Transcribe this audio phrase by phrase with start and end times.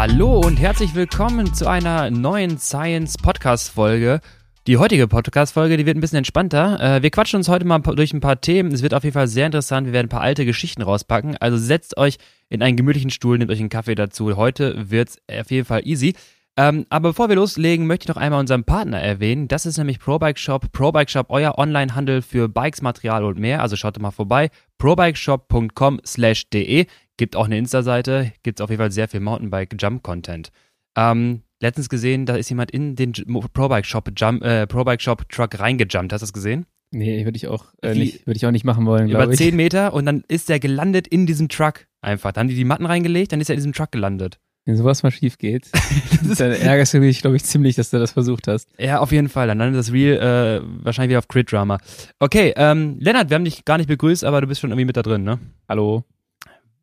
[0.00, 4.20] Hallo und herzlich willkommen zu einer neuen Science Podcast Folge.
[4.68, 6.78] Die heutige Podcast Folge, die wird ein bisschen entspannter.
[6.98, 8.70] Äh, wir quatschen uns heute mal durch ein paar Themen.
[8.70, 9.88] Es wird auf jeden Fall sehr interessant.
[9.88, 11.36] Wir werden ein paar alte Geschichten rauspacken.
[11.38, 14.36] Also setzt euch in einen gemütlichen Stuhl, nehmt euch einen Kaffee dazu.
[14.36, 16.14] Heute wird's auf jeden Fall easy.
[16.58, 19.46] Ähm, aber bevor wir loslegen, möchte ich noch einmal unseren Partner erwähnen.
[19.46, 20.72] Das ist nämlich ProBike Shop.
[20.72, 23.62] ProBike Shop, euer Online-Handel für Bikes, Material und mehr.
[23.62, 24.50] Also schaut mal vorbei.
[24.78, 26.86] probikeshop.com/de
[27.16, 30.50] Gibt auch eine Insta-Seite, gibt auf jeden Fall sehr viel Mountainbike-Jump-Content.
[30.96, 34.08] Ähm, letztens gesehen, da ist jemand in den Pro-Bike-Shop
[34.42, 36.12] äh, Pro Shop Truck reingejumpt.
[36.12, 36.66] Hast du das gesehen?
[36.90, 39.08] Nee, würde ich auch äh, nicht, würde ich auch nicht machen wollen.
[39.08, 42.32] Über zehn Meter und dann ist der gelandet in diesem Truck einfach.
[42.32, 44.40] Dann haben die die Matten reingelegt, dann ist er in diesem Truck gelandet.
[44.68, 45.70] Wenn sowas mal schief geht,
[46.38, 48.68] dann ärgerst du mich, glaube ich, ziemlich, dass du das versucht hast.
[48.78, 49.46] Ja, auf jeden Fall.
[49.46, 51.78] Dann landet das Real äh, wahrscheinlich wieder auf Crit Drama.
[52.18, 54.98] Okay, ähm, Lennart, wir haben dich gar nicht begrüßt, aber du bist schon irgendwie mit
[54.98, 55.38] da drin, ne?
[55.70, 56.04] Hallo.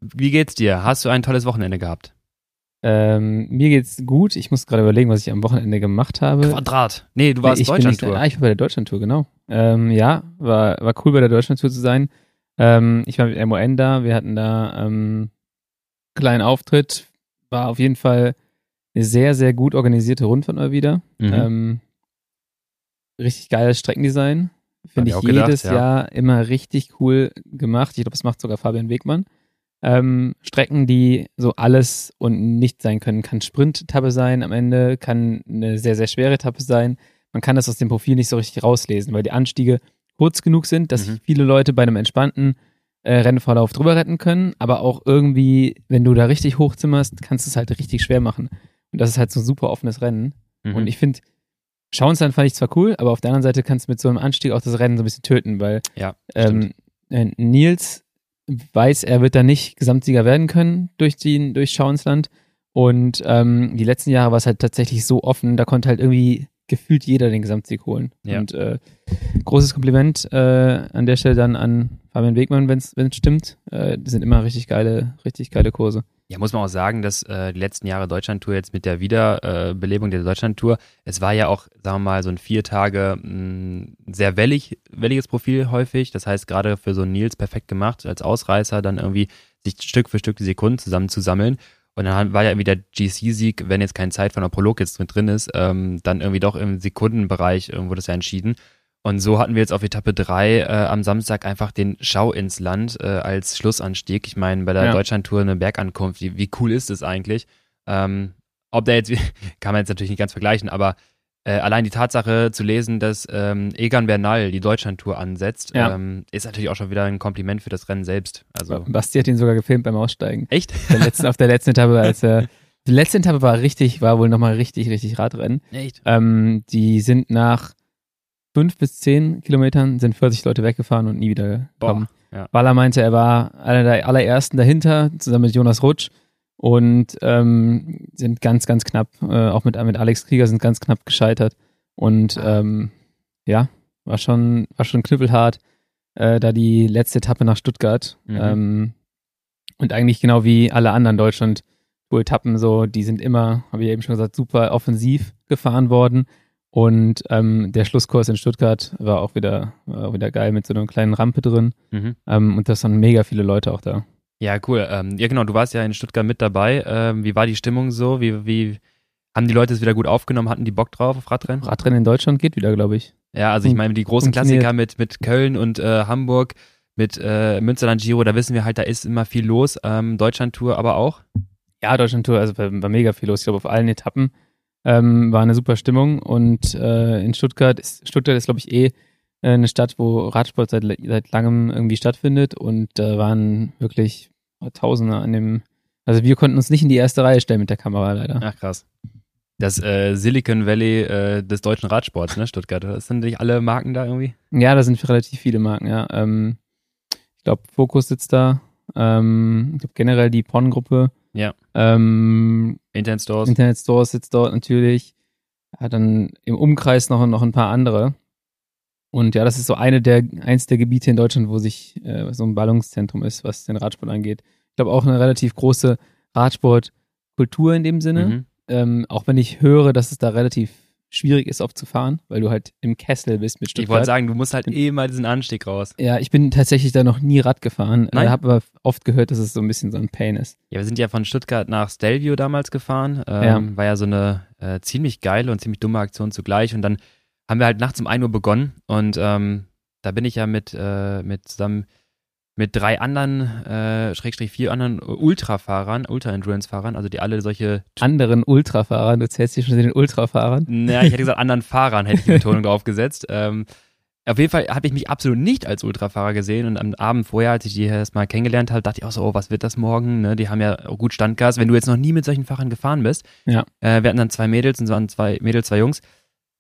[0.02, 0.84] Wie geht's dir?
[0.84, 2.16] Hast du ein tolles Wochenende gehabt?
[2.82, 4.36] Ähm, mir geht's gut.
[4.36, 6.50] Ich muss gerade überlegen, was ich am Wochenende gemacht habe.
[6.50, 7.08] Quadrat.
[7.14, 8.18] Nee, du warst nee, Deutschlandtour.
[8.18, 9.28] Ah, ich war bei der Deutschlandtour, genau.
[9.48, 12.10] Ähm, ja, war, war cool bei der Deutschlandtour zu sein.
[12.58, 14.04] Ähm, ich war mit MON da.
[14.04, 15.30] Wir hatten da ähm,
[16.16, 17.06] kleinen Auftritt.
[17.50, 18.36] War auf jeden Fall
[18.94, 21.02] eine sehr, sehr gut organisierte Rundfahrt mal wieder.
[21.20, 21.34] Mhm.
[21.34, 21.80] Ähm,
[23.20, 24.50] richtig geiles Streckendesign.
[24.88, 25.74] Finde ich, ich jedes gedacht, ja.
[25.74, 27.92] Jahr immer richtig cool gemacht.
[27.92, 29.26] Ich glaube, das macht sogar Fabian Wegmann.
[29.82, 33.22] Ähm, Strecken, die so alles und nicht sein können.
[33.22, 36.98] Kann Sprint-Etappe sein am Ende, kann eine sehr, sehr schwere Etappe sein.
[37.34, 39.80] Man kann das aus dem Profil nicht so richtig rauslesen, weil die Anstiege
[40.18, 41.20] kurz genug sind, dass mhm.
[41.24, 42.56] viele Leute bei einem entspannten
[43.06, 47.50] äh, Rennverlauf drüber retten können, aber auch irgendwie, wenn du da richtig hochzimmerst, kannst du
[47.50, 48.50] es halt richtig schwer machen.
[48.92, 50.34] Und das ist halt so ein super offenes Rennen.
[50.64, 50.76] Mhm.
[50.76, 51.20] Und ich finde,
[51.94, 54.18] Schauensland fand ich zwar cool, aber auf der anderen Seite kannst du mit so einem
[54.18, 56.74] Anstieg auch das Rennen so ein bisschen töten, weil ja, ähm,
[57.10, 58.04] äh, Nils
[58.74, 62.30] weiß, er wird da nicht Gesamtsieger werden können durch, die, durch Schauensland.
[62.74, 66.48] Und ähm, die letzten Jahre war es halt tatsächlich so offen, da konnte halt irgendwie
[66.68, 68.12] gefühlt jeder den Gesamtsieg holen.
[68.24, 68.40] Ja.
[68.40, 68.80] Und äh,
[69.44, 73.58] großes Kompliment äh, an der Stelle dann an Fabian Wegmann, wenn es stimmt.
[73.72, 76.04] Äh, das sind immer richtig geile, richtig geile Kurse.
[76.28, 80.10] Ja, muss man auch sagen, dass äh, die letzten Jahre Deutschlandtour jetzt mit der Wiederbelebung
[80.10, 83.96] der Deutschlandtour, es war ja auch, sagen wir mal, so ein vier Tage mh, mm,
[84.12, 86.10] sehr wellig, welliges Profil häufig.
[86.12, 89.28] Das heißt, gerade für so einen Nils perfekt gemacht, als Ausreißer dann irgendwie
[89.64, 91.58] sich Stück für Stück die Sekunden zusammenzusammeln.
[91.96, 95.00] Und dann war ja irgendwie der GC-Sieg, wenn jetzt keine Zeit von der Prolog jetzt
[95.00, 98.56] mit drin ist, ähm, dann irgendwie doch im Sekundenbereich irgendwo das ja entschieden.
[99.02, 102.60] Und so hatten wir jetzt auf Etappe 3 äh, am Samstag einfach den Schau ins
[102.60, 104.28] Land äh, als Schlussanstieg.
[104.28, 104.92] Ich meine, bei der ja.
[104.92, 107.48] Deutschlandtour eine Bergankunft, wie, wie cool ist es eigentlich?
[107.88, 108.34] Ähm,
[108.72, 109.12] ob der jetzt,
[109.60, 110.96] kann man jetzt natürlich nicht ganz vergleichen, aber
[111.46, 115.94] äh, allein die Tatsache zu lesen, dass ähm, Egan Bernal die Deutschlandtour ansetzt, ja.
[115.94, 118.46] ähm, ist natürlich auch schon wieder ein Kompliment für das Rennen selbst.
[118.54, 120.48] Also Basti hat ihn sogar gefilmt beim Aussteigen.
[120.50, 120.74] Echt?
[120.90, 122.48] Der letzten, auf der letzten Etappe, als er
[122.88, 125.62] die letzte Etappe war richtig, war wohl nochmal richtig, richtig Radrennen.
[125.72, 126.02] Echt?
[126.06, 127.74] Ähm, die sind nach
[128.54, 132.08] fünf bis zehn Kilometern sind 40 Leute weggefahren und nie wieder gekommen.
[132.32, 132.48] Ja.
[132.52, 136.10] Waller meinte, er war einer der allerersten dahinter, zusammen mit Jonas Rutsch
[136.58, 141.06] und ähm, sind ganz, ganz knapp, äh, auch mit, mit Alex Krieger sind ganz knapp
[141.06, 141.56] gescheitert.
[141.96, 142.92] Und ähm,
[143.46, 143.70] ja,
[144.06, 145.60] war schon, war schon knüppelhart,
[146.16, 148.18] äh, da die letzte Etappe nach Stuttgart.
[148.26, 148.40] Mhm.
[148.40, 148.94] Ähm,
[149.78, 154.14] und eigentlich genau wie alle anderen Deutschland-Tour-Etappen so, die sind immer, habe ich eben schon
[154.14, 156.26] gesagt, super offensiv gefahren worden.
[156.70, 160.74] Und ähm, der Schlusskurs in Stuttgart war auch wieder, war auch wieder geil mit so
[160.74, 161.74] einer kleinen Rampe drin.
[161.92, 162.16] Mhm.
[162.28, 164.06] Ähm, und da waren mega viele Leute auch da.
[164.40, 164.86] Ja, cool.
[164.90, 166.84] Ähm, ja, genau, du warst ja in Stuttgart mit dabei.
[166.86, 168.20] Ähm, wie war die Stimmung so?
[168.20, 168.80] Wie, wie
[169.36, 170.50] haben die Leute es wieder gut aufgenommen?
[170.50, 171.64] Hatten die Bock drauf auf Radrennen?
[171.64, 173.14] Radrennen in Deutschland geht wieder, glaube ich.
[173.34, 176.54] Ja, also ich meine, die großen Klassiker mit, mit Köln und äh, Hamburg,
[176.96, 179.78] mit äh, Münsterland Giro, da wissen wir halt, da ist immer viel los.
[179.84, 181.22] Ähm, Deutschland-Tour aber auch?
[181.84, 183.42] Ja, Deutschland-Tour, also war, war mega viel los.
[183.42, 184.32] Ich glaube, auf allen Etappen.
[184.86, 188.92] Ähm, war eine super Stimmung und äh, in Stuttgart ist, Stuttgart ist, glaube ich, eh
[189.54, 194.30] eine Stadt, wo Radsport seit, seit langem irgendwie stattfindet und da waren wirklich
[194.74, 195.62] Tausende an dem,
[196.06, 198.40] also wir konnten uns nicht in die erste Reihe stellen mit der Kamera leider.
[198.42, 198.88] Ach krass.
[199.60, 202.84] Das äh, Silicon Valley äh, des deutschen Radsports, ne, Stuttgart.
[202.84, 204.34] Das sind nicht alle Marken da irgendwie?
[204.50, 206.08] Ja, da sind relativ viele Marken, ja.
[206.10, 206.58] Ähm,
[207.12, 208.62] ich glaube, Focus sitzt da.
[208.96, 211.54] Ähm, ich glaube generell die PON-Gruppe ja.
[211.74, 213.50] Ähm, Internet Stores.
[213.50, 215.16] Internet Stores sitzt dort natürlich.
[215.78, 218.16] Hat dann im Umkreis noch, noch ein paar andere.
[219.16, 222.34] Und ja, das ist so eine der, eins der Gebiete in Deutschland, wo sich äh,
[222.34, 224.44] so ein Ballungszentrum ist, was den Radsport angeht.
[224.72, 225.96] Ich glaube auch eine relativ große
[226.36, 228.26] Radsportkultur in dem Sinne.
[228.26, 228.46] Mhm.
[228.68, 230.70] Ähm, auch wenn ich höre, dass es da relativ
[231.10, 233.86] schwierig ist, oft zu fahren, weil du halt im Kessel bist mit Stuttgart.
[233.86, 235.94] Ich wollte sagen, du musst halt eh mal diesen Anstieg raus.
[235.98, 238.10] Ja, ich bin tatsächlich da noch nie Rad gefahren.
[238.12, 238.28] Nein?
[238.28, 240.58] Äh, habe aber oft gehört, dass es so ein bisschen so ein Pain ist.
[240.70, 243.24] Ja, wir sind ja von Stuttgart nach Stelvio damals gefahren.
[243.28, 243.78] Ähm, Ja.
[243.78, 246.76] War ja so eine äh, ziemlich geile und ziemlich dumme Aktion zugleich.
[246.76, 246.98] Und dann
[247.50, 248.74] haben wir halt nachts um 1 Uhr begonnen.
[248.88, 249.66] Und ähm,
[250.02, 251.86] da bin ich ja mit, äh, mit zusammen
[252.58, 259.20] mit drei anderen, äh, Schrägstrich vier anderen Ultrafahrern, Ultra-Endurance-Fahrern, also die alle solche, Anderen Ultrafahrern,
[259.20, 260.66] du zählst hier schon zu den Ultrafahrern.
[260.70, 263.26] naja, ich hätte gesagt anderen Fahrern, hätte ich die Betonung drauf gesetzt.
[263.30, 263.66] Ähm,
[264.26, 267.52] auf jeden Fall habe ich mich absolut nicht als Ultrafahrer gesehen und am Abend vorher,
[267.52, 270.22] als ich die erstmal kennengelernt habe, dachte ich auch so, oh, was wird das morgen?
[270.22, 270.38] Ne?
[270.38, 271.58] Die haben ja auch gut Standgas.
[271.58, 273.66] Wenn du jetzt noch nie mit solchen Fahrern gefahren bist, Ja.
[273.82, 276.02] äh, wir hatten dann zwei Mädels und so waren zwei Mädels, zwei Jungs.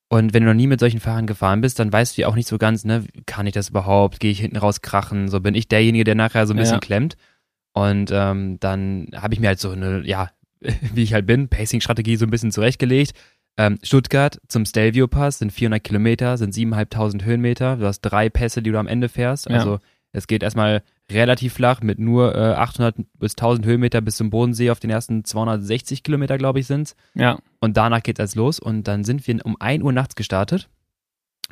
[0.08, 2.36] Und wenn du noch nie mit solchen Fahrern gefahren bist, dann weißt du ja auch
[2.36, 4.20] nicht so ganz, ne, kann ich das überhaupt?
[4.20, 5.28] Gehe ich hinten raus krachen?
[5.30, 6.80] So bin ich derjenige, der nachher so ein bisschen Ja.
[6.80, 7.18] klemmt.
[7.74, 10.30] Und ähm, dann habe ich mir halt so eine, ja,
[10.94, 13.14] wie ich halt bin, Pacing-Strategie so ein bisschen zurechtgelegt.
[13.58, 17.78] Ähm, Stuttgart zum Stelvio Pass sind 400 Kilometer, sind 7.500 Höhenmeter.
[17.78, 19.50] Du hast drei Pässe, die du am Ende fährst.
[19.50, 19.56] Ja.
[19.58, 19.80] Also
[20.12, 24.72] es geht erstmal relativ flach mit nur äh, 800 bis 1000 Höhenmeter bis zum Bodensee
[24.72, 26.96] auf den ersten 260 Kilometer, glaube ich, sind's.
[27.14, 30.70] Ja, Und danach geht's erst los und dann sind wir um 1 Uhr nachts gestartet.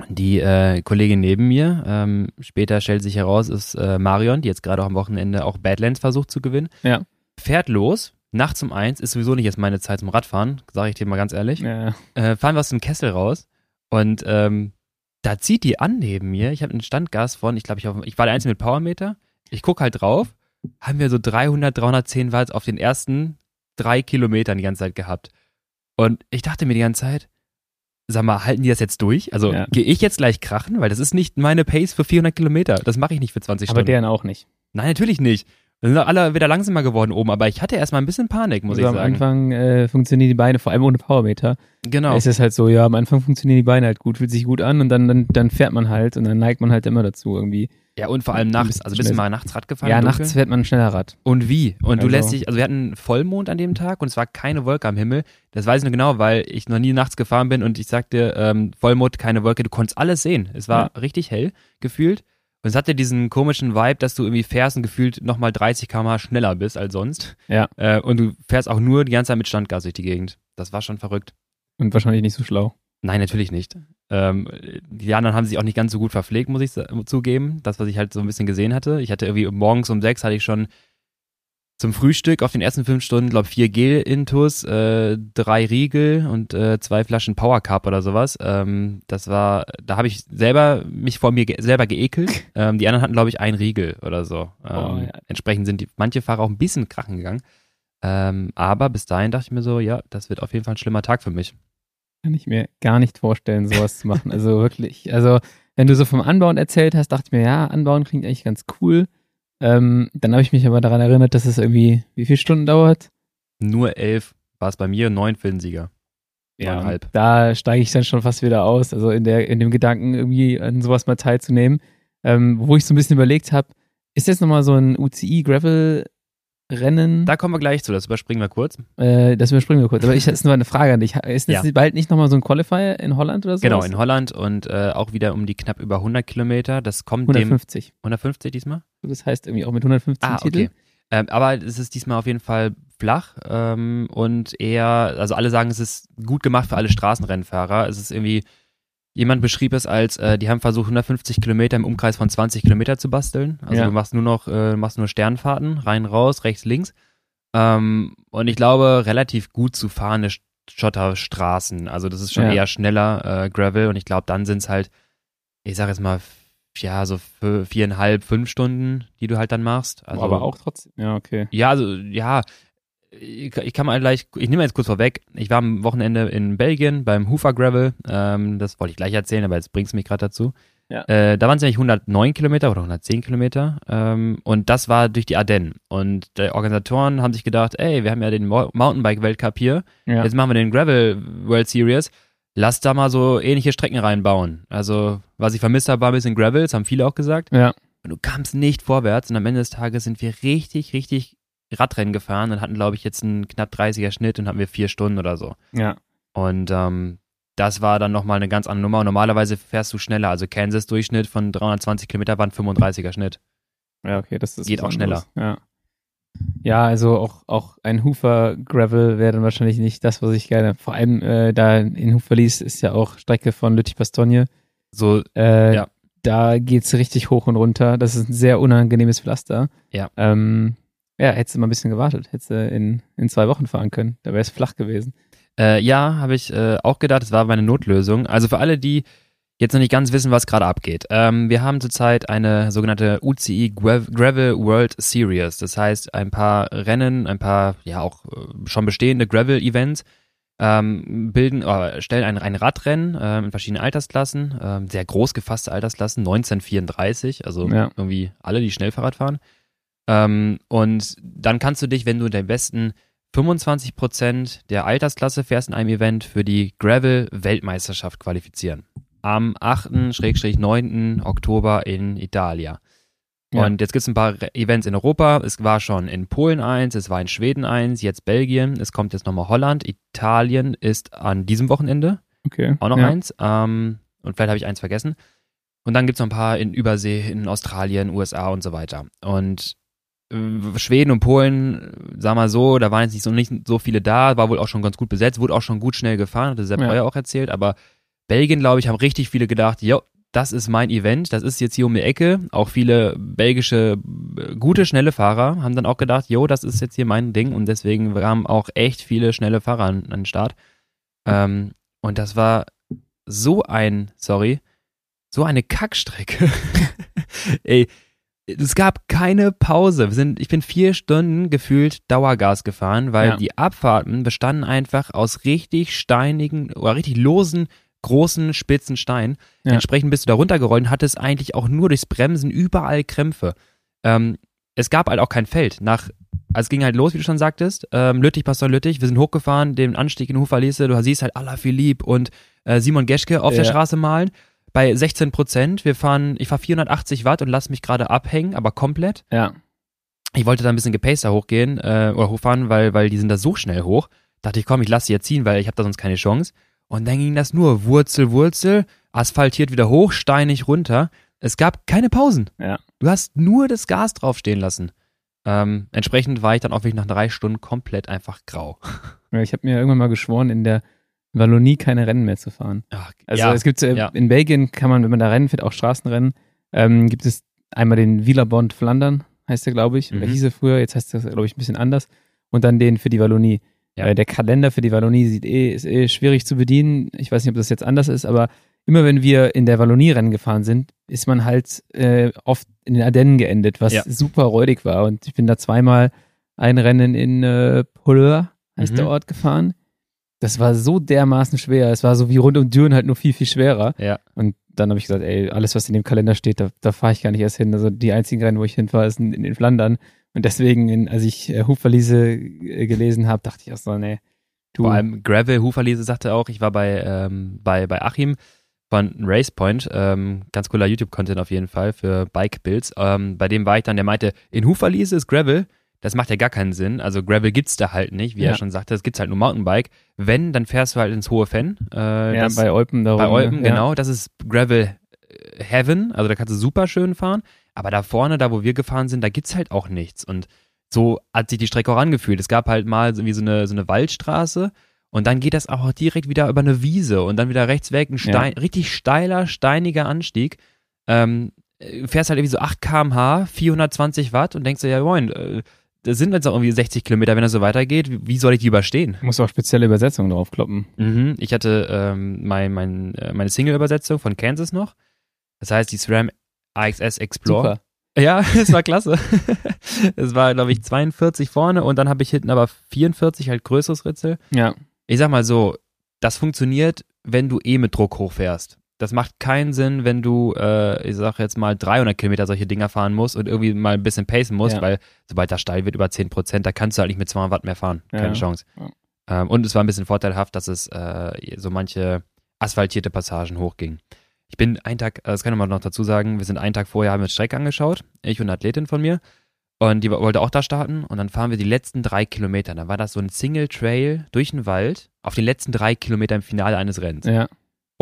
[0.10, 4.64] Die äh, Kollegin neben mir, ähm, später stellt sich heraus, ist äh, Marion, die jetzt
[4.64, 6.70] gerade auch am Wochenende auch Badlands versucht zu gewinnen.
[6.82, 7.04] Ja.
[7.40, 10.96] Fährt los, nachts um eins, ist sowieso nicht jetzt meine Zeit zum Radfahren, sage ich
[10.96, 11.60] dir mal ganz ehrlich.
[11.60, 13.48] ja, Äh, fahren wir aus dem Kessel raus
[13.92, 14.74] und ähm,
[15.22, 16.52] da zieht die an neben mir.
[16.52, 19.16] Ich habe einen Standgas von, ich glaube, ich, ich war der Einzige mit Powermeter.
[19.54, 20.34] Ich gucke halt drauf,
[20.82, 23.38] haben wir so 300, 310 Watt auf den ersten
[23.76, 25.30] drei Kilometern die ganze Zeit gehabt.
[25.96, 27.30] Und ich dachte mir die ganze Zeit,
[28.08, 29.32] sag mal, halten die das jetzt durch?
[29.34, 29.68] Also Ja.
[29.72, 30.80] gehe ich jetzt gleich krachen?
[30.82, 32.76] Weil das ist nicht meine Pace für 400 Kilometer.
[32.76, 33.88] Das mache ich nicht für 20 aber Stunden.
[33.88, 34.48] deren auch nicht.
[34.74, 35.48] Nein, natürlich nicht.
[35.82, 38.78] Wir sind alle wieder langsamer geworden oben, aber ich hatte erstmal ein bisschen Panik, muss
[38.78, 39.14] also ich am sagen.
[39.14, 41.58] Anfang äh, funktionieren die Beine, vor allem ohne Powermeter.
[41.82, 42.16] genau.
[42.16, 44.62] Es ist halt so, ja, am Anfang funktionieren die Beine halt gut, fühlt sich gut
[44.62, 47.36] an und dann, dann, dann fährt man halt und dann neigt man halt immer dazu
[47.36, 47.70] irgendwie.
[47.98, 48.82] Ja, und vor allem nachts.
[48.82, 49.90] Also bist du mal nachts Rad gefahren?
[49.90, 51.16] ja, nachts fährt man schneller Rad.
[51.24, 51.76] Und wie?
[51.84, 54.26] Und du Also- lässt dich, also wir hatten Vollmond an dem Tag und es war
[54.26, 55.24] keine Wolke am Himmel.
[55.52, 58.34] Das weiß ich nur genau, weil ich noch nie nachts gefahren bin und ich sagte,
[58.36, 60.50] ähm, Vollmond, keine Wolke, du konntest alles sehen.
[60.54, 61.52] Es war richtig hell
[61.82, 62.24] gefühlt.
[62.64, 66.18] Und es hatte diesen komischen Vibe, dass du irgendwie fährst und gefühlt nochmal 30 km
[66.18, 67.36] schneller bist als sonst.
[67.50, 67.68] Ja.
[67.76, 70.40] Äh, und du fährst auch nur die ganze Zeit mit Standgas durch die Gegend.
[70.56, 71.34] Das war schon verrückt.
[71.78, 72.74] Und wahrscheinlich nicht so schlau.
[73.04, 73.76] Nein, natürlich nicht.
[74.10, 74.48] Ähm,
[74.90, 76.72] die anderen haben sich auch nicht ganz so gut verpflegt, muss ich
[77.06, 77.60] zugeben.
[77.62, 79.02] Das, was ich halt so ein bisschen gesehen hatte.
[79.02, 80.68] Ich hatte irgendwie morgens um sechs hatte ich schon
[81.80, 86.80] zum Frühstück auf den ersten fünf Stunden, glaube vier Gel-Intus, äh, drei Riegel und äh,
[86.80, 88.38] zwei Flaschen Power Cup oder sowas.
[88.40, 92.44] Ähm, das war, da habe ich selber mich vor mir ge selber geekelt.
[92.56, 94.52] Ähm, die anderen hatten, glaube ich, ein Riegel oder so.
[94.64, 95.10] Ähm, Oh, ja.
[95.26, 97.42] Entsprechend sind die, manche Fahrer auch ein bisschen krachen gegangen.
[98.04, 100.78] Ähm, aber bis dahin dachte ich mir so, ja, das wird auf jeden Fall ein
[100.78, 101.56] schlimmer Tag für mich.
[102.24, 104.32] Kann ich mir gar nicht vorstellen, sowas zu machen.
[104.32, 105.40] Also wirklich, also
[105.76, 108.64] wenn du so vom Anbauen erzählt hast, dachte ich mir, ja, Anbauen klingt eigentlich ganz
[108.80, 109.08] cool.
[109.60, 113.10] Ähm, dann habe ich mich aber daran erinnert, dass es irgendwie, wie viele Stunden dauert?
[113.60, 115.92] Nur elf war es bei mir, neun für den Sieger.
[116.58, 117.12] Neuneinhalb.
[117.12, 118.94] Da steige ich dann schon fast wieder aus.
[118.94, 121.82] Also in der, in dem Gedanken, irgendwie an sowas mal teilzunehmen.
[122.24, 123.68] Ähm, wo ich so ein bisschen überlegt habe,
[124.16, 126.06] ist jetzt nochmal so ein UCI Gravel
[126.72, 127.26] Rennen?
[127.26, 128.78] Da kommen wir gleich zu, das überspringen wir kurz.
[128.98, 130.04] Äh, das überspringen wir kurz.
[130.04, 131.16] Aber ich ist nur eine Frage an dich.
[131.16, 131.72] Ist das Ja.
[131.72, 133.62] bald nicht nochmal so ein Qualifier in Holland oder so?
[133.62, 136.82] Genau, in Holland und äh, auch wieder um die knapp über 100 Kilometer.
[136.82, 137.94] Das kommt dem 150.
[138.04, 138.84] 150 diesmal?
[139.02, 140.58] Das heißt irgendwie auch mit 115 Ah, Titel.
[140.66, 140.70] okay.
[141.12, 144.86] Ähm, aber es ist diesmal auf jeden Fall flach ähm, und eher,
[145.18, 147.88] also alle sagen, es ist gut gemacht für alle Straßenrennfahrer.
[147.88, 148.44] Es ist irgendwie,
[149.14, 152.98] jemand beschrieb es als, äh, die haben versucht 150 Kilometer im Umkreis von 20 Kilometer
[152.98, 153.60] zu basteln.
[153.62, 153.86] Also Ja.
[153.86, 156.94] du machst nur noch, äh, machst nur Sternfahrten, rein, raus, rechts, links.
[157.56, 160.42] Ähm, und ich glaube, relativ gut zu fahrende Sch-
[160.72, 161.88] Schotterstraßen.
[161.88, 162.54] Also das ist schon Ja.
[162.54, 164.90] eher schneller äh, Gravel und ich glaube, dann sind es halt,
[165.64, 166.20] ich sag jetzt mal,
[166.78, 167.20] ja, so
[167.66, 170.08] viereinhalb, fünf Stunden, die du halt dann machst.
[170.08, 170.92] Also, aber auch trotzdem.
[170.96, 171.48] Ja, okay.
[171.52, 172.42] ja, also ja,
[173.20, 175.22] ich, kann mal gleich, ich nehme jetzt kurz vorweg.
[175.34, 177.94] Ich war am Wochenende in Belgien beim Hufer Gravel.
[178.08, 180.54] Ähm, das wollte ich gleich erzählen, aber jetzt bringst du mich gerade dazu.
[180.90, 181.04] Ja.
[181.06, 183.80] Äh, da waren es nämlich 109 Kilometer oder 110 Kilometer.
[183.88, 185.76] Ähm, und das war durch die Ardennen.
[185.88, 189.84] Und die Organisatoren haben sich gedacht, ey, wir haben ja den Mo Mountainbike-Weltcup hier.
[190.06, 190.24] Ja.
[190.24, 192.12] Jetzt machen wir den Gravel World Series.
[192.56, 194.64] Lass da mal so ähnliche Strecken reinbauen.
[194.70, 197.50] Also, was ich vermisst habe, war ein bisschen Gravel, das haben viele auch gesagt.
[197.52, 197.74] ja.
[198.06, 201.38] Und du kamst nicht vorwärts und am Ende des Tages sind wir richtig, richtig
[201.80, 204.88] Radrennen gefahren und hatten, glaube ich, jetzt einen knapp 30er Schnitt und hatten wir vier
[204.88, 205.56] Stunden oder so.
[205.72, 205.96] Ja.
[206.34, 207.20] Und ähm,
[207.56, 209.00] das war dann nochmal eine ganz andere Nummer.
[209.00, 210.30] Und normalerweise fährst du schneller.
[210.30, 213.40] Also Kansas Durchschnitt von 320 Kilometer war ein 35er Schnitt.
[214.06, 215.24] Ja, okay, das ist Geht auch schneller.
[215.36, 215.58] Ja.
[216.64, 220.74] Ja, also auch, auch ein Hufer Gravel wäre dann wahrscheinlich nicht das, was ich gerne.
[220.74, 224.46] Vor allem äh, da in Huferlies ist ja auch Strecke von Lüttich-Bastogne.
[224.92, 225.88] So, Äh, Ja.
[226.24, 227.98] Da geht's richtig hoch und runter.
[227.98, 229.68] Das ist ein sehr unangenehmes Pflaster.
[229.92, 230.10] Ja.
[230.16, 230.76] Ähm,
[231.18, 232.32] ja, hättest du mal ein bisschen gewartet.
[232.32, 234.18] Hättest du in, in zwei Wochen fahren können.
[234.24, 235.14] Da wäre es flach gewesen.
[235.60, 238.26] Äh, ja, habe ich äh, auch gedacht, es war meine Notlösung.
[238.28, 239.04] Also für alle, die
[239.60, 241.06] jetzt noch nicht ganz wissen, was gerade abgeht.
[241.12, 245.58] Ähm, wir haben zurzeit eine sogenannte UCI Grav- Gravel World Series.
[245.58, 250.04] Das heißt, ein paar Rennen, ein paar, ja auch äh, schon bestehende Gravel-Events
[250.60, 255.72] ähm, bilden, äh, stellen ein, ein Radrennen äh, in verschiedenen Altersklassen, äh, sehr groß gefasste
[255.72, 257.90] Altersklassen, 1934, also Ja.
[257.96, 259.40] irgendwie alle, die Schnellfahrrad fahren.
[260.08, 262.94] Ähm, und dann kannst du dich, wenn du den besten
[263.36, 268.86] 25% der Altersklasse fährst in einem Event für die Gravel-Weltmeisterschaft qualifizieren.
[269.22, 271.24] Am 8.-9.
[271.24, 272.80] Oktober in Italia.
[273.54, 273.66] Ja.
[273.66, 275.38] Und jetzt gibt es ein paar Events in Europa.
[275.44, 279.14] Es war schon in Polen eins, es war in Schweden eins, jetzt Belgien, es kommt
[279.14, 279.88] jetzt nochmal Holland.
[279.88, 282.76] Italien ist an diesem Wochenende Okay.
[282.80, 283.08] auch noch ja.
[283.08, 283.34] eins.
[283.40, 285.16] Ähm, und vielleicht habe ich eins vergessen.
[285.86, 289.06] Und dann gibt es noch ein paar in Übersee, in Australien, USA und so weiter.
[289.24, 289.76] Und
[290.78, 294.02] Schweden und Polen, äh, sag mal so, da waren jetzt nicht so, nicht so viele
[294.02, 296.66] da, war wohl auch schon ganz gut besetzt, wurde auch schon gut schnell gefahren, hatte
[296.66, 296.88] Sepp Ja.
[296.88, 297.76] Breuer auch erzählt, aber
[298.28, 301.76] Belgien, glaube ich, haben richtig viele gedacht, jo, das ist mein Event, das ist jetzt
[301.76, 302.40] hier um die Ecke.
[302.52, 303.98] Auch viele belgische
[304.38, 307.54] äh, gute, schnelle Fahrer haben dann auch gedacht, jo, das ist jetzt hier mein Ding
[307.54, 310.56] und deswegen haben auch echt viele schnelle Fahrer an, an den Start.
[311.28, 312.66] Ähm, und das war
[313.28, 314.60] so ein, sorry,
[315.30, 316.52] so eine Kackstrecke.
[317.64, 317.88] Ey,
[318.46, 320.08] es gab keine Pause.
[320.10, 323.38] Wir sind, ich bin vier Stunden gefühlt Dauergas gefahren, weil Ja.
[323.38, 327.68] die Abfahrten bestanden einfach aus richtig steinigen oder richtig losen,
[328.02, 329.38] großen, spitzen Steinen.
[329.64, 329.74] Ja.
[329.74, 333.54] Entsprechend bist du da runtergerollt und hattest eigentlich auch nur durchs Bremsen überall Krämpfe.
[334.04, 334.38] Ähm,
[334.76, 335.78] es gab halt auch kein Feld.
[335.80, 336.10] Nach,
[336.54, 337.88] also es ging halt los, wie du schon sagtest.
[337.94, 341.56] Ähm, Lüttich, Pastor Lüttich, wir sind hochgefahren, den Anstieg in Huferlese, du siehst halt Ala
[341.56, 342.30] Philipp und
[342.66, 343.70] äh, Simon Geschke auf der Ja.
[343.70, 344.32] Straße malen.
[344.74, 348.72] Bei 16 Prozent, wir fahren, ich fahre 480 Watt und lass mich gerade abhängen, aber
[348.72, 349.24] komplett.
[349.32, 349.54] Ja.
[350.36, 353.38] Ich wollte da ein bisschen gepaster hochgehen äh, oder hochfahren, weil, weil die sind da
[353.38, 354.10] so schnell hoch.
[354.42, 356.54] Dachte ich, komm, ich lasse sie jetzt ziehen, weil ich habe da sonst keine Chance.
[356.88, 361.12] Und dann ging das nur Wurzel, Wurzel, asphaltiert wieder hoch, steinig runter.
[361.40, 362.50] Es gab keine Pausen.
[362.58, 362.80] Ja.
[362.98, 364.92] Du hast nur das Gas draufstehen lassen.
[365.46, 368.80] Ähm, entsprechend war ich dann auch wirklich nach drei Stunden komplett einfach grau.
[369.32, 370.84] Ja, Ich habe mir irgendwann mal geschworen, in der
[371.34, 372.84] Wallonie keine Rennen mehr zu fahren.
[372.92, 374.08] Ach, Also ja, es gibt äh, ja.
[374.10, 376.34] in Belgien kann man, wenn man da Rennen fährt, auch Straßenrennen,
[376.72, 380.32] ähm, gibt es einmal den Villabond Flandern, heißt der, glaube ich, oder Mhm.
[380.32, 382.08] hieß er früher, jetzt heißt das, glaube ich, ein bisschen anders.
[382.52, 383.62] Und dann den für die Wallonie.
[383.98, 384.06] Ja.
[384.08, 387.10] Äh, der Kalender für die Wallonie sieht eh, ist eh schwierig zu bedienen.
[387.18, 388.48] Ich weiß nicht, ob das jetzt anders ist, aber
[388.86, 392.94] immer wenn wir in der Wallonie Rennen gefahren sind, ist man halt äh, oft in
[392.96, 394.04] den Ardennen geendet, was Ja.
[394.06, 395.06] super räudig war.
[395.06, 396.12] Und ich bin da zweimal
[396.58, 398.98] ein Rennen in äh, Polleur, heißt Mhm.
[398.98, 399.74] der Ort, gefahren.
[400.44, 401.90] Das war so dermaßen schwer.
[401.90, 403.96] Es war so wie rund um Düren halt nur viel, viel schwerer.
[403.98, 404.20] Ja.
[404.36, 407.14] Und dann habe ich gesagt, ey, alles, was in dem Kalender steht, da, da fahre
[407.14, 407.74] ich gar nicht erst hin.
[407.74, 409.98] Also die einzigen Rennen, wo ich hinfahre, ist in, in den Flandern.
[410.34, 414.20] Und deswegen, in, als ich äh, Hufverliese äh, gelesen habe, dachte ich auch so, nee,
[414.74, 414.84] du.
[414.84, 418.36] Vor allem Gravel Huferlese sagte auch, ich war bei, ähm, bei, bei Achim
[418.90, 422.96] von Race Point, ähm, ganz cooler YouTube-Content auf jeden Fall für Bike-Builds.
[422.98, 425.68] Ähm, bei dem war ich dann, der meinte, in Huferlese ist Gravel,
[426.04, 427.00] das macht ja gar keinen Sinn.
[427.00, 428.50] Also Gravel gibt's da halt nicht, wie Ja.
[428.52, 429.90] er schon sagte, es gibt's halt nur Mountainbike.
[430.18, 431.78] Wenn, dann fährst du halt ins hohe Fenn.
[431.94, 433.20] Äh, ja, bei Eupen darum.
[433.20, 433.70] bei Eupen, ne?
[433.70, 433.96] genau.
[433.96, 434.96] Das ist Gravel
[435.30, 437.42] äh, Heaven, also da kannst du super schön fahren.
[437.74, 440.26] Aber da vorne, da wo wir gefahren sind, da gibt's halt auch nichts.
[440.26, 440.48] Und
[440.94, 442.40] so hat sich die Strecke auch angefühlt.
[442.40, 444.72] Es gab halt mal so wie so eine, so eine Waldstraße
[445.10, 448.10] und dann geht das auch direkt wieder über eine Wiese und dann wieder rechts weg,
[448.10, 450.58] ein Stein, richtig steiler, steiniger Anstieg.
[451.08, 455.32] Ähm, äh, fährst halt irgendwie so 8 kmh, 420 Watt und denkst dir, ja moin,
[455.32, 455.64] äh,
[456.04, 458.10] das sind jetzt auch irgendwie 60 Kilometer, wenn das so weitergeht.
[458.28, 459.18] Wie- soll ich die überstehen?
[459.20, 460.86] Du musst auch spezielle Übersetzungen draufkloppen.
[460.98, 461.36] Mhm.
[461.40, 464.96] Ich hatte ähm, mein, mein, äh, meine Single-Übersetzung von Kansas noch.
[465.60, 466.30] Das heißt, die SRAM
[466.74, 467.76] AXS Explorer.
[468.16, 468.22] Super.
[468.22, 469.18] Ja, es war klasse.
[470.16, 474.06] es war, glaube ich, 42 vorne und dann habe ich hinten aber 44, halt größeres
[474.06, 474.38] Ritzel.
[474.54, 474.76] Ja.
[475.08, 475.76] Ich sag mal so,
[476.20, 478.78] das funktioniert, wenn du eh mit Druck hochfährst.
[479.00, 482.90] Das macht keinen Sinn, wenn du, äh, ich sag jetzt mal, 300 Kilometer solche Dinger
[482.90, 484.82] fahren musst und irgendwie mal ein bisschen pacen musst, Ja.
[484.82, 487.52] weil sobald das steil wird über 10 Prozent, da kannst du halt nicht mit 200
[487.52, 488.04] Watt mehr fahren.
[488.12, 488.34] Keine Ja.
[488.34, 488.66] Chance.
[488.80, 489.42] Ja.
[489.42, 492.24] Ähm, und es war ein bisschen vorteilhaft, dass es äh, so manche
[492.60, 494.00] asphaltierte Passagen hochging.
[494.48, 496.74] Ich bin einen Tag, äh, das kann ich mal noch dazu sagen, wir sind einen
[496.74, 499.20] Tag vorher, haben wir uns Strecke angeschaut, ich und eine Athletin von mir.
[499.80, 502.74] Und die wollte auch da starten und dann fahren wir die letzten drei Kilometer.
[502.76, 506.38] Dann war das so ein Single Trail durch den Wald auf den letzten drei Kilometern
[506.38, 507.26] im Finale eines Rennens.
[507.26, 507.48] Ja.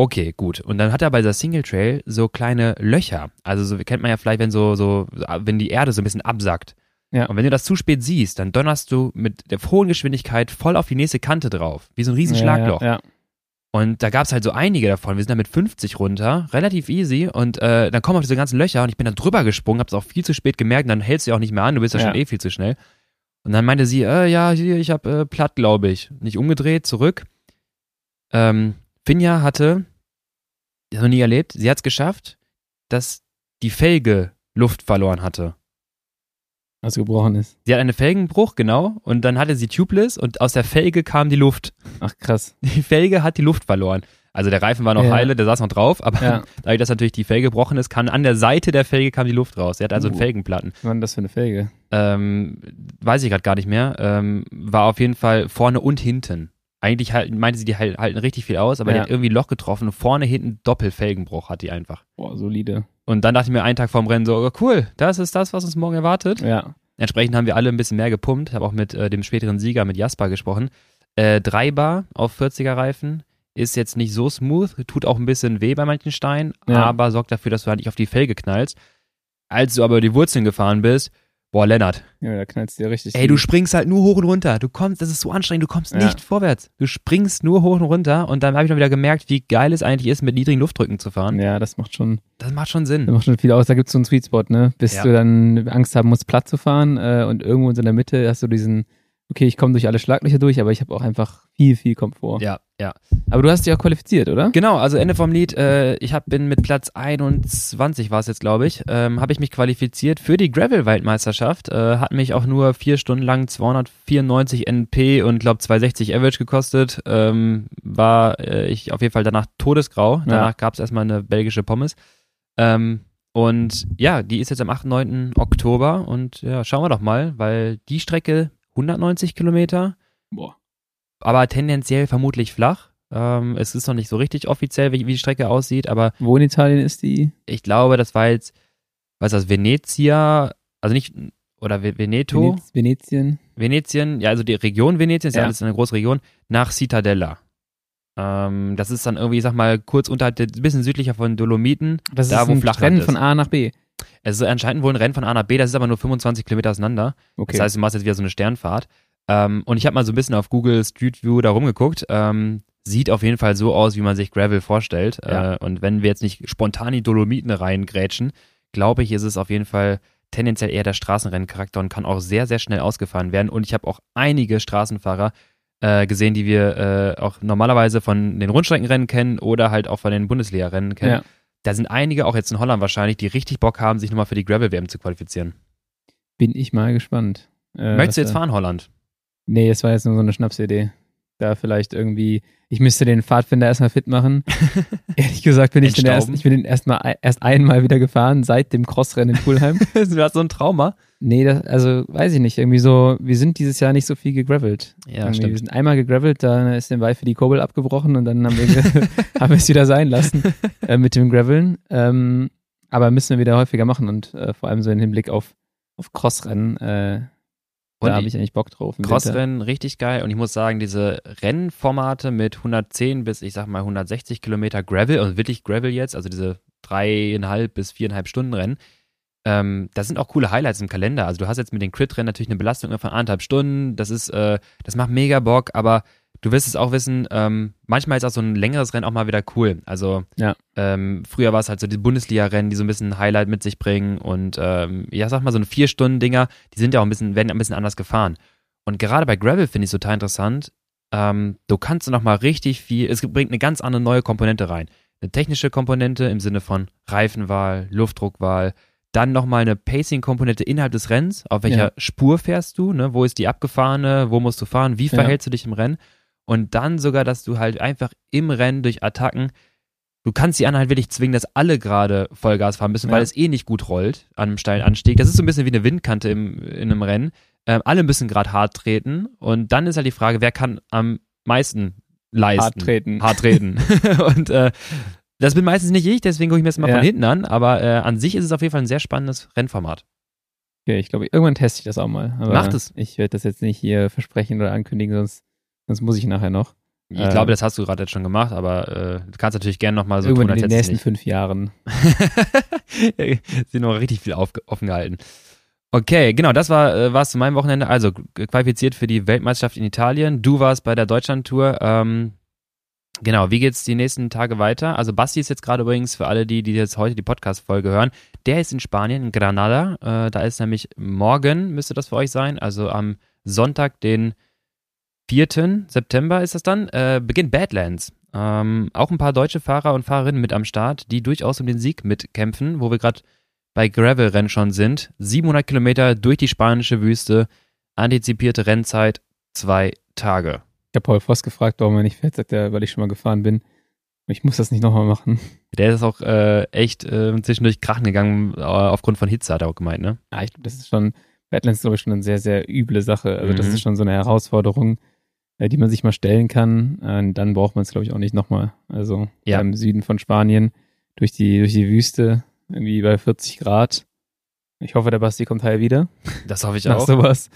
[0.02, 0.62] Okay, gut.
[0.62, 3.30] Und dann hat er bei dieser Single Trail so kleine Löcher.
[3.44, 6.22] Also so kennt man ja vielleicht, wenn so, so, wenn die Erde so ein bisschen
[6.22, 6.76] absackt.
[7.12, 7.28] Ja.
[7.28, 10.76] Und wenn du das zu spät siehst, dann donnerst du mit der hohen Geschwindigkeit voll
[10.76, 12.82] auf die nächste Kante drauf, wie so ein riesen Schlagloch.
[12.82, 13.00] Ja, ja.
[13.70, 15.18] Und da gab es halt so einige davon.
[15.18, 17.30] Wir sind da mit 50 runter, relativ easy.
[17.32, 19.94] Und äh, dann kommen auch diese ganzen Löcher und ich bin da drüber gesprungen, hab's
[19.94, 20.86] auch viel zu spät gemerkt.
[20.86, 22.08] Und dann hältst du ja auch nicht mehr an, du bist ja, Ja.
[22.08, 22.76] schon eh viel zu schnell.
[23.44, 26.10] Und dann meinte sie, äh, ja, ich hab äh, platt, glaube ich.
[26.20, 27.26] Nicht umgedreht, zurück.
[28.34, 28.74] Ähm,
[29.06, 29.86] Finja hatte,
[31.00, 32.38] noch nie erlebt, sie hat's geschafft,
[32.90, 33.24] dass
[33.64, 35.56] die Felge Luft verloren hatte.
[36.84, 37.58] Was gebrochen ist.
[37.66, 41.30] Sie hat einen Felgenbruch, genau, und dann hatte sie Tubeless und aus der Felge kam
[41.30, 41.74] die Luft.
[42.00, 42.56] Ach krass.
[42.62, 44.02] Die Felge hat die Luft verloren.
[44.34, 45.12] Also der Reifen war noch Ja.
[45.12, 46.44] heile, der saß noch drauf, aber Ja.
[46.64, 49.34] dadurch, dass natürlich die Felge gebrochen ist, kann an der Seite der Felge kam die
[49.34, 49.80] Luft raus.
[49.80, 50.20] Er hat also einen Uh.
[50.20, 50.72] Felgenplatten.
[50.74, 51.70] Was war denn das für eine Felge?
[51.92, 52.62] Ähm,
[53.02, 53.96] weiß ich gerade gar nicht mehr.
[54.00, 56.50] Ähm, war auf jeden Fall vorne und hinten.
[56.84, 59.04] Eigentlich halt, meinte sie, die halt, halten richtig viel aus, aber die Ja.
[59.04, 62.04] hat irgendwie ein Loch getroffen und vorne, hinten Doppelfelgenbruch hat die einfach.
[62.18, 62.86] Boah, solide.
[63.06, 65.54] Und dann dachte ich mir einen Tag vorm Rennen so, oh, cool, das ist das,
[65.54, 66.42] was uns morgen erwartet.
[66.42, 66.74] Ja.
[66.98, 68.50] Entsprechend haben wir alle ein bisschen mehr gepumpt.
[68.50, 70.70] Ich habe auch mit äh, dem späteren Sieger, mit Jasper, gesprochen.
[71.16, 73.24] Äh, 3 Bar auf 40er Reifen
[73.54, 76.84] ist jetzt nicht so smooth, tut auch ein bisschen weh bei manchen Steinen, Ja.
[76.86, 78.78] aber sorgt dafür, dass du halt nicht auf die Felge knallst.
[79.50, 81.12] Als du aber über die Wurzeln gefahren bist,
[81.52, 83.16] boah, Lennart, Ja, da knallst du dir richtig.
[83.16, 84.58] ey, du springst halt nur hoch und runter.
[84.60, 86.00] Du kommst, das ist so anstrengend, du kommst Ja.
[86.06, 86.70] nicht vorwärts.
[86.78, 89.74] Du springst nur hoch und runter und dann habe ich noch wieder gemerkt, wie geil
[89.74, 91.40] es eigentlich ist, mit niedrigen Luftdrücken zu fahren.
[91.40, 93.06] Ja, das macht schon, Das macht schon das Sinn.
[93.06, 93.66] macht schon viel aus.
[93.68, 94.74] Da gibt's so einen Sweet Spot, ne?
[94.78, 95.04] Bis Ja.
[95.04, 98.28] du dann Angst haben musst, platt zu fahren äh, und irgendwo in so der Mitte
[98.28, 98.86] hast du diesen,
[99.32, 102.42] okay, ich komme durch alle Schlaglöcher durch, aber ich habe auch einfach viel, viel Komfort.
[102.42, 102.94] Ja, ja.
[103.30, 104.52] Aber du hast dich auch qualifiziert, oder?
[104.52, 105.54] Genau, also Ende vom Lied.
[105.58, 109.40] Äh, ich hab, bin mit Platz 21 war es jetzt, glaube ich, ähm, habe ich
[109.40, 111.70] mich qualifiziert für die Gravel-Weltmeisterschaft.
[111.70, 117.02] Äh, hat mich auch nur vier Stunden lang 294 NP und glaube 260 Average gekostet.
[117.06, 120.24] Ähm, war äh, ich auf jeden Fall danach todesgrau.
[120.26, 121.96] Danach gab es erstmal eine belgische Pommes.
[122.58, 123.02] Ähm,
[123.34, 124.86] und ja, die ist jetzt am 8.
[124.86, 125.32] 9.
[125.38, 129.98] Oktober und ja, schauen wir doch mal, weil die Strecke 190 Kilometer,
[130.32, 130.56] Boah.
[131.20, 132.90] aber tendenziell vermutlich flach.
[133.14, 136.38] Ähm, es ist noch nicht so richtig offiziell, wie, wie die Strecke aussieht, aber Wo
[136.38, 137.32] in Italien ist die?
[137.46, 138.54] ich glaube, das war jetzt,
[139.20, 141.14] was ist das, Venezia, also nicht,
[141.60, 143.40] oder Ve- Veneto, Venez Venetien?
[143.58, 145.46] Venetien, ja, also die Region Venetien, ist ja, Ja.
[145.46, 147.38] alles eine große Region, nach Cittadella.
[148.18, 152.02] Ähm, das ist dann irgendwie, ich sag mal, kurz unterhalb, ein bisschen südlicher von Dolomiten.
[152.14, 153.06] Das Da, ist wo ein Flachland Rennen ist.
[153.06, 153.72] von A nach B.
[154.24, 156.46] Es ist anscheinend wohl ein Rennen von A nach B, das ist aber nur 25
[156.46, 157.16] Kilometer auseinander.
[157.38, 157.54] Okay.
[157.54, 158.88] Das heißt, du machst jetzt wieder so eine Sternfahrt.
[159.28, 162.06] Ähm, und ich habe mal so ein bisschen auf Google Street View da rumgeguckt.
[162.10, 165.20] Ähm, sieht auf jeden Fall so aus, wie man sich Gravel vorstellt.
[165.24, 165.54] Ja.
[165.54, 168.32] Äh, und wenn wir jetzt nicht spontan in die Dolomiten reingrätschen,
[168.72, 170.00] glaube ich, ist es auf jeden Fall
[170.32, 173.50] tendenziell eher der Straßenrenncharakter und kann auch sehr, sehr schnell ausgefahren werden.
[173.50, 175.34] Und ich habe auch einige Straßenfahrer
[175.82, 176.78] äh, gesehen, die wir
[177.18, 181.12] äh, auch normalerweise von den Rundstreckenrennen kennen oder halt auch von den Bundesliga-Rennen kennen.
[181.12, 181.24] ja.
[181.64, 184.36] Da sind einige, auch jetzt in Holland wahrscheinlich, die richtig Bock haben, sich nochmal für
[184.36, 185.54] die Gravel-WM zu qualifizieren.
[186.38, 187.50] Bin ich mal gespannt.
[187.78, 188.90] Äh, Möchtest du jetzt fahren, Holland?
[189.46, 190.92] Nee, es war jetzt nur so eine Schnapsidee.
[191.42, 194.44] Da vielleicht irgendwie, ich müsste den Pfadfinder erstmal fit machen.
[195.16, 198.44] Ehrlich gesagt bin ich den erst, ich bin den erst mal erst einmal wieder gefahren
[198.44, 199.80] seit dem Crossrennen in Pulheim.
[199.94, 200.96] du hast so ein Trauma.
[201.20, 202.60] nee, das, also weiß ich nicht.
[202.60, 204.96] Irgendwie so, wir sind dieses Jahr nicht so viel gegravelt.
[205.08, 205.58] Ja, Irgendwie, Wir stimmt.
[205.58, 208.68] sind einmal gegravelt, dann ist dem Weife die Kurbel abgebrochen und dann haben wir,
[209.42, 210.44] haben wir es wieder sein lassen
[210.88, 211.80] äh, mit dem Graveln.
[211.90, 212.52] Ähm,
[212.92, 215.56] aber müssen wir wieder häufiger machen und äh, vor allem so im Hinblick auf,
[215.98, 216.78] auf Crossrennen.
[216.78, 217.22] Äh,
[218.02, 218.96] Und da habe ich eigentlich Bock drauf.
[219.02, 220.24] Crossrennen richtig geil.
[220.24, 225.20] Und ich muss sagen, diese Rennformate mit 110 bis, ich sag mal, 160 Kilometer Gravel,
[225.20, 228.78] und wirklich Gravel jetzt, also diese dreieinhalb bis viereinhalb Stunden Rennen,
[229.44, 231.26] ähm, das sind auch coole Highlights im Kalender.
[231.26, 233.96] Also du hast jetzt mit den Crit-Rennen natürlich eine Belastung von anderthalb Stunden.
[233.96, 236.04] Das ist, äh, das macht mega Bock, aber
[236.40, 239.28] du wirst es auch wissen, ähm, manchmal ist auch so ein längeres Rennen auch mal
[239.28, 239.82] wieder cool.
[239.86, 240.56] Also Ja.
[240.76, 243.78] ähm, früher war es halt so die Bundesliga-Rennen, die so ein bisschen Highlight mit sich
[243.78, 247.36] bringen und ähm, ja, sag mal, so eine Vier-Stunden-Dinger, die sind ja auch ein bisschen,
[247.36, 248.38] werden ein bisschen anders gefahren.
[248.86, 250.72] Und gerade bei Gravel finde ich es total interessant.
[251.14, 254.88] Ähm, du kannst noch mal richtig viel, es bringt eine ganz andere neue Komponente rein.
[255.22, 258.74] Eine technische Komponente im Sinne von Reifenwahl, Luftdruckwahl,
[259.12, 261.44] dann nochmal eine Pacing-Komponente innerhalb des Rennens.
[261.50, 261.92] Auf welcher Ja.
[261.98, 262.94] Spur fährst du?
[262.94, 263.14] Ne?
[263.14, 264.32] Wo ist die abgefahrene?
[264.32, 264.98] Wo musst du fahren?
[264.98, 265.10] Wie Ja.
[265.10, 265.98] verhältst du dich im Rennen?
[266.52, 269.52] Und dann sogar, dass du halt einfach im Rennen durch Attacken,
[270.26, 273.16] du kannst die anderen halt wirklich zwingen, dass alle gerade Vollgas fahren müssen, Ja.
[273.16, 275.16] weil es eh nicht gut rollt an einem steilen Anstieg.
[275.18, 277.32] Das ist so ein bisschen wie eine Windkante im, in einem Rennen.
[277.68, 279.28] Ähm, alle müssen gerade hart treten.
[279.40, 281.96] Und dann ist halt die Frage, wer kann am meisten
[282.32, 282.64] leisten?
[282.64, 283.24] Hart treten.
[283.24, 283.78] Hart treten.
[284.36, 284.72] und äh,
[285.40, 286.96] das bin meistens nicht ich, deswegen gucke ich mir das mal Ja.
[286.96, 287.46] von hinten an.
[287.46, 290.04] Aber äh, an sich ist es auf jeden Fall ein sehr spannendes Rennformat.
[290.86, 292.36] Okay, ich glaube, irgendwann teste ich das auch mal.
[292.40, 292.92] Aber Macht es.
[292.96, 295.44] Ich werde das jetzt nicht hier versprechen oder ankündigen, sonst,
[295.92, 296.74] sonst muss ich nachher noch.
[297.10, 297.30] Ich Äh.
[297.30, 300.22] glaube, das hast du gerade jetzt schon gemacht, aber äh, du kannst natürlich gerne nochmal
[300.22, 301.72] so tun, als in den nächsten fünf Jahren.
[303.68, 305.18] sind noch richtig viel auf, offen gehalten.
[305.92, 307.88] Okay, genau, das war äh, war's zu meinem Wochenende.
[307.88, 310.42] Also qualifiziert für die Weltmeisterschaft in Italien.
[310.42, 311.80] Du warst bei der Deutschlandtour.
[311.82, 312.32] Ähm,
[313.22, 314.98] genau, wie geht's die nächsten Tage weiter?
[314.98, 318.12] Also Basti ist jetzt gerade übrigens für alle, die, die jetzt heute die Podcast-Folge hören,
[318.46, 319.96] der ist in Spanien, in Granada.
[320.28, 324.34] Äh, da ist nämlich morgen, müsste das für euch sein, also am Sonntag, den
[325.32, 325.86] 4.
[325.88, 328.12] September ist das dann, äh, beginnt Badlands.
[328.34, 331.78] Ähm, auch ein paar deutsche Fahrer und Fahrerinnen mit am Start, die durchaus um den
[331.80, 333.22] Sieg mitkämpfen, wo wir gerade
[333.74, 335.14] bei Gravel-Rennen schon sind.
[335.20, 337.48] 700 Kilometer durch die spanische Wüste,
[337.96, 339.22] antizipierte Rennzeit
[339.54, 340.62] zwei Tage.
[340.92, 343.08] Ich habe Paul Voss gefragt, warum er nicht fährt, sagt er, weil ich schon mal
[343.08, 343.62] gefahren bin.
[344.28, 345.40] Ich muss das nicht nochmal machen.
[345.78, 349.70] Der ist auch äh, echt äh, zwischendurch krachen gegangen, äh, aufgrund von Hitze, hat er
[349.70, 350.18] auch gemeint, ne?
[350.34, 351.14] Ja, ich glaube, das ist schon,
[351.50, 353.38] Badlands ist, glaube ich, schon eine sehr, sehr üble Sache.
[353.40, 353.58] Also, Mhm.
[353.58, 355.00] das ist schon so eine Herausforderung,
[355.68, 356.96] die man sich mal stellen kann.
[356.98, 358.74] Und dann braucht man es, glaube ich, auch nicht nochmal.
[358.88, 359.60] Also, Ja.
[359.60, 360.72] im Süden von Spanien,
[361.16, 364.06] durch die, durch die Wüste, irgendwie bei 40 Grad.
[364.80, 366.08] Ich hoffe, der Basti kommt heil wieder.
[366.48, 367.08] Das hoffe ich nach auch.
[367.08, 367.50] sowas.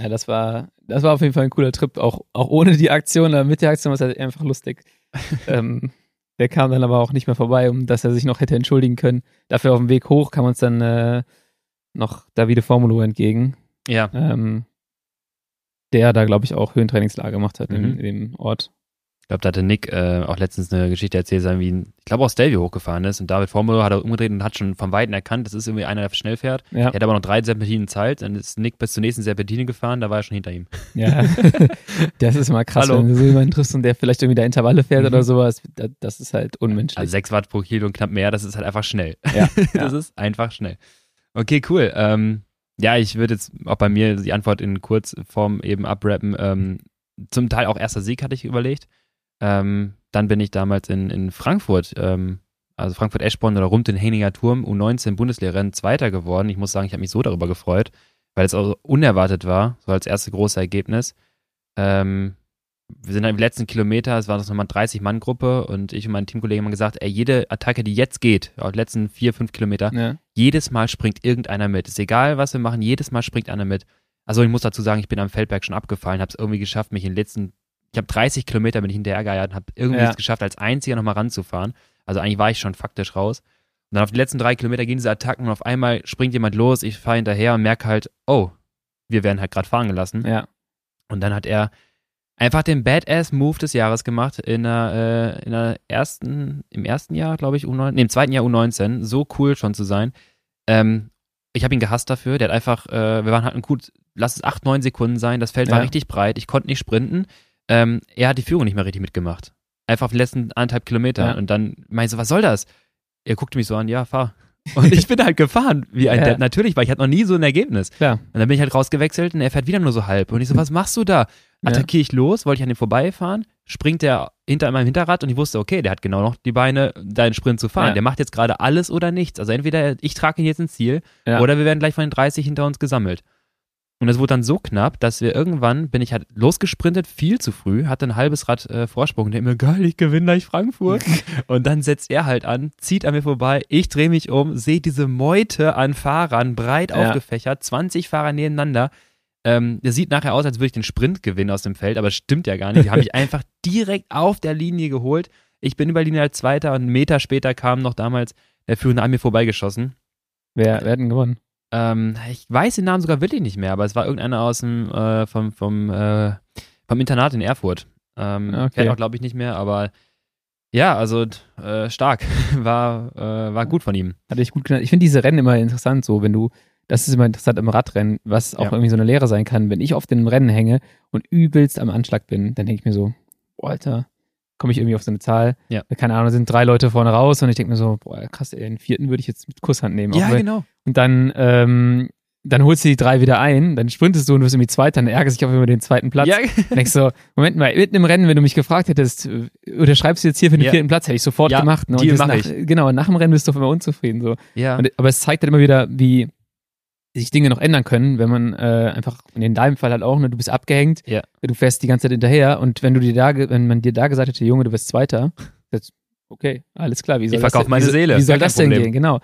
[0.00, 2.90] Ja, das war, das war auf jeden Fall ein cooler Trip, auch, auch ohne die
[2.90, 4.82] Aktion, aber mit der Aktion war es halt einfach lustig.
[5.46, 5.90] ähm,
[6.38, 8.96] der kam dann aber auch nicht mehr vorbei, um dass er sich noch hätte entschuldigen
[8.96, 9.22] können.
[9.48, 11.22] Dafür auf dem Weg hoch kam uns dann äh,
[11.94, 13.56] noch Davide Formulo entgegen,
[13.88, 14.10] Ja.
[14.14, 14.64] ähm,
[15.92, 17.98] der da, glaube ich, auch Höhentrainingslager gemacht hat in, Mhm.
[17.98, 18.70] in dem Ort.
[19.22, 22.04] Ich glaube, da hatte Nick äh, auch letztens eine Geschichte erzählt, sein, wie ein, ich
[22.06, 24.90] glaube auch Stelvio hochgefahren ist und David Formulo hat er umgedreht und hat schon vom
[24.90, 26.62] Weiten erkannt, das ist irgendwie einer, der schnell fährt.
[26.70, 29.66] Ja, Er hat aber noch drei Serpentinen Zeit, dann ist Nick bis zur nächsten Serpentine
[29.66, 30.66] gefahren, da war er schon hinter ihm.
[30.94, 31.24] ja.
[32.20, 33.00] das ist immer krass, Hallo.
[33.00, 35.08] wenn du so jemanden triffst und der vielleicht irgendwie da Intervalle fährt Mhm.
[35.08, 35.60] oder sowas.
[36.00, 36.96] Das, ist halt unmenschlich.
[36.98, 39.16] Also 6 Watt pro Kilo und knapp mehr, das ist halt einfach schnell.
[39.34, 40.78] ja, Das ist einfach schnell.
[41.34, 41.92] Okay, cool.
[41.94, 42.44] Ähm,
[42.80, 46.36] ja, ich würde jetzt auch bei mir die Antwort in Kurzform eben abrappen.
[46.38, 46.78] Ähm,
[47.30, 48.88] zum Teil auch erster Sieg hatte ich überlegt.
[49.40, 52.38] Ähm, dann bin ich damals in, in Frankfurt, ähm,
[52.76, 56.48] also Frankfurt-Eschborn oder rund den Henninger Turm, U19 Bundeslehrrennen Zweiter geworden.
[56.48, 57.90] Ich muss sagen, ich habe mich so darüber gefreut,
[58.34, 61.14] weil es auch unerwartet war, so als erste große Ergebnis.
[61.76, 62.36] Ähm,
[62.88, 66.12] wir sind dann im letzten Kilometer, es war noch mal eine 30-Mann-Gruppe und ich und
[66.12, 69.52] mein Teamkollege haben gesagt, ey, jede Attacke, die jetzt geht, auf die letzten vier, fünf
[69.52, 70.16] Kilometer, ja.
[70.34, 71.86] jedes Mal springt irgendeiner mit.
[71.88, 73.84] Ist egal, was wir machen, jedes Mal springt einer mit.
[74.24, 76.92] Also ich muss dazu sagen, ich bin am Feldberg schon abgefallen, habe es irgendwie geschafft,
[76.92, 77.52] mich in den letzten,
[77.92, 80.10] ich habe 30 Kilometer bin ich hinterhergeiert und habe irgendwie Ja.
[80.10, 81.74] es geschafft, als einziger nochmal ranzufahren.
[82.06, 83.40] Also eigentlich war ich schon faktisch raus.
[83.90, 86.54] Und dann auf die letzten drei Kilometer gehen diese Attacken und auf einmal springt jemand
[86.54, 88.50] los, ich fahre hinterher und merke halt, oh,
[89.08, 90.26] wir werden halt gerade fahren gelassen.
[90.26, 90.48] ja.
[91.10, 91.70] Und dann hat er
[92.38, 97.36] einfach den Badass-Move des Jahres gemacht in der, äh, in der ersten, im ersten Jahr,
[97.36, 100.12] glaube ich, U19, nee, im zweiten Jahr U19, so cool schon zu sein.
[100.66, 101.10] Ähm,
[101.52, 104.36] ich habe ihn gehasst dafür, der hat einfach, äh, wir waren halt ein gut, lass
[104.36, 105.82] es acht, neun Sekunden sein, das Feld war Ja.
[105.82, 107.26] richtig breit, ich konnte nicht sprinten.
[107.68, 109.52] Ähm, er hat die Führung nicht mehr richtig mitgemacht.
[109.86, 111.26] Einfach auf die letzten anderthalb Kilometer.
[111.26, 111.34] Ja.
[111.34, 112.66] Und dann meinte ich so, was soll das?
[113.24, 114.34] Er guckte mich so an, ja, fahr.
[114.74, 116.24] Und ich bin halt gefahren, wie ein Ja.
[116.24, 117.90] Depp, natürlich, weil ich hatte noch nie so ein Ergebnis.
[117.90, 118.14] Klar.
[118.32, 120.30] Und dann bin ich halt rausgewechselt und er fährt wieder nur so halb.
[120.32, 121.26] Und ich so, was machst du da?
[121.66, 125.36] Attackiere ich los, wollte ich an dem vorbeifahren, springt der hinter meinem Hinterrad und ich
[125.36, 127.88] wusste, okay, der hat genau noch die Beine, deinen Sprint zu fahren.
[127.88, 127.92] Ja.
[127.94, 129.40] Der macht jetzt gerade alles oder nichts.
[129.40, 131.40] Also entweder ich trage ihn jetzt ins Ziel Ja.
[131.40, 133.22] oder wir werden gleich von den 30 hinter uns gesammelt.
[134.00, 137.50] Und es wurde dann so knapp, dass wir irgendwann, bin ich halt losgesprintet, viel zu
[137.50, 141.02] früh, hatte ein halbes Rad äh, Vorsprung und denke mir, geil, ich gewinne gleich Frankfurt.
[141.48, 144.80] und dann setzt er halt an, zieht an mir vorbei, ich drehe mich um, sehe
[144.80, 147.08] diese Meute an Fahrern, breit Ja.
[147.08, 148.90] aufgefächert, 20 Fahrer nebeneinander.
[149.44, 152.08] Ähm, der sieht nachher aus, als würde ich den Sprint gewinnen aus dem Feld, aber
[152.08, 152.84] das stimmt ja gar nicht.
[152.84, 155.28] Die haben mich einfach direkt auf der Linie geholt.
[155.60, 158.34] Ich bin über die Linie als Zweiter und einen Meter später kam noch damals
[158.66, 159.94] der Führende an mir vorbeigeschossen.
[160.54, 161.38] Wer, wer hat denn gewonnen?
[161.72, 164.90] Ähm, ich weiß den Namen sogar wirklich nicht mehr, aber es war irgendeiner aus dem
[164.90, 166.32] äh, vom, vom, äh,
[166.86, 167.86] vom Internat in Erfurt.
[168.16, 168.70] Ähm, Okay.
[168.74, 169.90] Fährt auch, glaube ich, nicht mehr, aber
[170.72, 171.24] ja, also
[171.62, 172.24] äh, stark.
[172.56, 174.14] War, äh, war gut von ihm.
[174.30, 174.84] Hatte ich gut genannt.
[174.84, 176.50] Ich finde diese Rennen immer interessant, so wenn du,
[176.88, 178.72] das ist immer interessant im Radrennen, was auch Ja.
[178.72, 179.70] irgendwie so eine Lehre sein kann.
[179.70, 182.92] Wenn ich auf dem Rennen hänge und übelst am Anschlag bin, dann denke ich mir
[182.92, 183.12] so,
[183.56, 184.06] boah, Alter,
[184.56, 185.56] komme ich irgendwie auf so eine Zahl.
[185.68, 185.82] Ja.
[185.96, 188.52] Keine Ahnung, da sind drei Leute vorne raus und ich denke mir so, boah, krass,
[188.52, 190.14] ey, den vierten würde ich jetzt mit Kusshand nehmen.
[190.14, 190.64] Auch wenn- genau.
[190.84, 192.08] Und dann, ähm,
[192.44, 195.08] dann holst du die drei wieder ein, dann sprintest du und wirst irgendwie Zweiter, dann
[195.08, 196.28] ärgerst dich auch über den zweiten Platz.
[196.28, 196.36] Ja,
[196.70, 199.50] Dann denkst du so, Moment mal, mitten im Rennen, wenn du mich gefragt hättest, äh,
[199.78, 200.70] oder schreibst du jetzt hier für den Ja.
[200.70, 201.90] vierten Platz, hätte ich sofort Ja, gemacht.
[201.90, 201.96] Ne?
[201.98, 204.22] Und Deal mach nach, Genau, und nach dem Rennen bist du auf einmal unzufrieden.
[204.22, 204.36] So.
[204.54, 204.78] ja.
[204.78, 206.28] Und, aber es zeigt dann immer wieder, wie
[207.18, 210.30] sich Dinge noch ändern können, wenn man äh, einfach, in deinem Fall halt auch, ne,
[210.30, 211.22] du bist abgehängt, Ja.
[211.42, 214.08] du fährst die ganze Zeit hinterher und wenn du dir da, wenn man dir da
[214.08, 215.32] gesagt hätte, Junge, du bist Zweiter,
[215.70, 215.90] das,
[216.28, 218.84] okay, alles klar, wie soll Ich das denn- meine Seele, Wie soll das denn Problem.
[218.84, 218.92] gehen?
[218.92, 219.20] Genau.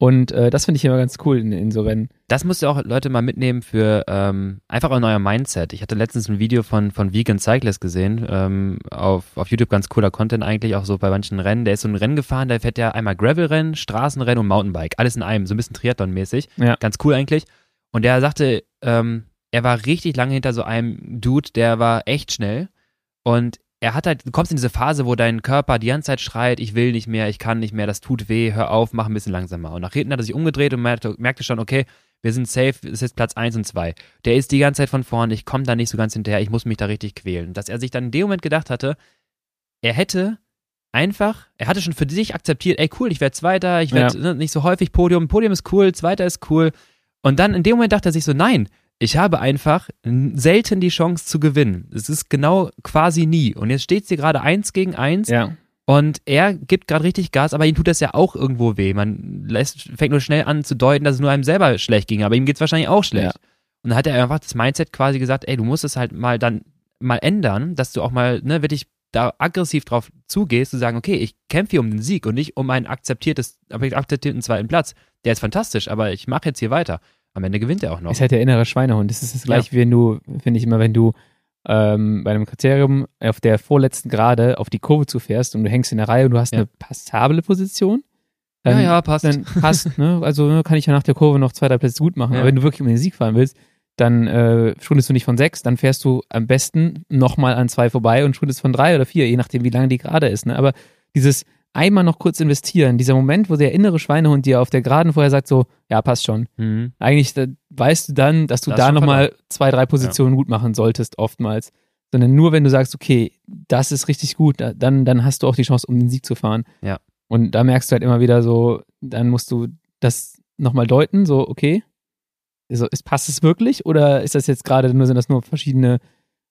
[0.00, 2.08] Und äh, das finde ich immer ganz cool in, in so Rennen.
[2.28, 5.72] Das müsst ihr auch Leute mal mitnehmen für ähm, einfach ein neuer Mindset.
[5.72, 9.88] Ich hatte letztens ein Video von, von Vegan Cyclist gesehen, ähm, auf, auf YouTube ganz
[9.88, 11.64] cooler Content eigentlich, auch so bei manchen Rennen.
[11.64, 14.94] Der ist so ein Rennen gefahren, da fährt der einmal Gravelrennen, Straßenrennen und Mountainbike.
[14.98, 16.48] Alles in einem, so ein bisschen Triathlon-mäßig.
[16.58, 16.76] Ja.
[16.76, 17.44] Ganz cool eigentlich.
[17.90, 22.32] Und der sagte, ähm, er war richtig lange hinter so einem Dude, der war echt
[22.32, 22.68] schnell.
[23.24, 26.20] Und er hat halt, du kommst in diese Phase, wo dein Körper die ganze Zeit
[26.20, 29.06] schreit, ich will nicht mehr, ich kann nicht mehr, das tut weh, hör auf, mach
[29.06, 29.72] ein bisschen langsamer.
[29.72, 31.84] Und nach hinten hat er sich umgedreht und merkte, merkte schon, okay,
[32.20, 33.94] wir sind safe, es ist jetzt Platz 1 und 2.
[34.24, 36.50] Der ist die ganze Zeit von vorne, ich komme da nicht so ganz hinterher, ich
[36.50, 37.54] muss mich da richtig quälen.
[37.54, 38.96] Dass er sich dann in dem Moment gedacht hatte,
[39.80, 40.38] er hätte
[40.90, 44.34] einfach, er hatte schon für sich akzeptiert, ey cool, ich werde Zweiter, ich werde ja.
[44.34, 46.72] nicht so häufig Podium, Podium ist cool, Zweiter ist cool.
[47.22, 48.68] Und dann in dem Moment dachte er sich so, nein,
[48.98, 51.90] ich habe einfach selten die Chance zu gewinnen.
[51.94, 53.54] Es ist genau quasi nie.
[53.54, 55.28] Und jetzt steht sie gerade eins gegen eins.
[55.28, 55.56] Ja.
[55.84, 58.92] Und er gibt gerade richtig Gas, aber ihm tut das ja auch irgendwo weh.
[58.92, 62.22] Man lässt, fängt nur schnell an zu deuten, dass es nur einem selber schlecht ging,
[62.24, 63.36] aber ihm geht es wahrscheinlich auch schlecht.
[63.36, 63.40] Ja.
[63.82, 66.38] Und dann hat er einfach das Mindset quasi gesagt, ey, du musst es halt mal
[66.38, 66.62] dann
[67.00, 71.14] mal ändern, dass du auch mal, ne, wirklich da aggressiv drauf zugehst, zu sagen, okay,
[71.14, 74.94] ich kämpfe hier um den Sieg und nicht um einen akzeptiertes, akzeptierten zweiten Platz.
[75.24, 77.00] Der ist fantastisch, aber ich mache jetzt hier weiter.
[77.38, 78.10] Am Ende gewinnt er auch noch.
[78.10, 79.08] Ist halt der innere Schweinehund.
[79.08, 79.72] Das ist das gleiche, ja.
[79.72, 81.12] wie wenn du, finde ich immer, wenn du
[81.68, 85.92] ähm, bei einem Kriterium auf der vorletzten Gerade auf die Kurve zufährst und du hängst
[85.92, 86.58] in der Reihe und du hast ja.
[86.58, 88.02] eine passable Position.
[88.64, 89.24] Dann, ja, ja, passt.
[89.24, 90.20] Dann passt, ne?
[90.20, 92.32] Also ne, kann ich ja nach der Kurve noch zwei, drei Plätze gut machen.
[92.32, 92.40] Ja.
[92.40, 93.56] Aber wenn du wirklich um den Sieg fahren willst,
[93.94, 97.88] dann äh, schwundest du nicht von sechs, dann fährst du am besten nochmal an zwei
[97.88, 100.46] vorbei und schwundest von drei oder vier, je nachdem, wie lange die gerade ist.
[100.46, 100.56] Ne?
[100.56, 100.72] Aber
[101.14, 102.98] dieses einmal noch kurz investieren.
[102.98, 106.24] Dieser Moment, wo der innere Schweinehund dir auf der Geraden vorher sagt, so, ja, passt
[106.24, 106.48] schon.
[106.56, 106.92] Mhm.
[106.98, 110.36] Eigentlich da, weißt du dann, dass du das da nochmal zwei, drei Positionen ja.
[110.36, 111.72] gut machen solltest, oftmals.
[112.12, 115.56] Sondern nur, wenn du sagst, okay, das ist richtig gut, dann, dann hast du auch
[115.56, 116.64] die Chance, um den Sieg zu fahren.
[116.80, 116.98] Ja.
[117.28, 119.68] Und da merkst du halt immer wieder so, dann musst du
[120.00, 121.82] das nochmal deuten, so, okay,
[122.70, 126.00] also, ist, passt es wirklich oder ist das jetzt gerade nur, sind das nur verschiedene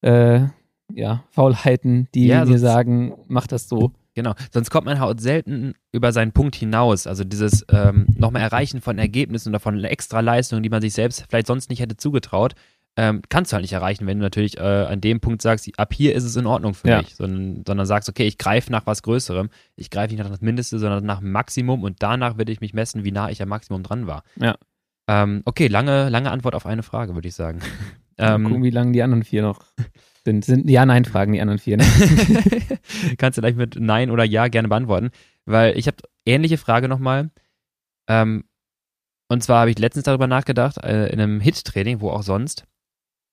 [0.02, 0.42] äh,
[0.94, 3.92] ja, Faulheiten, die ja, mir sagen, mach das so?
[4.18, 7.06] Genau, sonst kommt man halt selten über seinen Punkt hinaus.
[7.06, 11.26] Also dieses ähm, nochmal Erreichen von Ergebnissen oder von extra Leistungen, die man sich selbst
[11.30, 12.56] vielleicht sonst nicht hätte zugetraut,
[12.96, 15.94] ähm, kannst du halt nicht erreichen, wenn du natürlich äh, an dem Punkt sagst, ab
[15.94, 16.98] hier ist es in Ordnung für ja.
[16.98, 19.52] mich, sondern, sondern sagst, okay, ich greife nach was Größerem.
[19.76, 23.04] Ich greife nicht nach das Mindeste, sondern nach Maximum und danach werde ich mich messen,
[23.04, 24.24] wie nah ich am Maximum dran war.
[24.38, 24.56] Ja.
[25.08, 27.60] Ähm, okay, lange, lange Antwort auf eine Frage, würde ich sagen.
[28.20, 29.64] Ähm, gucken, wie lange die anderen vier noch
[30.28, 30.44] sind.
[30.44, 31.78] Sind Ja-Nein-Fragen, die anderen vier.
[31.78, 31.86] Ne?
[33.18, 35.12] Kannst du gleich mit Nein oder Ja gerne beantworten,
[35.46, 37.32] weil ich habe ähnliche Frage nochmal.
[38.08, 38.44] Ähm,
[39.30, 42.66] und zwar habe ich letztens darüber nachgedacht, äh, in einem Hit-Training, wo auch sonst.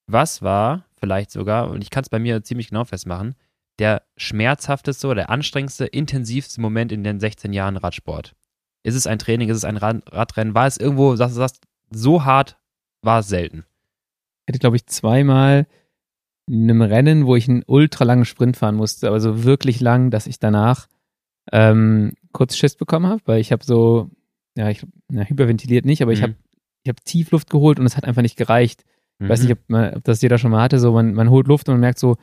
[0.07, 3.35] Was war vielleicht sogar, und ich kann es bei mir ziemlich genau festmachen,
[3.79, 8.35] der schmerzhafteste oder der anstrengendste, intensivste Moment in den 16 Jahren Radsport?
[8.85, 10.55] Ist es ein Training, ist es ein Rad Radrennen?
[10.55, 12.59] War es irgendwo, sagst du, sagst, so hart
[13.03, 13.65] war es selten?
[14.41, 15.67] Ich hätte, glaube ich, zweimal
[16.49, 20.27] einem Rennen, wo ich einen ultra langen Sprint fahren musste, aber so wirklich lang, dass
[20.27, 20.89] ich danach
[21.53, 24.11] ähm, kurz Schiss bekommen habe, weil ich habe so,
[24.57, 26.17] ja, ich na, hyperventiliert nicht, aber mhm.
[26.17, 26.35] ich habe
[26.83, 28.85] ich hab Tiefluft geholt und es hat einfach nicht gereicht.
[29.21, 31.47] Ich weiß nicht, ob, man, ob, das jeder schon mal hatte, so man, man holt
[31.47, 32.17] Luft und man merkt so,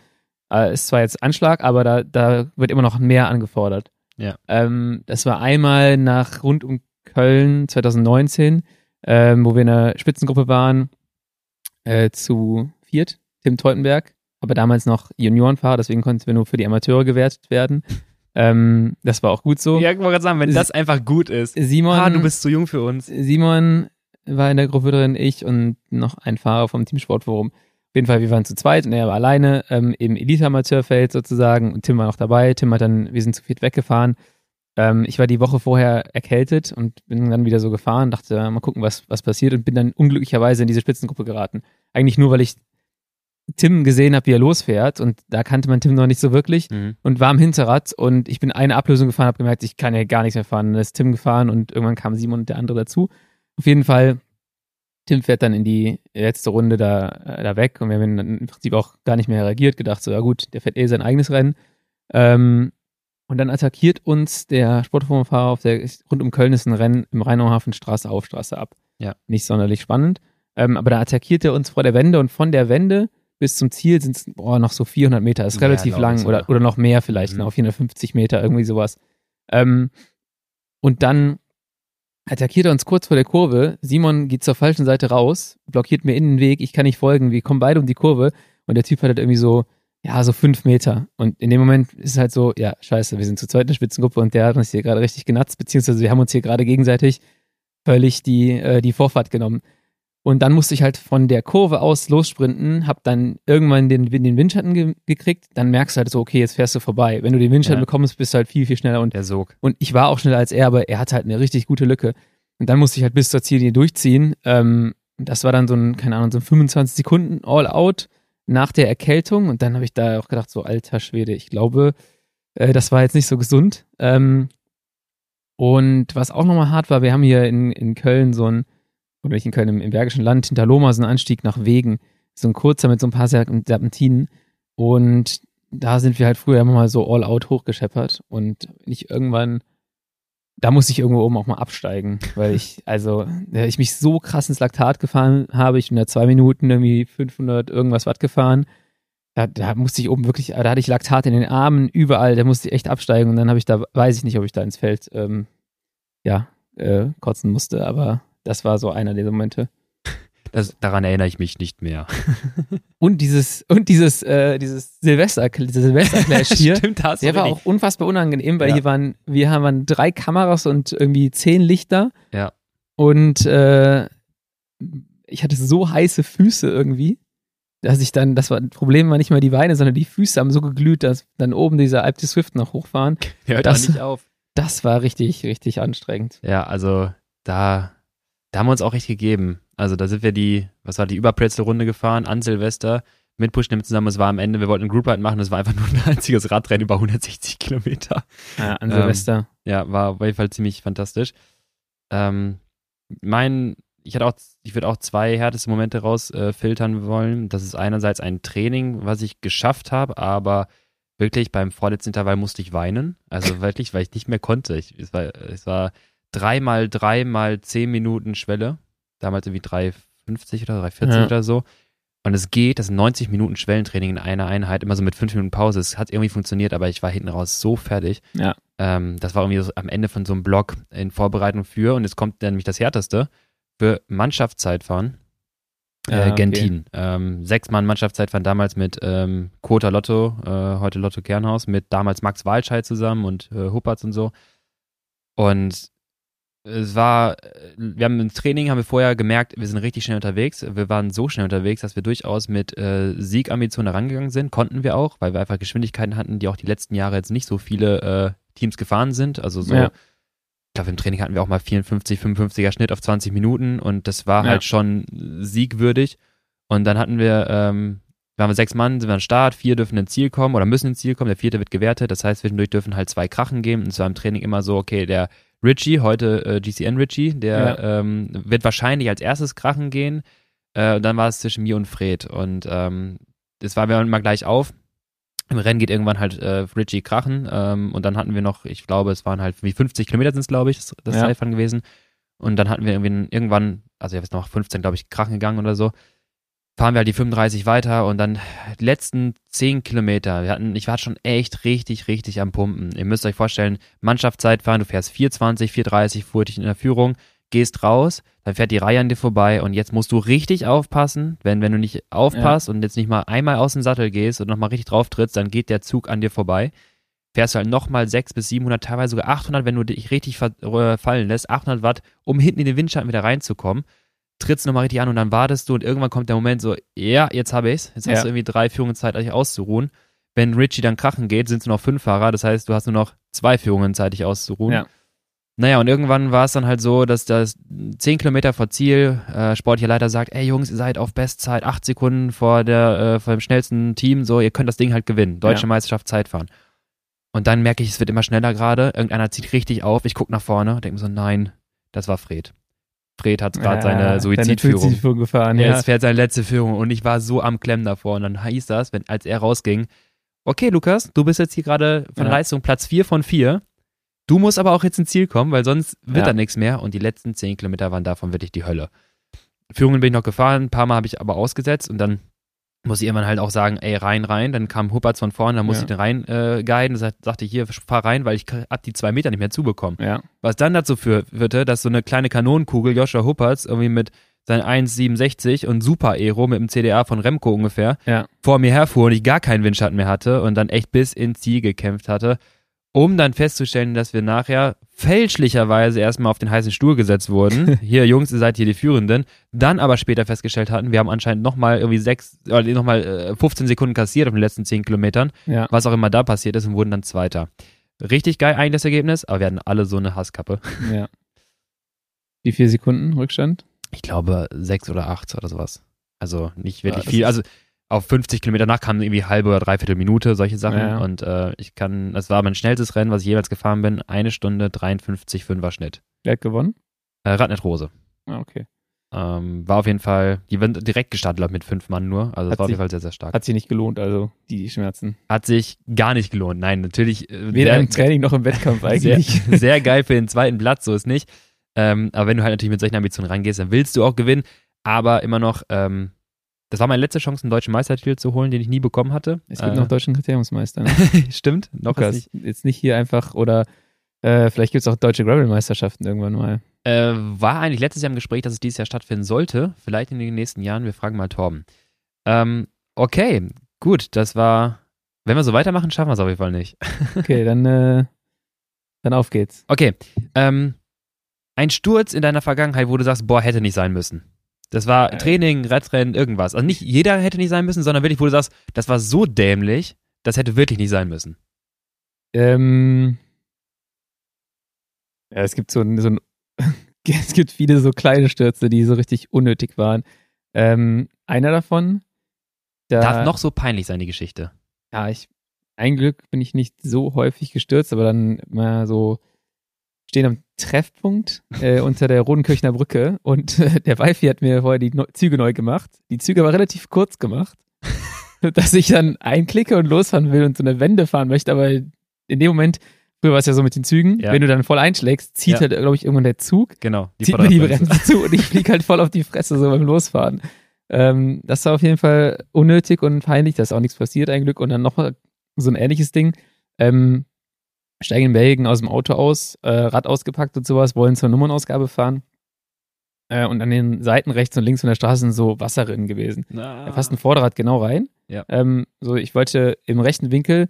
[0.51, 3.91] äh, ist zwar jetzt Anschlag, aber da, da wird immer noch mehr angefordert.
[4.17, 4.35] Ja.
[4.47, 8.63] Ähm, das war einmal nach rund um Köln 2019,
[9.07, 10.89] ähm, wo wir in einer Spitzengruppe waren,
[11.85, 16.65] äh, zu viert, Tim Teutenberg, aber damals noch Juniorenfahrer, deswegen konnten wir nur für die
[16.65, 17.83] Amateure gewertet werden.
[18.33, 19.79] Ähm, das war auch gut so.
[19.79, 21.55] Ja, ich wollte gerade sagen, wenn das einfach gut ist.
[21.59, 23.07] Simon, ah, du bist zu jung für uns.
[23.07, 23.89] Simon
[24.25, 27.47] war in der Gruppe drin, ich und noch ein Fahrer vom Teamsportforum.
[27.47, 31.73] Auf jeden Fall, wir waren zu zweit und er war alleine ähm, im Elite-Amateurfeld sozusagen
[31.73, 32.53] und Tim war noch dabei.
[32.53, 34.15] Tim hat dann, wir sind zu viert weggefahren.
[34.77, 38.61] Ähm, ich war die Woche vorher erkältet und bin dann wieder so gefahren, dachte, mal
[38.61, 41.63] gucken, was, was passiert und bin dann unglücklicherweise in diese Spitzengruppe geraten.
[41.91, 42.55] Eigentlich nur, weil ich
[43.57, 46.69] Tim gesehen habe, wie er losfährt und da kannte man Tim noch nicht so wirklich
[46.69, 46.95] mhm.
[47.03, 50.03] und war am Hinterrad und ich bin eine Ablösung gefahren, habe gemerkt, ich kann ja
[50.03, 50.73] gar nichts mehr fahren.
[50.73, 53.09] Dann ist Tim gefahren und irgendwann kam Simon und der andere dazu.
[53.57, 54.19] Auf jeden Fall,
[55.05, 58.37] Tim fährt dann in die letzte Runde da, äh, da weg und wir haben dann
[58.37, 61.01] im Prinzip auch gar nicht mehr reagiert, gedacht, so ja gut, der fährt eh sein
[61.01, 61.55] eigenes Rennen.
[62.13, 62.71] Ähm,
[63.27, 65.79] und dann attackiert uns der Sportformfahrer auf der
[66.11, 68.75] rund um Köln ist ein Rennen im Rheinauhafen Straße auf, Straße ab.
[68.99, 69.15] Ja.
[69.27, 70.19] Nicht sonderlich spannend.
[70.57, 73.09] Ähm, aber da attackiert er uns vor der Wende und von der Wende
[73.41, 75.47] bis zum Ziel sind es noch so 400 Meter.
[75.47, 77.39] Ist relativ ja, lang oder, oder noch mehr vielleicht, mhm.
[77.39, 78.99] noch 450 Meter, irgendwie sowas.
[79.51, 79.89] Ähm,
[80.79, 81.39] und dann
[82.29, 83.79] attackiert er uns kurz vor der Kurve.
[83.81, 86.61] Simon geht zur falschen Seite raus, blockiert mir innen den Weg.
[86.61, 87.31] Ich kann nicht folgen.
[87.31, 88.31] Wir kommen beide um die Kurve
[88.67, 89.65] und der Typ hat halt irgendwie so,
[90.03, 91.07] ja, so fünf Meter.
[91.17, 93.67] Und in dem Moment ist es halt so, ja, scheiße, wir sind zu zweit in
[93.69, 96.41] der Spitzengruppe und der hat uns hier gerade richtig genatzt, beziehungsweise wir haben uns hier
[96.41, 97.21] gerade gegenseitig
[97.85, 99.61] völlig die, äh, die Vorfahrt genommen.
[100.23, 104.37] Und dann musste ich halt von der Kurve aus lossprinten, hab dann irgendwann den, den
[104.37, 105.47] Windschatten ge gekriegt.
[105.55, 107.23] Dann merkst du halt so, okay, jetzt fährst du vorbei.
[107.23, 107.85] Wenn du den Windschatten ja.
[107.85, 109.01] bekommst, bist du halt viel, viel schneller.
[109.01, 109.55] Und, der Sog.
[109.61, 112.13] und ich war auch schneller als er, aber er hatte halt eine richtig gute Lücke.
[112.59, 114.35] Und dann musste ich halt bis zur Ziellinie durchziehen.
[114.45, 118.07] Ähm, das war dann so ein, keine Ahnung, so ein 25 Sekunden All-Out
[118.45, 119.49] nach der Erkältung.
[119.49, 121.93] Und dann habe ich da auch gedacht, so alter Schwede, ich glaube,
[122.53, 123.85] äh, das war jetzt nicht so gesund.
[123.97, 124.49] Ähm,
[125.55, 128.65] und was auch nochmal hart war, wir haben hier in, in Köln so ein
[129.23, 131.99] oder in Köln, im, im Bergischen Land, hinter Loma, so ein Anstieg nach Wegen,
[132.33, 134.29] so ein kurzer mit so ein paar Serpentinen.
[134.75, 135.41] Und
[135.71, 139.61] da sind wir halt früher immer mal so all out hochgescheppert und nicht irgendwann,
[140.57, 144.49] da musste ich irgendwo oben auch mal absteigen, weil ich, also, ich mich so krass
[144.49, 145.79] ins Laktat gefahren habe.
[145.79, 148.65] Ich bin da zwei Minuten irgendwie 500 irgendwas Watt gefahren.
[149.33, 152.43] Da, da musste ich oben wirklich, da hatte ich Laktat in den Armen, überall, da
[152.43, 154.61] musste ich echt absteigen und dann habe ich da, weiß ich nicht, ob ich da
[154.61, 155.47] ins Feld, ähm,
[156.23, 159.69] ja, äh, kotzen musste, aber das war so einer der Momente.
[160.53, 162.07] Das, daran erinnere ich mich nicht mehr.
[162.99, 168.05] und dieses, und dieses, äh, dieses Silvester, dieser Silvesterclash hier, Stimmt, der war auch unfassbar
[168.07, 168.73] unangenehm, weil Ja.
[168.75, 172.11] hier waren, wir haben drei Kameras und irgendwie zehn Lichter.
[172.33, 172.51] Ja.
[172.97, 174.09] Und äh,
[175.25, 177.17] ich hatte so heiße Füße irgendwie,
[177.81, 180.37] dass ich dann, das war, das Problem war nicht mal die Beine, sondern die Füße
[180.37, 183.17] haben so geglüht, dass dann oben dieser Alp de Swift noch hochfahren.
[183.47, 184.27] Der hört Das- nicht auf.
[184.53, 186.39] Das war richtig, richtig anstrengend.
[186.43, 187.09] Ja, also
[187.45, 187.93] da,
[188.51, 189.59] da haben wir uns auch echt gegeben.
[189.77, 193.03] Also da sind wir die, was war die Überpretzel-Runde gefahren an Silvester
[193.37, 194.07] mit Pushnim zusammen.
[194.07, 196.01] Es war am Ende, wir wollten einen Group Ride machen, es war einfach nur ein
[196.05, 198.23] einziges Radrennen über 160 Kilometer.
[198.57, 199.47] Ja, an Ähm, Silvester.
[199.65, 201.33] Ja, war auf jeden Fall ziemlich fantastisch.
[202.11, 202.59] Ähm,
[203.21, 204.33] mein, ich hatte auch,
[204.63, 207.49] ich würde auch zwei härteste Momente rausfiltern äh, filtern wollen.
[207.49, 210.67] Das ist einerseits ein Training, was ich geschafft habe, aber
[211.17, 213.15] wirklich beim vorletzten Intervall musste ich weinen.
[213.29, 214.75] Also wirklich, weil ich nicht mehr konnte.
[214.77, 215.91] Ich, es war, es war
[216.31, 218.77] drei mal drei mal zehn Minuten Schwelle.
[219.19, 221.25] Damals irgendwie 3,50 oder 3,40 Ja.
[221.25, 221.63] oder so.
[222.23, 225.33] Und es geht, das sind 90 Minuten Schwellentraining in einer Einheit, immer so mit fünf
[225.33, 225.79] Minuten Pause.
[225.79, 228.21] Es hat irgendwie funktioniert, aber ich war hinten raus so fertig.
[228.33, 228.55] Ja.
[228.77, 232.03] Ähm, das war irgendwie so am Ende von so einem Block in Vorbereitung für, und
[232.03, 233.27] jetzt kommt nämlich das Härteste,
[233.79, 235.17] für Mannschaftszeitfahren.
[236.09, 236.35] Ah, Äh, okay.
[236.35, 236.85] Gentin.
[236.93, 242.21] Ähm, sechs Mann Mannschaftszeitfahren damals mit ähm, Kota Lotto, äh, heute Lotto Kernhaus, mit damals
[242.21, 244.31] Max Walscheid zusammen und äh, Huppertz und so.
[245.35, 245.89] Und
[246.63, 250.15] es war, äh, wir haben im Training, haben wir vorher gemerkt, wir sind richtig schnell
[250.17, 250.65] unterwegs.
[250.75, 254.51] Wir waren so schnell unterwegs, dass wir durchaus mit äh, Siegambitionen herangegangen sind.
[254.51, 257.47] Konnten wir auch, weil wir einfach Geschwindigkeiten hatten, die auch die letzten Jahre jetzt nicht
[257.47, 259.43] so viele äh, Teams gefahren sind.
[259.43, 259.85] Also so, Ja.
[259.87, 264.07] ich glaube, im Training hatten wir auch mal 54, 55er Schnitt auf 20 Minuten und
[264.07, 264.51] das war Ja.
[264.51, 265.05] halt schon
[265.41, 266.17] siegwürdig.
[266.67, 268.01] Und dann hatten wir, ähm,
[268.37, 270.87] waren wir sechs Mann, sind wir am Start, vier dürfen ins Ziel kommen oder müssen
[270.87, 272.11] ins Ziel kommen, der vierte wird gewertet.
[272.11, 273.81] Das heißt, zwischendurch dürfen halt zwei Krachen geben.
[273.83, 275.27] Und es war im Training immer so, okay, der
[275.63, 280.23] Richie, heute äh, GCN Richie, der ähm, wird wahrscheinlich als erstes krachen gehen.
[280.73, 282.25] Äh, und dann war es zwischen mir und Fred.
[282.25, 283.17] Und ähm,
[283.59, 284.73] das war wir immer gleich auf.
[285.49, 287.47] Im Rennen geht irgendwann halt äh, Richie krachen.
[287.51, 290.39] Ähm, und dann hatten wir noch, ich glaube, es waren halt wie 50 Kilometer sind
[290.39, 291.21] es, glaube ich, das, das Ja.
[291.21, 291.81] Zeitfahren gewesen.
[292.37, 295.59] Und dann hatten wir irgendwie irgendwann, also ich weiß noch 15, glaube ich, krachen gegangen
[295.59, 295.91] oder so.
[296.81, 298.39] Fahren wir halt die 35 weiter und dann
[298.79, 300.41] die letzten 10 Kilometer.
[300.41, 302.89] Wir hatten, ich war schon echt richtig, richtig am Pumpen.
[302.95, 307.17] Ihr müsst euch vorstellen, Mannschaftszeitfahren, du fährst 420, 430, fuhr dich in der Führung,
[307.51, 311.37] gehst raus, dann fährt die Reihe an dir vorbei und jetzt musst du richtig aufpassen,
[311.43, 314.47] wenn, wenn du nicht aufpasst und jetzt nicht mal einmal aus dem Sattel gehst und
[314.47, 316.71] nochmal richtig drauf trittst, dann geht der Zug an dir vorbei.
[317.35, 320.97] Fährst du halt nochmal 600 bis 700, teilweise sogar 800, wenn du dich richtig äh,
[320.97, 323.83] fallen lässt, 800 Watt, um hinten in den Windschatten wieder reinzukommen.
[324.41, 327.29] Trittst nochmal richtig an und dann wartest du und irgendwann kommt der Moment so, ja,
[327.31, 327.91] jetzt habe ich's.
[327.95, 328.13] Jetzt Ja.
[328.13, 329.91] hast du irgendwie drei Führungen Zeit, dich auszuruhen.
[330.35, 332.85] Wenn Richie dann krachen geht, sind es nur noch fünf Fahrer, das heißt, du hast
[332.87, 334.73] nur noch zwei Führungen Zeit, dich auszuruhen.
[334.73, 334.85] Ja.
[335.57, 337.55] Naja, und irgendwann war es dann halt so, dass das
[337.99, 341.85] zehn Kilometer vor Ziel äh, sportlicher Leiter sagt, ey Jungs, ihr seid auf Bestzeit, acht
[341.85, 345.39] Sekunden vor der äh, vor dem schnellsten Team, so ihr könnt das Ding halt gewinnen,
[345.39, 345.67] deutsche Ja.
[345.67, 346.47] Meisterschaft Zeitfahren.
[347.33, 350.31] Und dann merke ich, es wird immer schneller gerade, irgendeiner zieht richtig auf, ich gucke
[350.31, 351.51] nach vorne, denke mir so, nein,
[351.91, 352.53] das war Fred.
[353.21, 354.81] Fred hat gerade Ja, seine Suizidführung.
[354.81, 355.77] Suizidführung gefahren, Er ja.
[355.77, 358.15] ist- fährt seine letzte Führung und ich war so am Klemmen davor.
[358.15, 359.87] Und dann hieß das, wenn, als er rausging,
[360.45, 362.31] okay, Lukas, du bist jetzt hier gerade von Ja.
[362.31, 363.61] Leistung Platz 4 von 4.
[364.27, 366.23] Du musst aber auch jetzt ins Ziel kommen, weil sonst wird Ja.
[366.25, 366.81] da nichts mehr.
[366.81, 368.89] Und die letzten 10 Kilometer waren davon wirklich die Hölle.
[369.73, 372.19] Führungen bin ich noch gefahren, ein paar Mal habe ich aber ausgesetzt und dann
[372.83, 374.51] muss ich irgendwann halt auch sagen, ey, rein, rein.
[374.51, 375.85] Dann kam Huppertz von vorne, dann musste Ja.
[375.85, 376.97] ich den rein äh, guiden.
[376.97, 379.97] Sag, sagte ich, hier, fahr rein, weil ich hab die zwei Meter nicht mehr zubekommen.
[380.01, 380.21] Ja.
[380.41, 384.11] Was dann dazu führte, dass so eine kleine Kanonenkugel, Joshua Huppertz, irgendwie mit
[384.47, 388.25] seinen 1,67 und Super Aero mit dem CDA von Remco ungefähr, Ja.
[388.41, 391.39] vor mir herfuhr und ich gar keinen Windschatten mehr hatte und dann echt bis ins
[391.41, 392.39] Ziel gekämpft hatte,
[392.93, 397.77] um dann festzustellen, dass wir nachher fälschlicherweise erstmal auf den heißen Stuhl gesetzt wurden.
[397.81, 399.25] hier, Jungs, ihr seid hier die Führenden.
[399.51, 403.67] Dann aber später festgestellt hatten, wir haben anscheinend nochmal irgendwie sechs, oder nochmal äh, 15
[403.67, 405.67] Sekunden kassiert auf den letzten 10 Kilometern Ja.
[405.71, 407.49] was auch immer da passiert ist und wurden dann Zweiter.
[408.01, 410.59] Richtig geil eigentlich das Ergebnis, aber wir hatten alle so eine Hasskappe.
[410.91, 411.07] ja.
[412.43, 413.65] Wie viele Sekunden Rückstand?
[413.91, 415.83] Ich glaube sechs oder acht oder sowas.
[416.19, 417.25] Also nicht wirklich Ja, viel.
[417.25, 417.41] Also
[417.91, 420.79] auf 50 Kilometer nach kamen irgendwie halbe oder dreiviertel Minute, solche Sachen.
[420.79, 420.97] Ja.
[420.99, 424.01] Und äh, ich kann, das war mein schnellstes Rennen, was ich jeweils gefahren bin.
[424.03, 426.01] Eine Stunde 53, 5er Schnitt.
[426.23, 426.75] Wer hat gewonnen?
[427.23, 427.89] Äh, Radnet Rose.
[428.27, 428.65] Ah, okay.
[429.13, 432.31] Ähm, war auf jeden Fall, die sind direkt gestartet, mit fünf Mann nur.
[432.37, 433.33] Also das war auf sich- jeden Fall sehr, sehr stark.
[433.33, 435.17] Hat sich nicht gelohnt, also die Schmerzen.
[435.27, 436.61] Hat sich gar nicht gelohnt.
[436.61, 437.29] Nein, natürlich.
[437.29, 439.27] äh, Weder sehr- im Training noch im Wettkampf eigentlich.
[439.43, 441.29] Sehr, sehr geil für den zweiten Platz, so ist nicht.
[441.75, 444.43] Ähm, aber wenn du halt natürlich mit solchen Ambitionen rangehst, dann willst du auch gewinnen.
[444.83, 446.11] Aber immer noch, ähm,
[446.71, 449.41] das war meine letzte Chance, einen deutschen Meistertitel zu holen, den ich nie bekommen hatte.
[449.49, 450.83] Es gibt äh, noch deutschen Kriteriumsmeister.
[450.83, 450.89] Ne?
[451.29, 452.45] Stimmt, noch Lukas, nicht.
[452.45, 453.65] jetzt nicht hier einfach oder
[454.21, 456.61] äh, vielleicht gibt es auch deutsche Gravel-Meisterschaften irgendwann mal.
[456.85, 459.73] Äh, war eigentlich letztes Jahr im Gespräch, dass es dieses Jahr stattfinden sollte.
[459.83, 460.85] Vielleicht in den nächsten Jahren.
[460.85, 461.65] Wir fragen mal Torben.
[462.25, 463.49] Ähm, okay,
[463.81, 464.79] gut, das war.
[465.25, 466.77] Wenn wir so weitermachen, schaffen wir es auf jeden Fall nicht.
[467.17, 468.05] Okay, dann, äh,
[469.03, 469.65] dann auf geht's.
[469.67, 469.93] Okay,
[470.35, 470.75] ähm,
[471.57, 474.23] ein Sturz in deiner Vergangenheit, wo du sagst, boah, hätte nicht sein müssen.
[474.71, 475.17] Das war Äh.
[475.17, 476.55] Training, Radrennen, irgendwas.
[476.55, 479.25] Also nicht jeder hätte nicht sein müssen, sondern wirklich, wo du sagst, das war so
[479.25, 481.37] dämlich, das hätte wirklich nicht sein müssen.
[482.33, 483.17] Ähm,
[485.33, 486.19] ja, es gibt so ein, so ein
[487.07, 490.03] es gibt viele so kleine Stürze, die so richtig unnötig waren.
[490.53, 492.01] Ähm, einer davon,
[492.89, 494.51] da, Darf noch so peinlich sein, die Geschichte.
[494.93, 495.29] ja, ich,
[495.77, 499.19] ein Glück bin ich nicht so häufig gestürzt, aber dann mal so
[500.11, 504.77] stehen am Treffpunkt äh, unter der Rodenkirchner Brücke und äh, der Wifi hat mir vorher
[504.77, 505.89] die Züge neu gemacht.
[506.09, 507.57] Die Züge aber relativ kurz gemacht,
[508.41, 511.85] dass ich dann einklicke und losfahren will und so eine Wende fahren möchte, aber in
[512.27, 512.79] dem Moment,
[513.21, 514.33] früher war es ja so mit den Zügen, Ja.
[514.33, 515.59] wenn du dann voll einschlägst, zieht Ja.
[515.61, 517.09] halt, glaube ich, irgendwann der Zug Genau.
[517.21, 517.59] zieht mir die.
[517.59, 520.41] Bremse zu und ich fliege halt voll auf die Fresse so beim Losfahren.
[520.89, 524.43] Ähm, das war auf jeden Fall unnötig und peinlich, da ist auch nichts passiert, ein
[524.43, 524.59] Glück.
[524.59, 525.15] Und dann noch mal
[525.55, 526.33] so ein ähnliches Ding.
[526.77, 527.23] Ähm,
[528.01, 531.87] steigen in Belgien aus dem Auto aus, äh, Rad ausgepackt und sowas, wollen zur Nummernausgabe
[531.87, 532.23] fahren.
[533.29, 536.45] Äh, und an den Seiten rechts und links von der Straße sind so Wasserrinnen gewesen.
[536.49, 536.85] Na.
[536.85, 538.09] Da passt ein Vorderrad genau rein.
[538.27, 538.43] Ja.
[538.49, 540.67] Ähm, so, ich wollte im rechten Winkel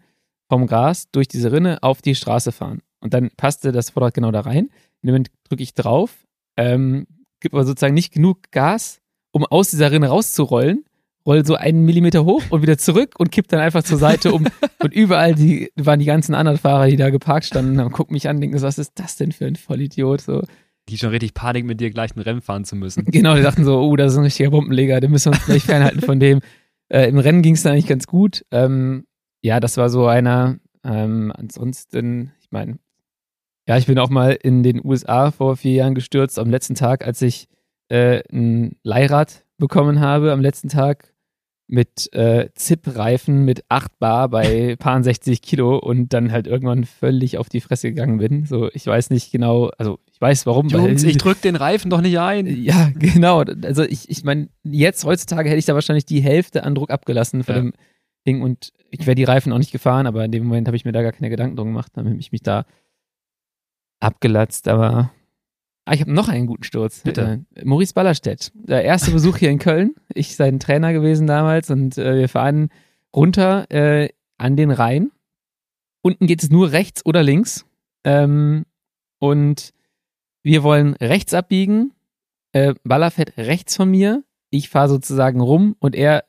[0.48, 2.82] vom Gras durch diese Rinne auf die Straße fahren.
[3.00, 4.66] Und dann passte das Vorderrad genau da rein.
[5.02, 6.26] In dem Moment drücke ich drauf,
[6.56, 7.08] ähm,
[7.40, 9.02] gibt aber sozusagen nicht genug Gas,
[9.32, 10.86] um aus dieser Rinne rauszurollen.
[11.26, 14.46] Roll so einen Millimeter hoch und wieder zurück und kipp dann einfach zur Seite um.
[14.80, 18.28] und überall die, waren die ganzen anderen Fahrer, die da geparkt standen, und gucken mich
[18.28, 20.22] an, denken so, was ist das denn für ein Vollidiot?
[20.22, 20.44] So.
[20.90, 23.06] Die schon richtig Panik, mit dir gleich ein Rennen fahren zu müssen.
[23.12, 25.64] Genau, die dachten so, oh, das ist ein richtiger Bombenleger, den müssen wir uns gleich
[25.64, 26.40] fernhalten von dem.
[26.94, 28.44] Äh, Im Rennen ging es dann eigentlich ganz gut.
[28.52, 29.06] Ähm,
[29.42, 30.58] ja, das war so einer.
[30.84, 32.80] Ähm, ansonsten, ich meine,
[33.66, 37.08] ja, ich bin auch mal in den USA vor vier Jahren gestürzt, am letzten Tag,
[37.08, 37.48] als ich
[37.88, 41.11] äh, ein Leihrad bekommen habe, am letzten Tag
[41.72, 47.38] mit äh, ZIP-Reifen mit 8 Bar bei paar 60 Kilo und dann halt irgendwann völlig
[47.38, 48.46] auf die Fresse gegangen bin.
[48.46, 50.68] So, ich weiß nicht genau, also ich weiß warum.
[50.68, 52.46] Jungs, ich drück den Reifen doch nicht ein.
[52.62, 53.40] ja, genau.
[53.64, 57.44] Also ich, ich meine, jetzt heutzutage hätte ich da wahrscheinlich die Hälfte an Druck abgelassen
[57.44, 57.62] von Ja.
[57.62, 57.74] dem
[58.28, 60.84] Ding und ich wäre die Reifen auch nicht gefahren, aber in dem Moment habe ich
[60.86, 62.66] mir da gar keine Gedanken drum gemacht, dann habe ich mich da
[64.00, 65.12] abgelatzt, aber
[65.92, 67.02] ah, ich habe noch einen guten Sturz.
[67.04, 67.44] Bitte.
[67.56, 68.52] Äh, Maurice Ballerstedt.
[68.56, 69.96] Der erste Besuch hier in Köln.
[70.14, 72.70] Ich sein Trainer gewesen damals und äh, wir fahren
[73.14, 75.12] runter äh, an den Rhein.
[76.02, 77.66] Unten geht es nur rechts oder links.
[78.04, 78.66] Ähm,
[79.20, 79.74] und
[80.44, 81.92] wir wollen rechts abbiegen.
[82.54, 84.24] Äh, Baller fährt rechts von mir.
[84.50, 86.24] Ich fahre sozusagen rum und er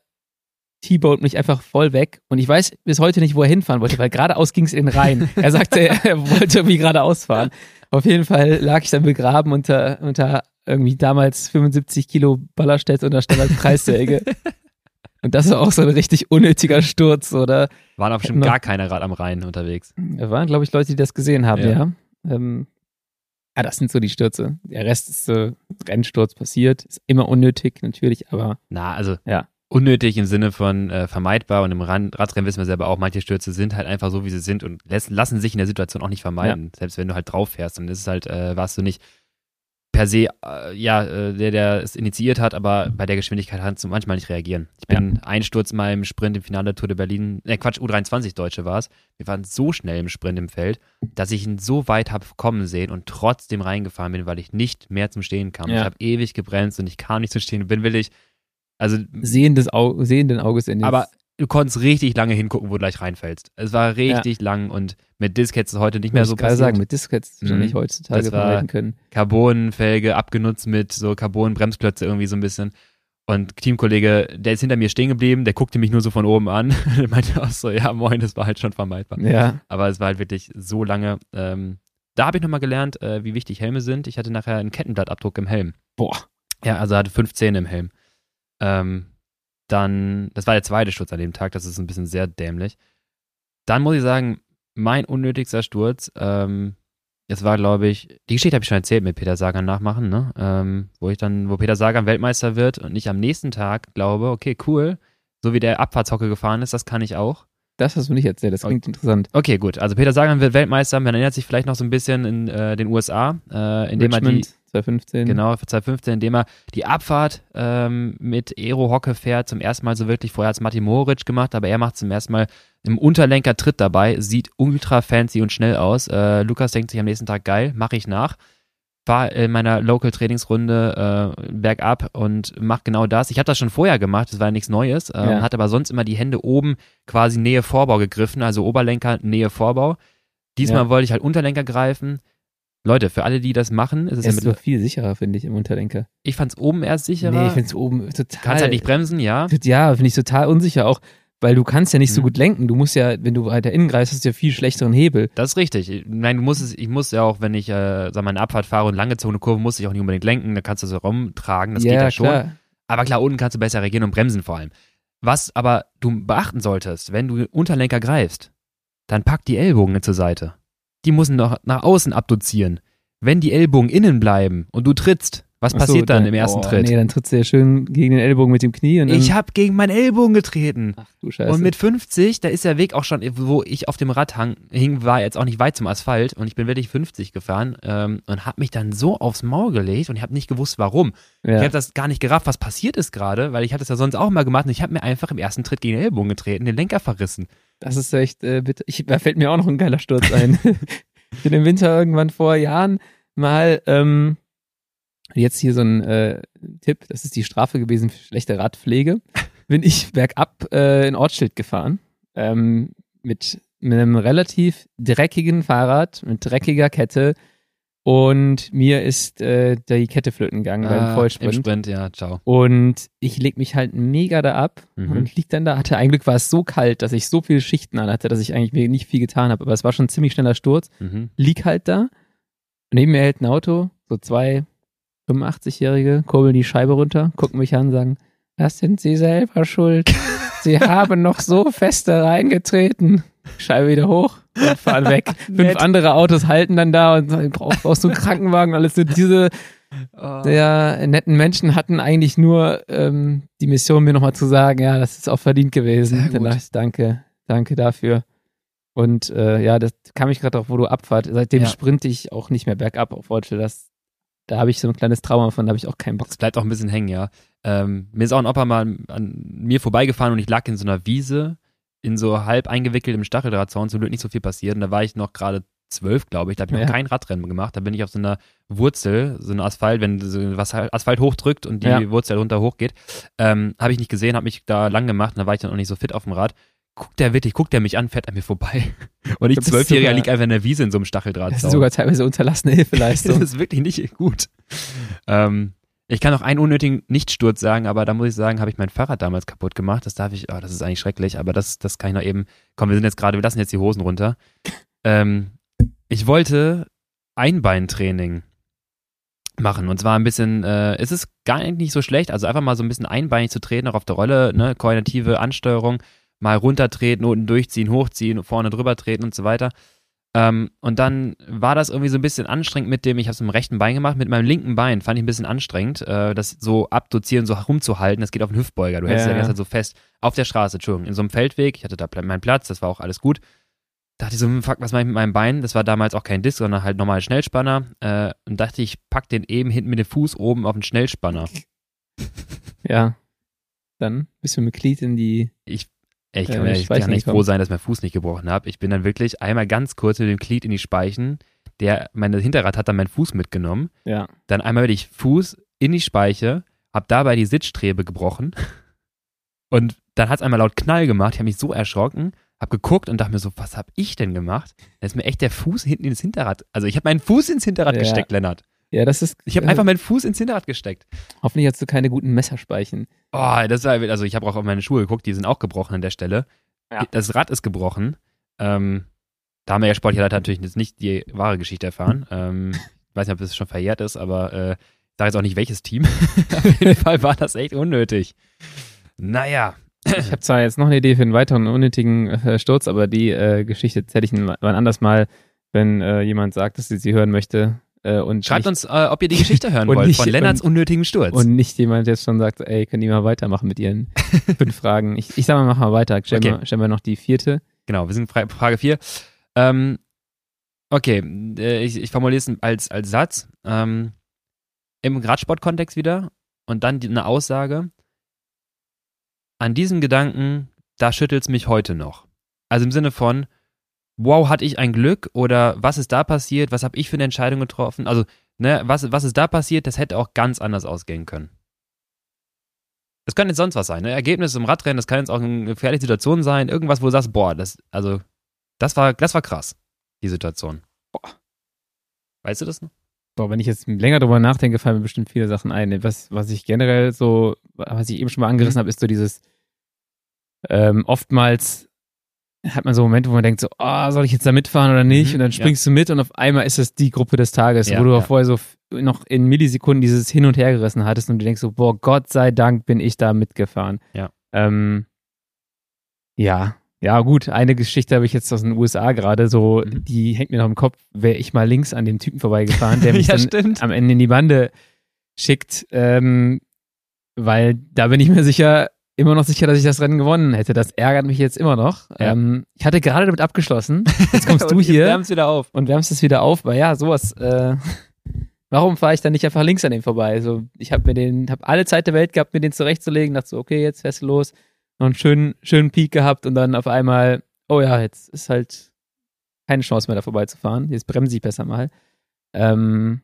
[0.83, 2.21] T-boat mich einfach voll weg.
[2.27, 4.85] Und ich weiß bis heute nicht, wo er hinfahren wollte, weil geradeaus ging es in
[4.85, 5.29] den Rhein.
[5.35, 7.49] Er sagte, er wollte irgendwie geradeaus fahren.
[7.93, 13.11] Auf jeden Fall lag ich dann begraben unter, unter irgendwie damals 75 Kilo Ballerstedt und
[13.13, 14.23] der Standardpreissäge.
[15.21, 17.69] und das war auch so ein richtig unnötiger Sturz, oder?
[17.97, 19.93] Waren auch bestimmt Noch- gar keine Rad am Rhein unterwegs.
[19.95, 21.69] Da waren, glaube ich, Leute, die das gesehen haben, Ja.
[21.69, 21.91] ja.
[22.31, 22.65] Ähm,
[23.55, 24.57] ja, das sind so die Stürze.
[24.63, 25.51] Der Rest ist äh,
[25.87, 26.85] Rennsturz passiert.
[26.85, 29.47] Ist immer unnötig, natürlich, aber Na, also Ja.
[29.73, 33.51] Unnötig im Sinne von äh, vermeidbar und im Radrennen wissen wir selber auch, manche Stürze
[33.51, 36.09] sind halt einfach so, wie sie sind und lässt, lassen sich in der Situation auch
[36.09, 36.71] nicht vermeiden.
[36.77, 39.01] Selbst wenn du halt drauf fährst, dann ist es halt, äh, warst du nicht
[39.91, 43.83] per se, äh, ja, äh, der, der es initiiert hat, aber bei der Geschwindigkeit kannst
[43.83, 44.67] du manchmal nicht reagieren.
[44.79, 47.79] Ich bin ein Sturz mal im Sprint im Finale der Tour de Berlin, ne Quatsch,
[47.79, 48.89] U23 Deutsche war es.
[49.17, 50.79] Wir waren so schnell im Sprint im Feld,
[51.15, 54.91] dass ich ihn so weit habe kommen sehen und trotzdem reingefahren bin, weil ich nicht
[54.91, 55.69] mehr zum Stehen kam.
[55.69, 55.77] Ja.
[55.77, 57.67] Ich habe ewig gebremst und ich kam nicht zum Stehen.
[57.67, 58.11] Bin willig,
[58.77, 61.07] also sehendes Au sehenden Auges in aber
[61.37, 63.51] du konntest richtig lange hingucken, wo du gleich reinfällst.
[63.55, 66.37] Es war richtig lang und mit Disc hättest du heute nicht mehr Muss so ich
[66.39, 66.67] gerade passiert.
[66.67, 67.49] sagen, mit Disc hättest du Mhm.
[67.49, 68.95] wahrscheinlich heutzutage vermeiden können.
[69.11, 72.71] Carbonfelge abgenutzt mit so Carbon-Bremsklötze irgendwie so ein bisschen.
[73.25, 76.49] Und Teamkollege, der ist hinter mir stehen geblieben, der guckte mich nur so von oben
[76.49, 76.73] an.
[76.97, 79.19] der meinte auch so, ja moin, das war halt schon vermeidbar.
[79.21, 81.19] Ja, Aber es war halt wirklich so lange.
[81.33, 81.77] Ähm,
[82.15, 84.07] da habe ich nochmal gelernt, äh, wie wichtig Helme sind.
[84.07, 85.73] Ich hatte nachher einen Kettenblattabdruck im Helm.
[85.95, 86.15] boah.
[86.65, 87.89] Ja, also hatte fünf Zähne im Helm.
[88.63, 89.07] Ähm,
[89.67, 92.77] dann, das war der zweite Sturz an dem Tag, das ist ein bisschen sehr dämlich.
[93.65, 94.39] Dann muss ich sagen,
[94.73, 96.75] mein unnötigster Sturz, ähm,
[97.27, 100.31] es war, glaube ich, die Geschichte habe ich schon erzählt mit Peter Sagan nachmachen, ne?
[100.37, 104.29] Ähm, wo ich dann, wo Peter Sagan Weltmeister wird und ich am nächsten Tag glaube,
[104.29, 104.97] okay, cool,
[105.41, 107.45] so wie der Abfahrtshocke gefahren ist, das kann ich auch.
[107.77, 108.91] Das hast du nicht erzählt, das klingt okay.
[108.91, 109.29] interessant.
[109.33, 109.79] Okay, gut.
[109.79, 112.75] Also Peter Sagan wird Weltmeister, man erinnert sich vielleicht noch so ein bisschen in äh,
[112.75, 115.25] den USA, äh, indem Richmond, er die 2015.
[115.27, 120.31] Genau, 2015, indem er die Abfahrt ähm, mit Aero-Hocke fährt, zum ersten Mal so wirklich.
[120.31, 122.47] Vorher hat es Martin Moric gemacht, aber er macht zum ersten Mal
[122.83, 126.07] im Unterlenker Tritt dabei, sieht ultra fancy und schnell aus.
[126.07, 128.35] Äh, Lukas denkt sich am nächsten Tag, geil, mache ich nach.
[129.05, 133.31] War in meiner Local-Trainingsrunde äh, bergab und mach genau das.
[133.31, 135.41] Ich habe das schon vorher gemacht, das war ja nichts Neues, äh, ja.
[135.41, 139.97] hat aber sonst immer die Hände oben quasi Nähe Vorbau gegriffen, also Oberlenker, Nähe Vorbau.
[140.57, 140.89] Diesmal ja.
[140.89, 142.19] wollte ich halt Unterlenker greifen.
[142.85, 145.55] Leute, für alle, die das machen, ist es, ist ja viel sicherer, finde ich, im
[145.55, 146.07] Unterlenker.
[146.21, 147.31] Ich fand es oben erst sicherer.
[147.31, 148.41] Nee, ich finde es oben total.
[148.41, 149.47] Kannst halt nicht bremsen, ja.
[149.63, 150.85] Ja, finde ich total unsicher.
[150.85, 150.99] Auch
[151.43, 152.23] weil du kannst ja nicht so mhm.
[152.23, 152.67] gut lenken.
[152.67, 155.29] Du musst ja, wenn du weiter innen greifst, hast du ja viel schlechteren Hebel.
[155.35, 156.05] Das ist richtig.
[156.07, 158.65] Nein, du musst es, ich muss ja auch, wenn ich, äh, sag mal, eine Abfahrt
[158.65, 160.55] fahre und lange Zone Kurve, muss ich auch nicht unbedingt lenken.
[160.55, 161.75] Da kannst du so rumtragen.
[161.75, 162.27] Das ja, geht ja schon.
[162.27, 162.55] Klar.
[162.87, 164.71] Aber klar, unten kannst du besser reagieren und bremsen vor allem.
[165.21, 168.51] Was aber du beachten solltest, wenn du Unterlenker greifst,
[169.07, 170.53] dann pack die Ellbogen zur Seite.
[171.05, 172.79] Die müssen noch nach außen abduzieren.
[173.19, 176.59] Wenn die Ellbogen innen bleiben und du trittst, was so, passiert dann, dann, im ersten
[176.59, 176.87] oh, Tritt?
[176.87, 179.01] Nee, dann trittst du ja schön gegen den Ellbogen mit dem Knie.
[179.11, 180.93] ich habe gegen meinen Ellbogen getreten.
[180.97, 181.51] Ach du Scheiße.
[181.51, 184.55] Und mit 50, da ist der Weg auch schon, wo ich auf dem Rad hang,
[184.69, 188.21] hing, war jetzt auch nicht weit zum Asphalt und ich bin wirklich 50 gefahren ähm,
[188.27, 191.13] und habe mich dann so aufs Maul gelegt und ich habe nicht gewusst, warum.
[191.43, 191.55] Ja.
[191.55, 193.95] Ich habe das gar nicht gerafft, was passiert ist gerade, weil ich hatte das ja
[193.95, 196.29] sonst auch mal gemacht und ich habe mir einfach im ersten Tritt gegen den Ellbogen
[196.29, 197.47] getreten, den Lenker verrissen.
[197.79, 198.83] Das ist echt äh, bitte.
[198.87, 200.59] Ich, da fällt mir auch noch ein geiler Sturz ein.
[201.31, 202.99] ich bin im Winter irgendwann vor Jahren
[203.35, 204.37] mal ähm,
[205.35, 206.41] Jetzt hier so ein äh,
[206.81, 209.21] Tipp, das ist die Strafe gewesen für schlechte Radpflege.
[209.67, 211.99] Bin ich bergab äh, in Ortsschild gefahren
[212.35, 212.91] ähm,
[213.23, 217.33] mit, mit einem relativ dreckigen Fahrrad, mit dreckiger Kette
[218.03, 221.55] und mir ist äh, die Kette flöten gegangen ah, beim Vollsprint.
[221.55, 222.41] Im Sprint, ja, ciao.
[222.43, 225.11] Und ich leg mich halt mega da ab mhm.
[225.11, 227.61] und lieg dann da, hatte, ein Glück war es so kalt, dass ich so viele
[227.61, 230.05] Schichten an hatte, dass ich eigentlich mir nicht viel getan habe, aber es war schon
[230.05, 230.89] ein ziemlich schneller Sturz.
[230.99, 231.29] Mhm.
[231.37, 232.09] Lieg halt da,
[232.91, 234.65] neben mir hält ein Auto, so zwei,
[235.29, 238.17] 85-Jährige kurbeln die Scheibe runter, gucken mich an, sagen,
[238.57, 240.13] das sind Sie selber schuld.
[240.61, 243.23] Sie haben noch so feste reingetreten.
[243.57, 245.31] Scheibe wieder hoch und fahren weg.
[245.45, 249.03] Fünf andere Autos halten dann da und sagen, brauchst, brauchst du einen Krankenwagen, alles so
[249.03, 249.49] diese
[250.17, 250.43] oh.
[250.43, 255.17] sehr netten Menschen hatten eigentlich nur ähm, die Mission, mir nochmal zu sagen, ja, das
[255.17, 256.29] ist auch verdient gewesen.
[256.55, 258.23] Ich, danke, danke dafür.
[258.93, 261.27] Und äh, ja, das kam ich gerade auch, wo du abfahrt.
[261.31, 261.67] Seitdem ja.
[261.67, 263.57] sprinte ich auch nicht mehr bergab auf Wollte.
[263.57, 263.89] Das
[264.47, 266.27] da habe ich so ein kleines Trauma von, da habe ich auch keinen Bock.
[266.29, 267.29] Es bleibt auch ein bisschen hängen, ja.
[267.63, 270.85] Ähm, mir ist auch ein Opa mal an mir vorbeigefahren und ich lag in so
[270.85, 271.57] einer Wiese,
[272.01, 274.75] in so halb eingewickelt im Stacheldrahtzaun, zum Glück nicht so viel passiert.
[274.75, 276.57] Und da war ich noch gerade zwölf, glaube ich.
[276.57, 276.85] Da habe ich ja.
[276.85, 277.77] noch kein Radrennen gemacht.
[277.77, 278.37] Da bin ich auf so einer
[278.67, 282.09] Wurzel, so einer Asphalt, wenn so was Asphalt hochdrückt und die ja.
[282.09, 282.93] Wurzel runter hochgeht,
[283.37, 285.71] ähm, habe ich nicht gesehen, habe mich da lang gemacht und da war ich dann
[285.71, 286.53] auch nicht so fit auf dem Rad
[286.95, 288.93] guckt der wirklich, guckt der mich an, fährt an mir vorbei.
[289.39, 291.53] Und ich Zwölfjähriger liege einfach in der Wiese in so einem Stacheldraht.
[291.53, 293.33] Das ist sogar teilweise unterlassene Hilfeleistung.
[293.39, 294.49] das ist wirklich nicht gut.
[295.27, 295.73] Ähm,
[296.07, 298.89] ich kann noch einen unnötigen Nichtsturz sagen, aber da muss ich sagen, habe ich mein
[298.89, 300.05] Fahrrad damals kaputt gemacht.
[300.05, 302.45] Das darf ich, oh, das ist eigentlich schrecklich, aber das, das kann ich noch eben.
[302.75, 304.37] Komm, wir sind jetzt gerade, wir lassen jetzt die Hosen runter.
[305.03, 305.51] Ähm,
[306.09, 306.87] ich wollte
[307.35, 308.43] Einbeintraining
[309.59, 309.87] machen.
[309.87, 312.83] Und zwar ein bisschen, äh, es ist gar nicht so schlecht, also einfach mal so
[312.83, 316.01] ein bisschen einbeinig zu treten, auch auf der Rolle, ne, koordinative Ansteuerung
[316.43, 319.69] mal runtertreten, unten durchziehen, hochziehen, vorne drüber treten und so weiter.
[320.35, 323.39] Ähm, und dann war das irgendwie so ein bisschen anstrengend mit dem, ich habe es
[323.39, 326.33] mit dem rechten Bein gemacht, mit meinem linken Bein fand ich ein bisschen anstrengend, äh,
[326.33, 328.21] das so abduzieren, so rumzuhalten.
[328.21, 329.01] Das geht auf den Hüftbeuger.
[329.01, 331.21] Du hältst ja, ja die ganze Zeit so fest auf der Straße, Entschuldigung, in so
[331.21, 331.77] einem Feldweg.
[331.77, 333.39] Ich hatte da meinen Platz, das war auch alles gut.
[334.17, 335.61] Da dachte ich so, hm, fuck, was mache ich mit meinem Bein?
[335.61, 337.85] Das war damals auch kein Disc, sondern halt normal Schnellspanner.
[337.99, 341.45] Äh, und dachte ich, pack den eben hinten mit dem Fuß oben auf den Schnellspanner.
[342.87, 343.15] Ja.
[343.99, 345.51] Dann bist du mit Glied in die.
[345.65, 345.87] Ich
[346.41, 348.67] ich kann, ja, ich kann nicht froh sein, dass mein Fuß nicht gebrochen habe.
[348.67, 351.37] Ich bin dann wirklich einmal ganz kurz mit dem Glied in die Speichen.
[351.79, 353.89] Der, meine Hinterrad hat dann meinen Fuß mitgenommen.
[354.03, 354.27] Ja.
[354.47, 358.51] Dann einmal wirklich Fuß in die Speiche, hab dabei die Sitzstrebe gebrochen.
[359.69, 361.35] Und dann hat es einmal laut Knall gemacht.
[361.35, 364.33] Ich habe mich so erschrocken, hab geguckt und dachte mir so, was hab ich denn
[364.33, 364.73] gemacht?
[364.99, 366.65] Da ist mir echt der Fuß hinten ins Hinterrad.
[366.71, 368.01] Also ich habe meinen Fuß ins Hinterrad ja.
[368.01, 368.61] gesteckt, Lennart.
[368.93, 369.37] Ja, das ist.
[369.43, 371.07] Ich habe äh, einfach meinen Fuß ins Hinterrad gesteckt.
[371.41, 373.07] Hoffentlich hast du keine guten Messerspeichen.
[373.31, 375.95] Oh, das war, also ich habe auch auf meine Schuhe geguckt, die sind auch gebrochen
[375.95, 376.45] an der Stelle.
[376.91, 377.03] Ja.
[377.09, 378.17] Das Rad ist gebrochen.
[378.59, 379.05] Ähm,
[379.65, 382.27] da haben wir ja Sportleiter natürlich jetzt nicht die wahre Geschichte erfahren.
[382.31, 385.41] Ähm, ich weiß nicht, ob das schon verjährt ist, aber äh, ich sage jetzt auch
[385.41, 386.05] nicht welches Team.
[386.55, 388.35] auf jeden Fall war das echt unnötig.
[389.17, 389.75] Naja.
[390.05, 393.29] Ich habe zwar jetzt noch eine Idee für einen weiteren unnötigen äh, Sturz, aber die
[393.29, 395.27] äh, Geschichte erzähle ich wann anders mal.
[395.71, 397.79] wenn äh, jemand sagt, dass sie sie hören möchte.
[398.05, 400.61] Äh, und Schreibt nicht, uns, äh, ob ihr die Geschichte hören wollt nicht- von Lennarts
[400.61, 401.33] und- unnötigem Sturz.
[401.33, 404.07] und nicht jemand jetzt schon sagt, ey, können die mal weitermachen mit ihren
[404.57, 405.17] fünf Fragen.
[405.17, 406.19] Ich, ich sag mal, mach mal weiter.
[406.23, 406.59] Stellen, Okay.
[406.59, 407.61] wir, stellen wir noch die vierte.
[407.85, 408.97] Genau, wir sind Fra Frage 4.
[409.55, 409.99] Ähm,
[410.89, 411.19] okay,
[411.57, 413.47] äh, ich, ich formuliere es als, als Satz.
[413.65, 414.11] Ähm,
[415.01, 416.31] Im Radsport-Kontext wieder
[416.65, 417.89] und dann die, eine Aussage.
[419.59, 422.27] An diesem Gedanken, da schüttelt es mich heute noch.
[422.69, 423.45] Also im Sinne von,
[424.17, 427.23] wow, hatte ich ein Glück oder was ist da passiert, was habe ich für eine
[427.23, 428.07] Entscheidung getroffen?
[428.07, 428.25] Also,
[428.57, 431.49] ne, was, was ist da passiert, das hätte auch ganz anders ausgehen können.
[433.25, 434.11] Es kann jetzt sonst was sein, ne?
[434.11, 437.31] Ergebnis im Radrennen, das kann jetzt auch eine gefährliche Situation sein, irgendwas, wo du sagst,
[437.31, 438.21] boah, das, also,
[438.79, 439.75] das war, das war krass,
[440.21, 440.83] die Situation.
[441.11, 441.31] Boah.
[442.43, 442.91] Weißt du das noch?
[443.35, 446.03] Boah, wenn ich jetzt länger drüber nachdenke, fallen mir bestimmt viele Sachen ein.
[446.03, 449.41] Was, was ich generell so, was ich eben schon mal angerissen habe, ist so dieses,
[450.69, 451.89] ähm, oftmals
[452.65, 455.03] hat man so Momente, wo man denkt so, ah, soll ich jetzt da mitfahren oder
[455.03, 455.29] nicht?
[455.29, 457.89] Mhm, und dann springst du mit und auf einmal ist es die Gruppe des Tages,
[457.89, 458.17] Ja, wo du ja.
[458.17, 458.57] auch vorher so
[458.91, 462.51] noch in Millisekunden dieses Hin- und Hergerissen hattest und du denkst so, boah, Gott sei
[462.51, 463.99] Dank bin ich da mitgefahren.
[464.13, 464.29] Ja.
[464.53, 465.07] Ähm,
[466.37, 470.05] ja, ja, gut, eine Geschichte habe ich jetzt aus den USA gerade, so, Mhm.
[470.05, 473.13] die hängt mir noch im Kopf, wäre ich mal links an dem Typen vorbeigefahren, der
[473.13, 473.83] mich ja, dann stimmt.
[473.83, 474.71] am Ende in die Bande
[475.37, 476.61] schickt, ähm,
[477.35, 480.73] weil da bin ich mir sicher, immer noch sicher, dass ich das Rennen gewonnen hätte.
[480.73, 482.09] Das ärgert mich jetzt immer noch.
[482.19, 482.31] Ja.
[482.31, 484.03] Ähm, ich hatte gerade damit abgeschlossen.
[484.31, 485.69] Jetzt kommst du hier wärmt's wieder auf.
[485.71, 487.75] und wärmst es wieder auf, weil ja, sowas, äh,
[488.69, 490.31] warum fahre ich dann nicht einfach links an dem vorbei?
[490.31, 493.49] Also ich habe mir den, habe alle Zeit der Welt gehabt, mir den zurechtzulegen, dachte
[493.49, 494.53] so, okay, jetzt fährst du los,
[494.99, 498.91] noch einen schönen, schönen Peak gehabt und dann auf einmal, oh ja, jetzt ist halt
[499.67, 500.89] keine Chance mehr da vorbeizufahren.
[500.89, 501.89] Jetzt bremse ich besser mal.
[502.53, 503.21] Ähm,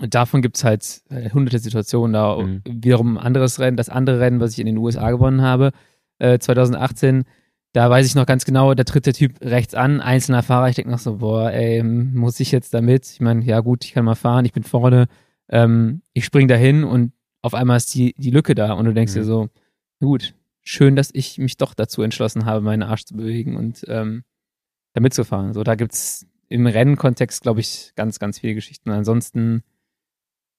[0.00, 2.12] und davon gibt's halt äh, hunderte Situationen.
[2.12, 2.62] Da Mhm.
[2.66, 5.70] wiederum ein anderes Rennen, das andere Rennen, was ich in den USA gewonnen habe,
[6.18, 7.24] äh, 2018,
[7.72, 10.68] da weiß ich noch ganz genau, da tritt der Typ rechts an, einzelner Fahrer.
[10.68, 13.06] Ich denke noch so, boah, ey, muss ich jetzt damit?
[13.10, 15.06] Ich meine, ja gut, ich kann mal fahren, ich bin vorne,
[15.48, 18.94] ähm, ich spring da hin und auf einmal ist die, die Lücke da und du
[18.94, 19.18] denkst Mhm.
[19.18, 19.48] dir so,
[20.00, 24.22] gut, schön, dass ich mich doch dazu entschlossen habe, meinen Arsch zu bewegen und ähm,
[24.94, 25.52] da mitzufahren.
[25.52, 28.90] So, da gibt's im Rennkontext, glaube ich, ganz, ganz viele Geschichten.
[28.90, 29.62] Ansonsten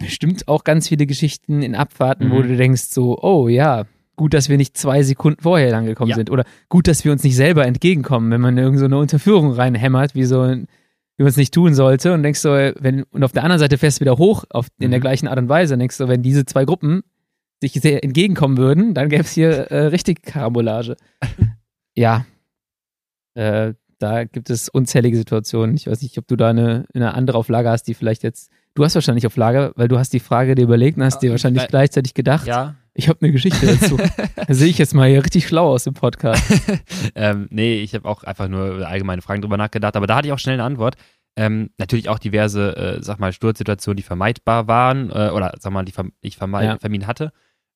[0.05, 2.47] bestimmt auch ganz viele Geschichten in Abfahrten, wo Mhm.
[2.47, 3.85] du denkst so, oh ja,
[4.15, 6.15] gut, dass wir nicht zwei Sekunden vorher lang gekommen Ja.
[6.15, 6.29] sind.
[6.29, 10.15] Oder gut, dass wir uns nicht selber entgegenkommen, wenn man irgend so eine Unterführung reinhämmert,
[10.15, 10.67] wie so ein,
[11.17, 13.77] wie man es nicht tun sollte und denkst so, wenn, und auf der anderen Seite
[13.77, 15.01] fährst du wieder hoch auf, in der Mhm.
[15.01, 17.03] gleichen Art und Weise und denkst so, wenn diese zwei Gruppen
[17.61, 20.95] sich sehr entgegenkommen würden, dann gäbe es hier äh, richtig Karambolage.
[21.95, 22.25] ja.
[23.33, 25.75] Äh, da gibt es unzählige Situationen.
[25.75, 28.51] Ich weiß nicht, ob du da eine, eine andere auf Lager hast, die vielleicht jetzt.
[28.75, 31.29] Du hast wahrscheinlich auf Lager, weil du hast die Frage dir überlegt und hast dir
[31.29, 32.75] Ah, wahrscheinlich gleichzeitig gedacht, Ja.
[32.93, 33.97] ich habe eine Geschichte dazu.
[34.47, 36.43] da sehe ich jetzt mal hier richtig schlau aus im Podcast.
[37.15, 40.33] ähm, nee, ich habe auch einfach nur allgemeine Fragen drüber nachgedacht, aber da hatte ich
[40.33, 40.95] auch schnell eine Antwort.
[41.37, 45.83] Ähm, natürlich auch diverse, äh, sag mal, Sturzsituationen, die vermeidbar waren, äh, oder sag mal,
[45.85, 46.77] die verm ich vermeid Ja.
[46.77, 47.31] vermieden hatte.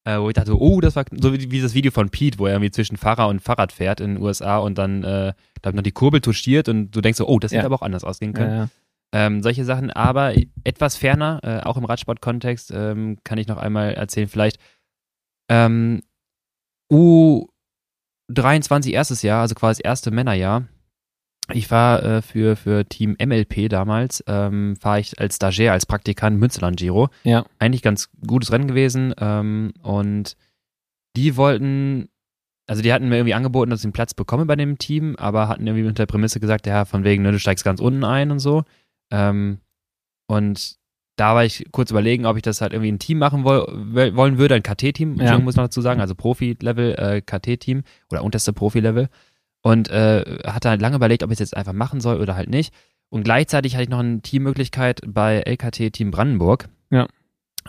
[0.06, 2.54] Äh, wo ich dachte, oh, das war so wie, das Video von Pete, wo er
[2.54, 5.92] irgendwie zwischen Fahrer und Fahrrad fährt in den USA und dann äh, da noch die
[5.92, 7.66] Kurbel touchiert und du denkst so, oh, das hätte Ja.
[7.66, 8.52] aber auch anders ausgehen können.
[8.52, 8.70] Ja.
[9.12, 13.94] Ähm, solche Sachen, aber etwas ferner, äh, auch im Radsport-Kontext, ähm, kann ich noch einmal
[13.94, 14.60] erzählen, vielleicht
[15.50, 16.04] ähm,
[16.92, 20.68] U23 erstes Jahr, also quasi das erste Männerjahr.
[21.52, 26.40] Ich war äh, für, für Team MLP damals, ähm, fahre ich als Stagiaire, als Praktikant
[26.40, 27.10] Münsterland Giro.
[27.24, 27.46] Ja.
[27.58, 30.38] Eigentlich ganz gutes Rennen gewesen ähm, und
[31.16, 32.10] die wollten,
[32.68, 35.48] also die hatten mir irgendwie angeboten, dass ich einen Platz bekomme bei dem Team, aber
[35.48, 38.30] hatten irgendwie unter der Prämisse gesagt, ja, von wegen, ne, du steigst ganz unten ein
[38.30, 38.64] und so.
[39.12, 39.60] Ähm,
[40.28, 40.76] und
[41.16, 44.16] da war ich kurz überlegen, ob ich das halt irgendwie ein Team machen woll, woll-
[44.16, 45.38] wollen würde, ein KT-Team, Ja.
[45.40, 49.10] muss man dazu sagen, also Profi-Level, äh, KT-Team oder unterste Profi-Level.
[49.62, 52.50] Und äh, hatte halt lange überlegt, ob ich es jetzt einfach machen soll oder halt
[52.50, 52.74] nicht.
[53.10, 56.70] Und gleichzeitig hatte ich noch eine Teammöglichkeit bei LKT Team Brandenburg.
[56.92, 57.08] Ja.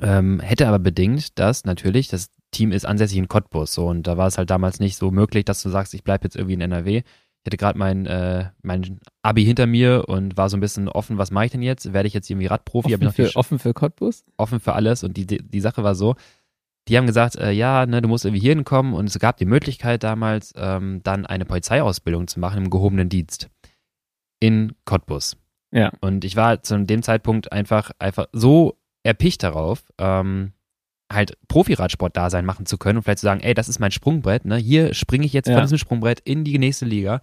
[0.00, 4.16] Ähm, hätte aber bedingt, dass natürlich das Team ist ansässig in Cottbus so und da
[4.16, 6.60] war es halt damals nicht so möglich, dass du sagst, ich bleibe jetzt irgendwie in
[6.60, 7.02] NRW.
[7.50, 11.32] Hatte gerade mein, äh, mein Abi hinter mir und war so ein bisschen offen, was
[11.32, 11.92] mache ich denn jetzt?
[11.92, 12.94] Werde ich jetzt irgendwie Radprofi?
[12.94, 14.24] Offen für, offen für Cottbus?
[14.36, 16.14] offen für alles und die, die, die Sache war so,
[16.86, 19.46] die haben gesagt, äh, ja, ne, du musst irgendwie hier hinkommen und es gab die
[19.46, 23.48] Möglichkeit damals, ähm, dann eine Polizeiausbildung zu machen im gehobenen Dienst
[24.38, 25.36] in Cottbus.
[25.72, 25.92] Ja.
[26.00, 30.52] Und ich war zu dem Zeitpunkt einfach, einfach so erpicht darauf, ähm,
[31.12, 34.56] halt Profiradsport-Dasein machen zu können und vielleicht zu sagen, ey, das ist mein Sprungbrett, ne?
[34.56, 35.54] Hier springe ich jetzt Ja.
[35.54, 37.20] von diesem Sprungbrett in die nächste Liga.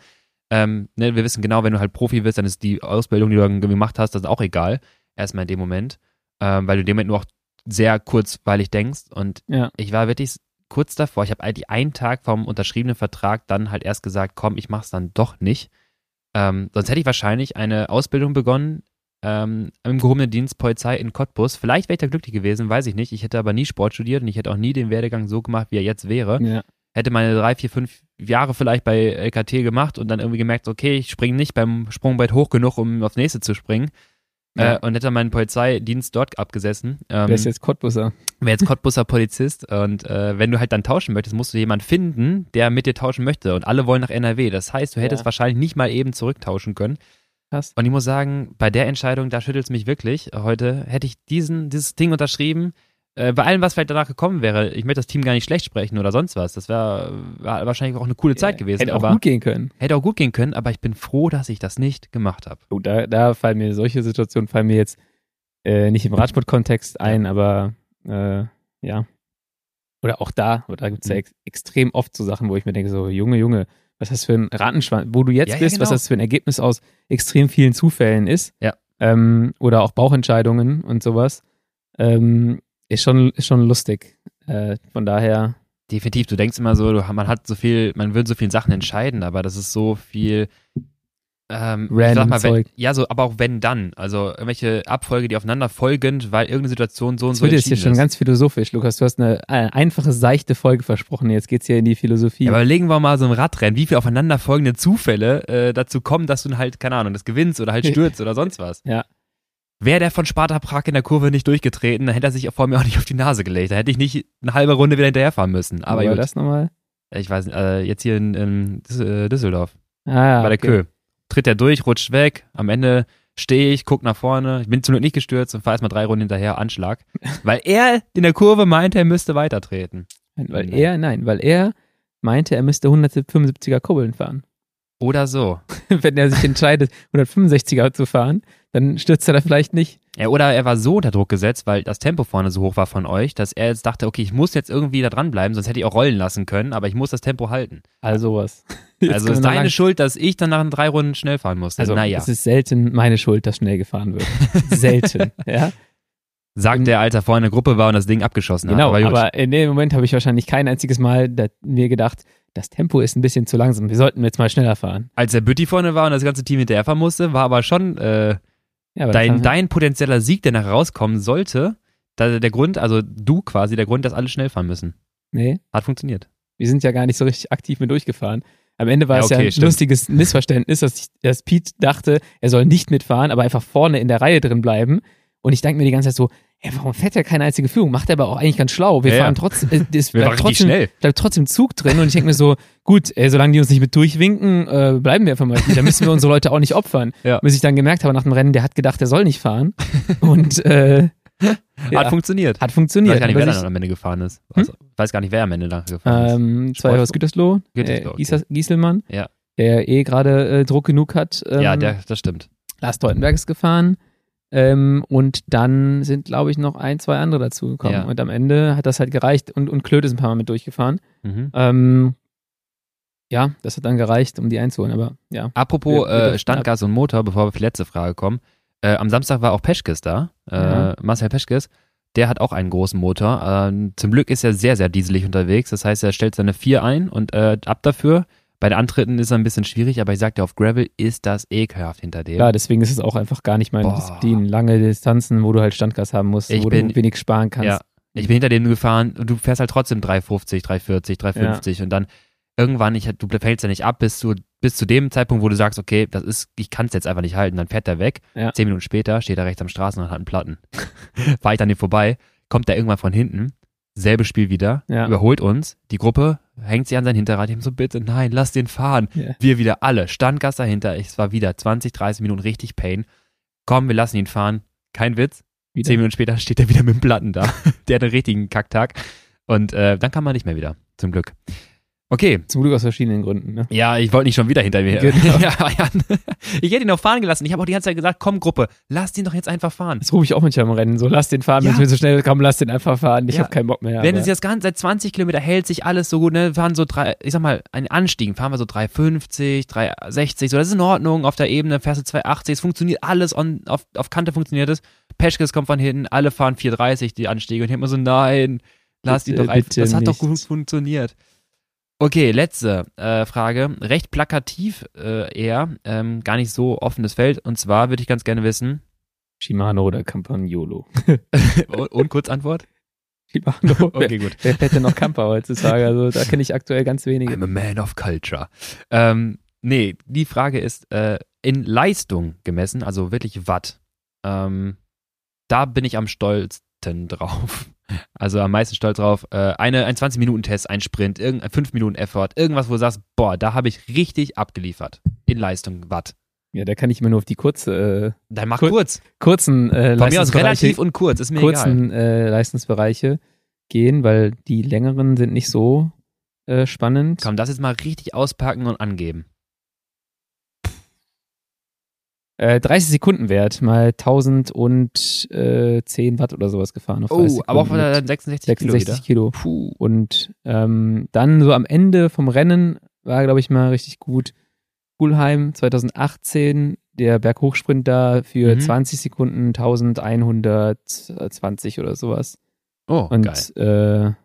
[0.50, 3.36] Ähm, ne, wir wissen genau, wenn du halt Profi bist, dann ist die Ausbildung, die
[3.36, 4.80] du dann gemacht hast, das ist auch egal.
[5.16, 6.00] Erstmal in dem Moment.
[6.42, 7.26] Ähm, weil du in dem Moment nur auch
[7.66, 9.04] sehr kurzweilig denkst.
[9.10, 9.72] Und Ja.
[9.78, 10.36] ich war wirklich
[10.70, 14.58] kurz davor, ich habe eigentlich einen Tag vom unterschriebenen Vertrag dann halt erst gesagt, komm,
[14.58, 15.70] ich mach's dann doch nicht.
[16.36, 18.84] Ähm, sonst hätte ich wahrscheinlich eine Ausbildung begonnen
[19.24, 21.56] ähm, im gehobenen Dienst Polizei in Cottbus.
[21.56, 23.12] Vielleicht wäre ich da glücklich gewesen, weiß ich nicht.
[23.12, 25.68] Ich hätte aber nie Sport studiert und ich hätte auch nie den Werdegang so gemacht,
[25.72, 26.42] wie er jetzt wäre.
[26.42, 26.64] Ja.
[26.94, 30.96] Hätte meine drei, vier, fünf Jahre vielleicht bei LKT gemacht und dann irgendwie gemerkt, okay,
[30.98, 33.90] ich springe nicht beim Sprungbrett hoch genug, um aufs nächste zu springen.
[34.56, 34.76] Ja.
[34.76, 36.98] Äh, und hätte meinen Polizeidienst dort abgesessen.
[37.10, 38.14] Ähm, Wer ist jetzt Cottbusser?
[38.40, 41.86] wäre jetzt Cottbusser Polizist und äh, wenn du halt dann tauschen möchtest, musst du jemanden
[41.86, 44.50] finden, der mit dir tauschen möchte und alle wollen nach NRW.
[44.50, 45.26] Das heißt, du hättest Ja.
[45.26, 46.98] wahrscheinlich nicht mal eben zurücktauschen können.
[47.50, 47.74] Krass.
[47.76, 50.32] Und ich muss sagen, bei der Entscheidung, da schüttelt es mich wirklich.
[50.36, 52.74] Heute hätte ich diesen, dieses Ding unterschrieben.
[53.16, 55.66] Äh, bei allem, was vielleicht danach gekommen wäre, ich möchte das Team gar nicht schlecht
[55.66, 56.54] sprechen oder sonst was.
[56.54, 58.80] Das wäre wär wahrscheinlich auch eine coole Zeit gewesen.
[58.80, 59.72] Hätte auch aber gut gehen können.
[59.78, 62.60] hätte auch gut gehen können, aber ich bin froh, dass ich das nicht gemacht habe.
[62.70, 65.00] Oh, da, da fallen mir solche Situationen fallen mir jetzt
[65.64, 67.74] äh, nicht im Radsport-Kontext ein, aber
[68.06, 68.44] äh,
[68.82, 69.06] ja.
[70.04, 71.20] Oder auch da, oder da gibt es ja Mhm.
[71.20, 73.66] ex extrem oft so Sachen, wo ich mir denke, so, Junge, Junge,
[74.00, 75.96] was das für ein Rattenschwanz, wo du jetzt Ja, ja, bist, was genau.
[75.96, 78.54] das für ein Ergebnis aus extrem vielen Zufällen ist.
[78.62, 78.76] Ja.
[79.00, 81.44] Ähm, oder auch Bauchentscheidungen und sowas.
[81.98, 84.18] Ähm, ist schon, ist schon lustig.
[84.48, 85.56] Äh, von daher,
[85.90, 88.74] Definitiv, du denkst immer so, du, man hat so viel, man will so viele Sachen
[88.74, 90.50] entscheiden, aber das ist so viel
[91.50, 93.92] ähm, Random mal, wenn, ja, so, aber auch wenn dann.
[93.96, 97.68] Also irgendwelche Abfolge, die aufeinander folgend, weil irgendeine Situation so und das so wird jetzt
[97.68, 98.98] hier schon ganz philosophisch, Lukas.
[98.98, 101.30] Du hast eine, äh, einfache, seichte Folge versprochen.
[101.30, 102.46] Jetzt geht's hier in die Philosophie.
[102.46, 106.02] Ja, aber legen wir mal so ein Radrennen, wie viele aufeinander folgende Zufälle äh, dazu
[106.02, 108.82] kommen, dass du halt, keine Ahnung, das gewinnst oder halt stürzt oder sonst was.
[108.84, 109.06] Ja.
[109.80, 112.68] Wäre der von Sparta Prag in der Kurve nicht durchgetreten, dann hätte er sich vor
[112.68, 113.72] mir auch nicht auf die Nase gelegt.
[113.72, 115.84] Da hätte ich nicht eine halbe Runde wieder hinterherfahren müssen.
[115.84, 116.72] Aber war das nochmal?
[117.16, 119.78] ich weiß nicht, äh, jetzt hier in, in äh, Düsseldorf.
[120.06, 120.84] Ah, ja, bei der okay.
[120.84, 120.97] Kö.
[121.30, 123.06] Tritt er durch, rutscht weg, am Ende
[123.36, 126.06] stehe ich, guck nach vorne, ich bin zum Glück nicht gestürzt und fahre erstmal drei
[126.06, 127.00] Runden hinterher, Anschlag.
[127.44, 130.08] Weil er in der Kurve meinte, er müsste weitertreten.
[130.36, 130.74] Nein, Weil Nein.
[130.74, 131.74] er, nein, weil er
[132.22, 134.44] meinte, er müsste 175er Kurbeln fahren.
[135.00, 135.60] Oder so.
[135.90, 140.00] Wenn er sich entscheidet, 165er zu fahren, dann stürzt er da vielleicht nicht.
[140.16, 142.88] Ja, oder er war so unter Druck gesetzt, weil das Tempo vorne so hoch war
[142.88, 145.80] von euch, dass er jetzt dachte, okay, ich muss jetzt irgendwie da dranbleiben, sonst hätte
[145.80, 147.82] ich auch rollen lassen können, aber ich muss das Tempo halten.
[148.02, 148.64] Also sowas.
[149.02, 151.82] Jetzt also ist deine lang- Schuld, dass ich dann nach drei Runden schnell fahren musste.
[151.82, 154.26] Also naja, es ist selten meine Schuld, dass schnell gefahren wird.
[154.72, 155.72] selten, ja.
[156.56, 159.04] sagt der, als er vorne in der Gruppe war und das Ding abgeschossen Genau, hat.
[159.04, 159.12] gut.
[159.12, 161.30] aber in dem Moment habe ich wahrscheinlich kein einziges Mal
[161.62, 162.24] mir gedacht,
[162.54, 163.88] das Tempo ist ein bisschen zu langsam.
[163.90, 165.12] Wir sollten jetzt mal schneller fahren.
[165.14, 168.38] als der Bütti vorne war und das ganze Team hinterherfahren musste, war aber schon äh,
[168.96, 171.78] Ja, aber dein, dein potenzieller Sieg, der nachher rauskommen sollte,
[172.18, 174.96] der Grund, also du quasi, der Grund, dass alle schnell fahren müssen.
[175.32, 176.28] Nee, Hat funktioniert.
[176.58, 178.42] wir sind ja gar nicht so richtig aktiv mit durchgefahren.
[178.78, 179.66] Am Ende war Ja, es ja ein stimmt.
[179.66, 184.08] lustiges Missverständnis, dass, ich, dass Pete dachte, er soll nicht mitfahren, aber einfach vorne in
[184.08, 185.02] der Reihe drin bleiben.
[185.42, 187.92] Und ich denke mir die ganze Zeit so, ey, warum fährt er keine einzige Führung?
[187.92, 189.04] Macht er aber auch eigentlich ganz schlau.
[189.04, 190.90] Wir Ja, fahren trotzdem, äh, es bleibt trotzdem, schnell.
[191.00, 192.00] bleibt trotzdem Zug drin.
[192.00, 195.26] Und ich denke mir so, gut, ey, solange die uns nicht mit durchwinken, äh, bleiben
[195.26, 195.60] wir einfach mal.
[195.76, 197.14] Da müssen wir unsere Leute auch nicht opfern.
[197.24, 197.40] Ja.
[197.40, 199.74] Bis ich dann gemerkt habe nach dem Rennen, der hat gedacht, er soll nicht fahren.
[200.20, 201.10] Und äh,
[201.42, 202.60] ja, Hat funktioniert.
[202.62, 203.16] hat Ich funktioniert.
[203.16, 204.42] weiß gar nicht, wer dann am Ende gefahren ist.
[204.54, 206.34] Also, ich weiß gar nicht, wer am Ende nachher gefahren ist.
[206.34, 207.02] ähm, zwei Sportflug?
[207.02, 209.28] aus Gütersloh, Gütersloh, äh, Gieselmann, Ja.
[209.58, 211.44] der eh gerade äh, Druck genug hat.
[211.48, 212.50] Ähm, ja, der, das stimmt.
[212.82, 213.98] Lars Teutenberg ist gefahren.
[214.50, 217.94] Ähm, und dann sind, glaube ich, noch ein, zwei andere dazugekommen.
[217.98, 218.04] Ja.
[218.06, 220.48] Und am Ende hat das halt gereicht und, und Klöte ist ein paar Mal mit
[220.50, 221.02] durchgefahren.
[221.24, 221.52] Mhm.
[221.54, 222.16] Ähm,
[223.30, 225.52] ja, das hat dann gereicht, um die einzuholen, aber ja.
[225.54, 228.40] Apropos äh, Standgas und Motor, bevor wir auf die letzte Frage kommen.
[228.82, 230.96] Äh, am Samstag war auch Peschkes da, äh, Ja.
[231.02, 231.70] Marcel Peschkes.
[232.16, 233.42] Der hat auch einen großen Motor.
[233.70, 235.70] Ähm, zum Glück ist er sehr, sehr dieselig unterwegs.
[235.70, 238.26] Das heißt, er stellt seine 4 ein und äh, ab dafür.
[238.60, 241.46] Bei den Antritten ist er ein bisschen schwierig, aber ich sagte, auf Gravel ist das
[241.52, 242.38] ekelhaft hinter dem.
[242.38, 243.96] Klar, deswegen ist es auch einfach gar nicht meine Boah.
[243.98, 244.46] Disziplin.
[244.46, 247.68] Lange Distanzen, wo du halt Standgas haben musst, Ich wo bin- du wenig sparen kannst.
[247.68, 247.80] Ja,
[248.14, 252.08] ich bin hinter dem gefahren und du fährst halt trotzdem 350, 340, 350 und dann
[252.58, 255.56] irgendwann, ich, du fällst ja nicht ab bis zu, bis zu dem Zeitpunkt, wo du
[255.56, 258.22] sagst, okay, das ist, ich kann es jetzt einfach nicht halten, dann fährt er weg.
[258.36, 258.54] Ja.
[258.54, 260.58] Zehn Minuten später steht er rechts am Straßenrand und hat einen Platten.
[261.42, 262.18] Fahr ich an dem vorbei,
[262.50, 263.54] kommt er irgendwann von hinten,
[263.94, 265.06] selbes Spiel wieder, Ja.
[265.08, 268.68] überholt uns, die Gruppe hängt sich an sein Hinterrad, ihm so, bitte, nein, lass den
[268.68, 269.10] fahren.
[269.14, 269.36] Ja.
[269.40, 273.06] Wir wieder alle, Standgas dahinter, es war wieder 20, 30 Minuten richtig Pain.
[273.66, 274.62] Komm, wir lassen ihn fahren.
[274.94, 275.44] Kein Witz,
[275.74, 275.88] Wieder.
[275.90, 277.44] Zehn Minuten später steht er wieder mit dem Platten da.
[277.88, 278.94] Der hat einen richtigen Kacktag.
[279.46, 280.76] Und äh, dann kann man nicht mehr wieder.
[280.98, 281.34] Zum Glück.
[282.10, 282.40] Okay.
[282.48, 283.54] Zum Glück aus verschiedenen Gründen.
[283.54, 283.68] Ne?
[283.70, 284.98] Ja, ich wollte nicht schon wieder hinter mir.
[285.00, 285.38] Genau.
[285.40, 285.90] ja, ja.
[286.62, 287.46] Ich hätte ihn auch fahren gelassen.
[287.46, 290.00] Ich habe auch die ganze Zeit gesagt, komm Gruppe, lass den doch jetzt einfach fahren.
[290.00, 290.98] Das rufe ich auch manchmal im Rennen.
[291.00, 291.72] So, lass den fahren, Ja.
[291.72, 293.28] wenn wir so schnell kommen, lass den einfach fahren.
[293.28, 293.42] Ich Ja.
[293.44, 294.04] habe keinen Bock mehr.
[294.04, 296.76] Wenn es jetzt ganz seit 20 Kilometer hält sich alles so gut, ne, wir fahren
[296.76, 300.74] so drei, ich sag mal, einen Anstiegen, fahren wir so 350, 360, so, das ist
[300.76, 304.32] in Ordnung, auf der Ebene fährst du 280, es funktioniert alles, on, auf, auf Kante
[304.32, 304.82] funktioniert es,
[305.18, 308.62] Peschkes kommt von hinten, alle fahren 430 die Anstiege und ich mir so, nein,
[309.04, 311.16] lass die doch einfach, das hat doch gut funktioniert.
[312.00, 313.76] Okay, letzte äh, Frage.
[313.82, 317.40] Recht plakativ äh, eher, ähm, gar nicht so offenes Feld.
[317.40, 318.82] Und zwar würde ich ganz gerne wissen.
[319.40, 320.86] Shimano oder Campagnolo?
[321.68, 322.68] und, und Kurzantwort?
[323.26, 323.92] Shimano.
[323.94, 324.38] Okay, gut.
[324.42, 325.86] Wer fährt denn noch Camper heutzutage?
[325.88, 327.34] Also da kenne ich aktuell ganz wenige.
[327.34, 328.48] I'm a man of culture.
[328.92, 333.80] Ähm, nee, die Frage ist, äh, in Leistung gemessen, also wirklich Watt,
[334.24, 334.78] ähm,
[335.48, 337.70] da bin ich am stolzsten drauf.
[338.14, 339.26] Also am meisten stolz drauf.
[339.32, 343.68] Äh, eine, ein 20-Minuten-Test, ein Sprint, irgendein 5-Minuten-Effort, irgendwas, wo du sagst, boah, da habe
[343.70, 345.02] ich richtig abgeliefert.
[345.26, 346.16] In Leistung, Watt.
[346.54, 349.02] Ja, da kann ich immer nur auf die kurze, äh, Dann mach Kur- kurz.
[349.20, 352.00] kurzen äh, Von mir aus Leistungsbereiche- relativ und kurz, ist mir kurzen egal.
[352.02, 353.20] äh, Leistungsbereiche
[353.70, 355.92] gehen, weil die längeren sind nicht so
[356.48, 357.22] äh, spannend.
[357.22, 359.26] Komm, das jetzt mal richtig auspacken und angeben.
[362.40, 363.94] Äh, 30 Sekunden Wert, mal
[365.32, 368.46] 1010 Watt oder sowas gefahren auf 30 Oh, aber auch Sekunden von mit der 66,
[368.46, 369.28] 66 Kilo Kilo.
[369.34, 369.40] wieder.
[369.42, 369.72] Puh.
[369.78, 374.34] Und ähm, dann so am Ende vom Rennen war, glaube ich, mal richtig gut.
[375.00, 378.60] Pulheim 2018, der Berghochsprint da für Mhm.
[378.62, 382.40] 20 Sekunden 1120 oder sowas.
[382.88, 384.16] Oh, Und geil.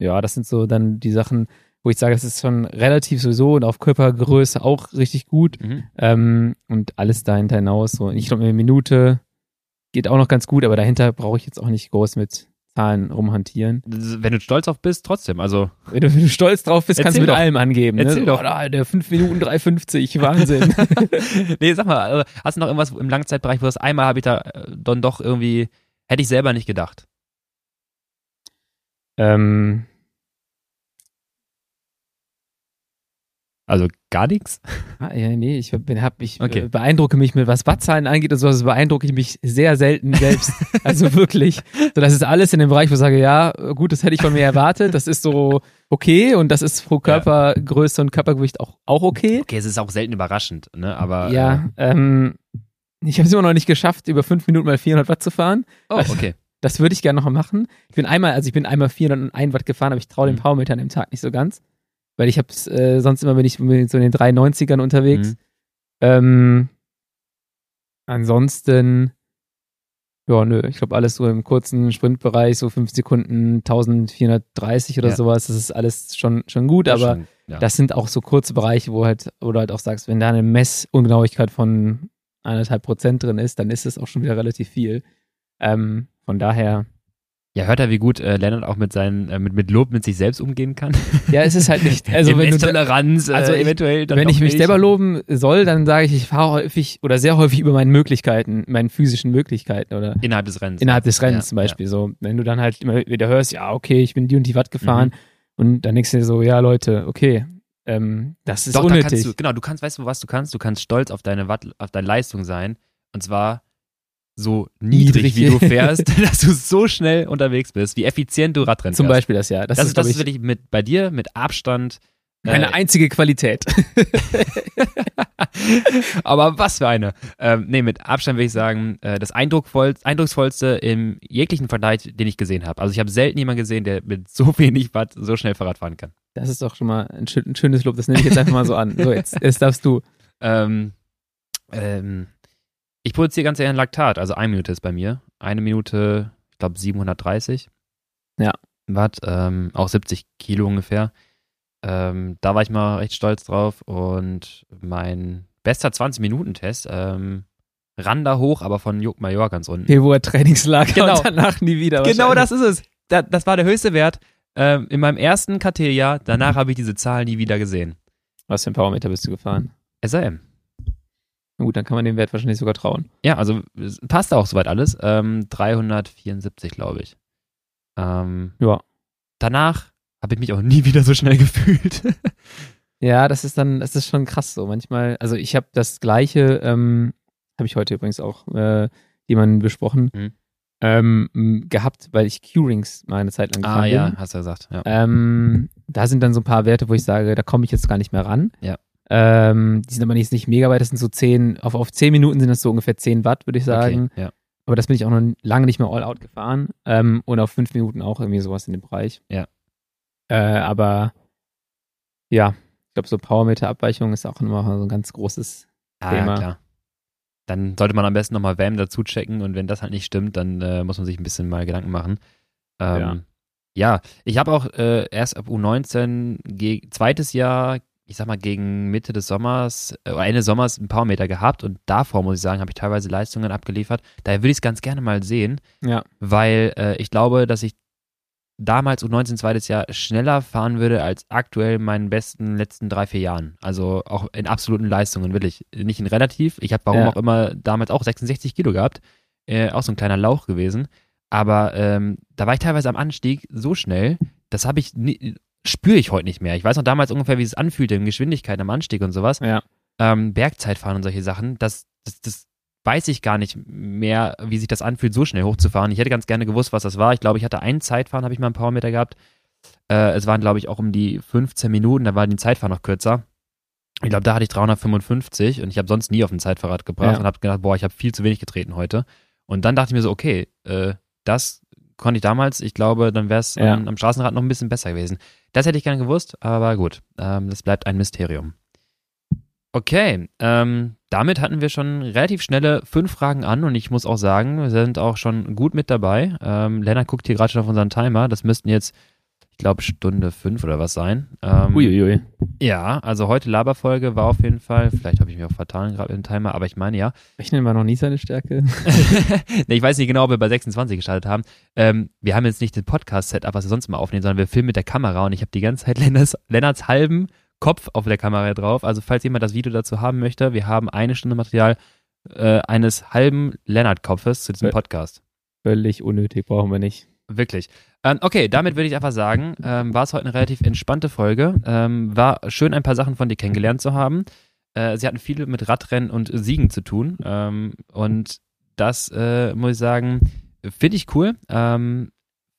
[0.00, 1.46] äh, ja, das sind so dann die Sachen,
[1.84, 5.58] wo ich sage, das ist schon relativ sowieso und auf Körpergröße auch richtig gut.
[5.60, 5.84] Mhm.
[5.98, 7.92] Ähm, und alles dahinter hinaus.
[7.92, 9.20] So, ich glaube, eine Minute
[9.92, 13.10] geht auch noch ganz gut, aber dahinter brauche ich jetzt auch nicht groß mit Zahlen
[13.10, 13.82] rumhantieren.
[13.84, 15.40] Wenn du stolz auf bist, trotzdem.
[15.40, 17.36] Also, Wenn du, wenn du stolz drauf bist, kannst du mit doch.
[17.36, 17.98] allem angeben.
[17.98, 18.04] Ne?
[18.04, 18.40] Erzähl doch.
[18.40, 20.74] Oh, da, der 5 Minuten 3,50, Wahnsinn.
[21.60, 24.22] nee, sag mal, also, hast du noch irgendwas im Langzeitbereich, wo das einmal habe ich
[24.22, 25.68] da äh, dann doch irgendwie,
[26.08, 27.06] hätte ich selber nicht gedacht.
[29.18, 29.84] ähm,
[33.72, 34.60] Also gar nichts?
[34.98, 36.58] ah, ja, nee, ich, bin, hab, ich Okay.
[36.58, 40.52] äh, beeindrucke mich mit, was Wattzahlen angeht und sowas, beeindrucke ich mich sehr selten selbst.
[40.84, 41.60] also wirklich.
[41.94, 44.20] So, das ist alles in dem Bereich, wo ich sage, ja, gut, das hätte ich
[44.20, 44.92] von mir erwartet.
[44.92, 49.40] Das ist so okay und das ist pro Körpergröße und Körpergewicht auch, auch okay.
[49.40, 50.94] Okay, es ist auch selten überraschend, ne?
[50.94, 51.30] Aber.
[51.30, 52.34] Ja, ähm,
[53.02, 55.64] ich habe es immer noch nicht geschafft, über fünf Minuten mal 400 Watt zu fahren.
[55.88, 56.34] Äh, oh, okay.
[56.60, 57.66] Das würde ich gerne noch mal machen.
[57.88, 60.40] Ich bin einmal, also ich bin einmal 401 Watt gefahren, aber ich traue den Mhm.
[60.40, 61.62] Powermeter an dem Tag nicht so ganz.
[62.16, 65.30] Weil ich habe äh, sonst immer bin ich so in den 390ern unterwegs.
[65.30, 65.36] Mhm.
[66.00, 66.68] Ähm,
[68.06, 69.12] ansonsten,
[70.28, 75.16] ja, nö, ich glaube alles so im kurzen Sprintbereich, so 5 Sekunden, 1430 oder Ja.
[75.16, 77.58] sowas, das ist alles schon, schon gut, Das aber schon, ja.
[77.58, 80.28] das sind auch so kurze Bereiche, wo halt, wo du halt auch sagst, wenn da
[80.28, 82.10] eine Messungenauigkeit von
[82.44, 85.02] eineinhalb Prozent drin ist, dann ist es auch schon wieder relativ viel.
[85.60, 86.86] Ähm, von daher,
[87.54, 90.04] ja, hört er, wie gut äh, Lennart auch mit seinen, äh, mit, mit Lob mit
[90.04, 90.92] sich selbst umgehen kann?
[91.30, 94.28] ja, es ist halt nicht, also wenn du, Toleranz, äh, also ich- eventuell dann wenn
[94.28, 94.58] ich mich nicht.
[94.58, 98.64] selber loben soll, dann sage ich, ich fahre häufig oder sehr häufig über meine Möglichkeiten,
[98.68, 100.80] meinen physischen Möglichkeiten oder Innerhalb des Rennens.
[100.80, 101.86] innerhalb des Rennens Ja, zum Beispiel.
[101.88, 104.54] So, wenn du dann halt immer wieder hörst, ja, okay, ich bin die und die
[104.54, 105.12] Watt gefahren
[105.56, 107.44] und dann denkst du dir so, ja, Leute, okay,
[107.84, 109.08] ähm, das ist Doch, da unnötig.
[109.10, 110.54] kannst du, genau, du kannst, weißt du, was du kannst?
[110.54, 112.76] Du kannst stolz auf deine Watt, auf deine Leistung sein.
[113.12, 113.62] Und zwar
[114.34, 115.36] so niedrig, Niedrig.
[115.36, 119.18] wie du fährst, dass du so schnell unterwegs bist, wie effizient du Radrennen zum fährst.
[119.18, 119.66] Beispiel das ja.
[119.66, 121.98] Das, Das, ist, das ist ich, wirklich mit, bei dir mit Abstand.
[122.42, 123.64] meine äh, einzige Qualität.
[126.24, 127.14] aber was für eine.
[127.38, 132.26] Ähm, nee, mit Abstand würde ich sagen, äh, das eindruckvoll, eindrucksvollste im jeglichen Vergleich, den
[132.26, 132.80] ich gesehen habe.
[132.80, 135.96] Also ich habe selten jemanden gesehen, der mit so wenig Watt so schnell Fahrrad fahren
[135.96, 136.12] kann.
[136.34, 137.96] Das ist doch schon mal ein, schön, ein schönes Lob.
[137.96, 138.96] Das nehme ich jetzt einfach mal so an.
[138.96, 140.00] So, jetzt, jetzt darfst du.
[140.40, 140.92] Ähm,
[141.70, 142.26] ähm,
[143.02, 145.20] ich produziere ganz eher ein Laktat, also eine Minute ist bei mir.
[145.38, 147.68] Eine Minute, ich glaube 730.
[148.38, 148.52] Ja.
[148.86, 151.12] Watt, ähm, auch 70 Kilo ungefähr.
[151.84, 157.44] Ähm, da war ich mal recht stolz drauf und mein bester 20-Minuten-Test, ähm,
[157.98, 159.86] ran da hoch, aber von Juk Major ganz unten.
[159.86, 161.16] Februar Trainingslager Genau.
[161.18, 162.02] und danach nie wieder.
[162.02, 162.82] Genau das ist es.
[163.08, 164.18] Da, das war der höchste Wert
[164.56, 166.18] ähm, in meinem ersten KT-Jahr.
[166.20, 167.96] Danach habe ich diese Zahl nie wieder gesehen.
[168.46, 169.70] Was für ein Powermeter bist du gefahren?
[170.04, 170.40] SRM.
[171.62, 173.08] Na gut, dann kann man dem Wert wahrscheinlich sogar trauen.
[173.24, 173.62] Ja, also
[174.08, 174.96] passt auch soweit alles.
[175.00, 177.16] Ähm, 374, glaube ich.
[177.96, 178.80] Ähm, Ja.
[179.38, 182.02] Danach habe ich mich auch nie wieder so schnell gefühlt.
[183.04, 184.64] Ja, das ist dann, das ist schon krass so.
[184.68, 187.14] Manchmal, also ich habe das gleiche, ähm,
[187.58, 188.88] habe ich heute übrigens auch äh,
[189.26, 190.32] jemanden besprochen, Mhm.
[190.80, 194.18] ähm, gehabt, weil ich Q-Rings mal eine Zeit lang gefahren ah ja, bin.
[194.18, 194.68] hast du gesagt.
[194.70, 194.82] Ja.
[194.84, 197.88] Ähm, da sind dann so ein paar Werte, wo ich sage, da komme ich jetzt
[197.88, 198.52] gar nicht mehr ran.
[198.60, 198.76] Ja.
[199.10, 202.12] Ähm, die sind aber nicht, nicht mega weit, das sind so 10, auf, auf 10
[202.12, 204.10] Minuten sind das so ungefähr 10 Watt, würde ich sagen.
[204.12, 204.32] Okay, ja.
[204.64, 206.68] Aber das bin ich auch noch lange nicht mehr all out gefahren.
[206.86, 209.20] Ähm, und auf 5 Minuten auch irgendwie sowas in dem Bereich.
[209.28, 209.46] Ja.
[210.28, 211.12] Äh, aber
[212.30, 212.54] ja,
[212.88, 215.66] ich glaube, so Powermeter-Abweichung ist auch immer so ein ganz großes
[216.00, 216.34] Ah, ja, Thema.
[216.36, 216.58] klar.
[217.46, 220.36] Dann sollte man am besten nochmal WAM dazu checken und wenn das halt nicht stimmt,
[220.36, 222.18] dann äh, muss man sich ein bisschen mal Gedanken machen.
[222.80, 223.16] Ähm, Ja.
[223.74, 227.78] Ja, ich habe auch äh, erst ab U19 zweites Jahr,
[228.12, 231.78] ich sag mal gegen Mitte des Sommers, äh, Ende Sommers ein paar Meter gehabt und
[231.86, 234.02] davor muss ich sagen, habe ich teilweise Leistungen abgeliefert.
[234.24, 236.04] Daher würde ich es ganz gerne mal sehen, Ja.
[236.20, 237.72] weil äh, ich glaube, dass ich
[238.58, 243.56] damals U19 zweites Jahr schneller fahren würde als aktuell meinen besten letzten drei, vier Jahren.
[243.62, 245.66] Also auch in absoluten Leistungen, wirklich.
[245.74, 246.58] Nicht in relativ.
[246.60, 247.08] Ich habe warum Ja.
[247.08, 249.00] auch immer damals auch 66 Kilo gehabt.
[249.46, 250.86] Äh, auch so ein kleiner Lauch gewesen.
[251.30, 254.18] Aber ähm, da war ich teilweise am Anstieg so schnell,
[254.50, 255.34] das habe ich nie,
[255.66, 256.56] spüre ich heute nicht mehr.
[256.56, 259.38] Ich weiß noch damals ungefähr, wie es anfühlte in Geschwindigkeit am Anstieg und sowas.
[259.40, 259.62] Ja.
[259.98, 262.46] Ähm, Bergzeitfahren und solche Sachen, das, das, das
[262.84, 265.92] weiß ich gar nicht mehr, wie sich das anfühlt, so schnell hochzufahren.
[265.92, 267.12] Ich hätte ganz gerne gewusst, was das war.
[267.12, 269.14] Ich glaube, ich hatte ein Zeitfahren, habe ich mal ein paar Meter gehabt.
[269.88, 272.82] Äh, es waren, glaube ich, auch um die 15 Minuten, da war die Zeitfahren noch
[272.82, 273.22] kürzer.
[274.02, 277.12] Ich glaube, da hatte ich 355 und ich habe sonst nie auf ein Zeitfahrrad gebracht
[277.12, 277.18] Ja.
[277.18, 279.04] und habe gedacht, boah, ich habe viel zu wenig getreten heute.
[279.46, 280.94] Und dann dachte ich mir so, okay, äh,
[281.24, 281.60] das
[281.96, 282.60] konnte ich damals.
[282.60, 283.74] Ich glaube, dann wäre es Ja.
[283.74, 285.18] am, am Straßenrad noch ein bisschen besser gewesen.
[285.52, 288.54] Das hätte ich gerne gewusst, aber gut, ähm, das bleibt ein Mysterium.
[289.74, 294.16] Okay, ähm, damit hatten wir schon relativ schnelle fünf Fragen an und ich muss auch
[294.16, 296.36] sagen, wir sind auch schon gut mit dabei.
[296.42, 298.28] Ähm, Lennart guckt hier gerade schon auf unseren Timer.
[298.28, 298.94] Das müssten jetzt,
[299.62, 301.28] glaube, Stunde fünf oder was sein.
[301.40, 302.20] Ähm, Uiuiui.
[302.60, 306.12] ja, also heute Laberfolge war auf jeden Fall, vielleicht habe ich mich auch vertan gerade
[306.12, 307.12] mit dem Timer, aber ich meine ja.
[307.38, 308.64] Rechnen war noch nie seine Stärke.
[309.68, 311.44] nee, ich weiß nicht genau, ob wir bei 26 gestartet haben.
[311.76, 314.66] Ähm, wir haben jetzt nicht den Podcast-Setup, was wir sonst mal aufnehmen, sondern wir filmen
[314.66, 317.28] mit der Kamera und ich habe die ganze Zeit Lennarts, Lennarts halben
[317.60, 318.82] Kopf auf der Kamera drauf.
[318.82, 321.76] Also falls jemand das Video dazu haben möchte, wir haben eine Stunde Material
[322.28, 324.70] äh, eines halben Lennart-Kopfes zu diesem.
[324.70, 325.22] Podcast.
[325.62, 327.06] Völlig unnötig, brauchen wir nicht.
[327.28, 327.68] Wirklich.
[328.04, 331.54] Ähm, okay, damit würde ich einfach sagen, ähm, war es heute eine relativ entspannte Folge.
[331.64, 334.24] Ähm, war schön, ein paar Sachen von dir kennengelernt zu haben.
[334.74, 337.18] Äh, sie hatten viel mit Radrennen und Siegen zu tun.
[337.24, 338.38] Ähm, und
[338.76, 340.20] das, äh, muss ich sagen,
[340.78, 341.34] finde ich cool.
[341.48, 342.10] Ähm,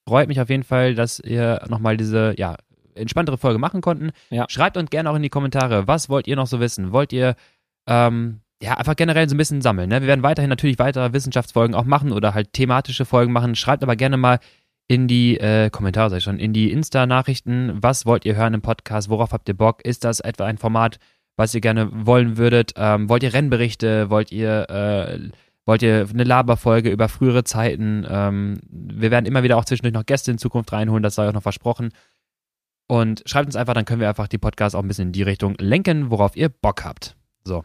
[0.07, 2.56] freut mich auf jeden Fall, dass ihr nochmal diese, ja,
[2.95, 4.11] entspanntere Folge machen konnten.
[4.30, 4.45] Ja.
[4.49, 6.91] Schreibt uns gerne auch in die Kommentare, was wollt ihr noch so wissen?
[6.91, 7.36] Wollt ihr,
[7.88, 9.90] ähm, ja, einfach generell so ein bisschen sammeln.
[9.90, 10.02] Ne?
[10.02, 13.56] Wir werden weiterhin natürlich weitere Wissenschaftsfolgen auch machen oder halt thematische Folgen machen.
[13.56, 14.40] Schreibt aber gerne mal
[14.88, 17.81] in die äh, Kommentare, sag ich schon, in die Insta-Nachrichten.
[17.81, 19.10] Was wollt ihr hören im Podcast?
[19.10, 19.84] Worauf habt ihr Bock?
[19.85, 20.99] Ist das etwa ein Format,
[21.35, 22.73] was ihr gerne wollen würdet?
[22.76, 24.10] Ähm, wollt ihr Rennberichte?
[24.10, 25.30] Wollt ihr, äh,
[25.65, 28.05] wollt ihr eine Laberfolge über frühere Zeiten?
[28.07, 31.34] Ähm, wir werden immer wieder auch zwischendurch noch Gäste in Zukunft reinholen, das sei auch
[31.34, 31.89] noch versprochen.
[32.88, 35.23] Und schreibt uns einfach, dann können wir einfach die Podcasts auch ein bisschen in die
[35.23, 37.15] Richtung lenken, worauf ihr Bock habt.
[37.45, 37.64] So.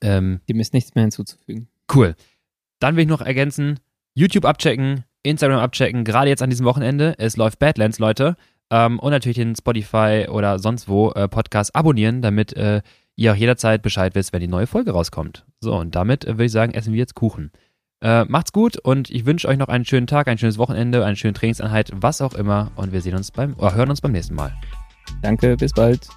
[0.00, 1.68] Ähm, Dem ist nichts mehr hinzuzufügen.
[1.92, 2.14] Cool.
[2.78, 3.80] Dann will ich noch ergänzen,
[4.14, 7.14] YouTube abchecken, Instagram abchecken, gerade jetzt an diesem Wochenende.
[7.18, 8.36] Es läuft Badlands, Leute.
[8.70, 12.82] Ähm, und natürlich den Spotify oder sonst wo äh, Podcast abonnieren, damit äh,
[13.14, 15.46] ihr auch jederzeit Bescheid wisst, wenn die neue Folge rauskommt.
[15.60, 17.52] So, und damit äh, würde ich sagen, essen wir jetzt Kuchen.
[18.02, 21.16] Äh, macht's gut und ich wünsche euch noch einen schönen Tag, ein schönes Wochenende, eine
[21.16, 22.72] schöne Trainingseinheit, was auch immer.
[22.76, 24.52] Und wir sehen uns beim, oder hören uns beim nächsten Mal.
[25.22, 26.08] Danke, bis bald.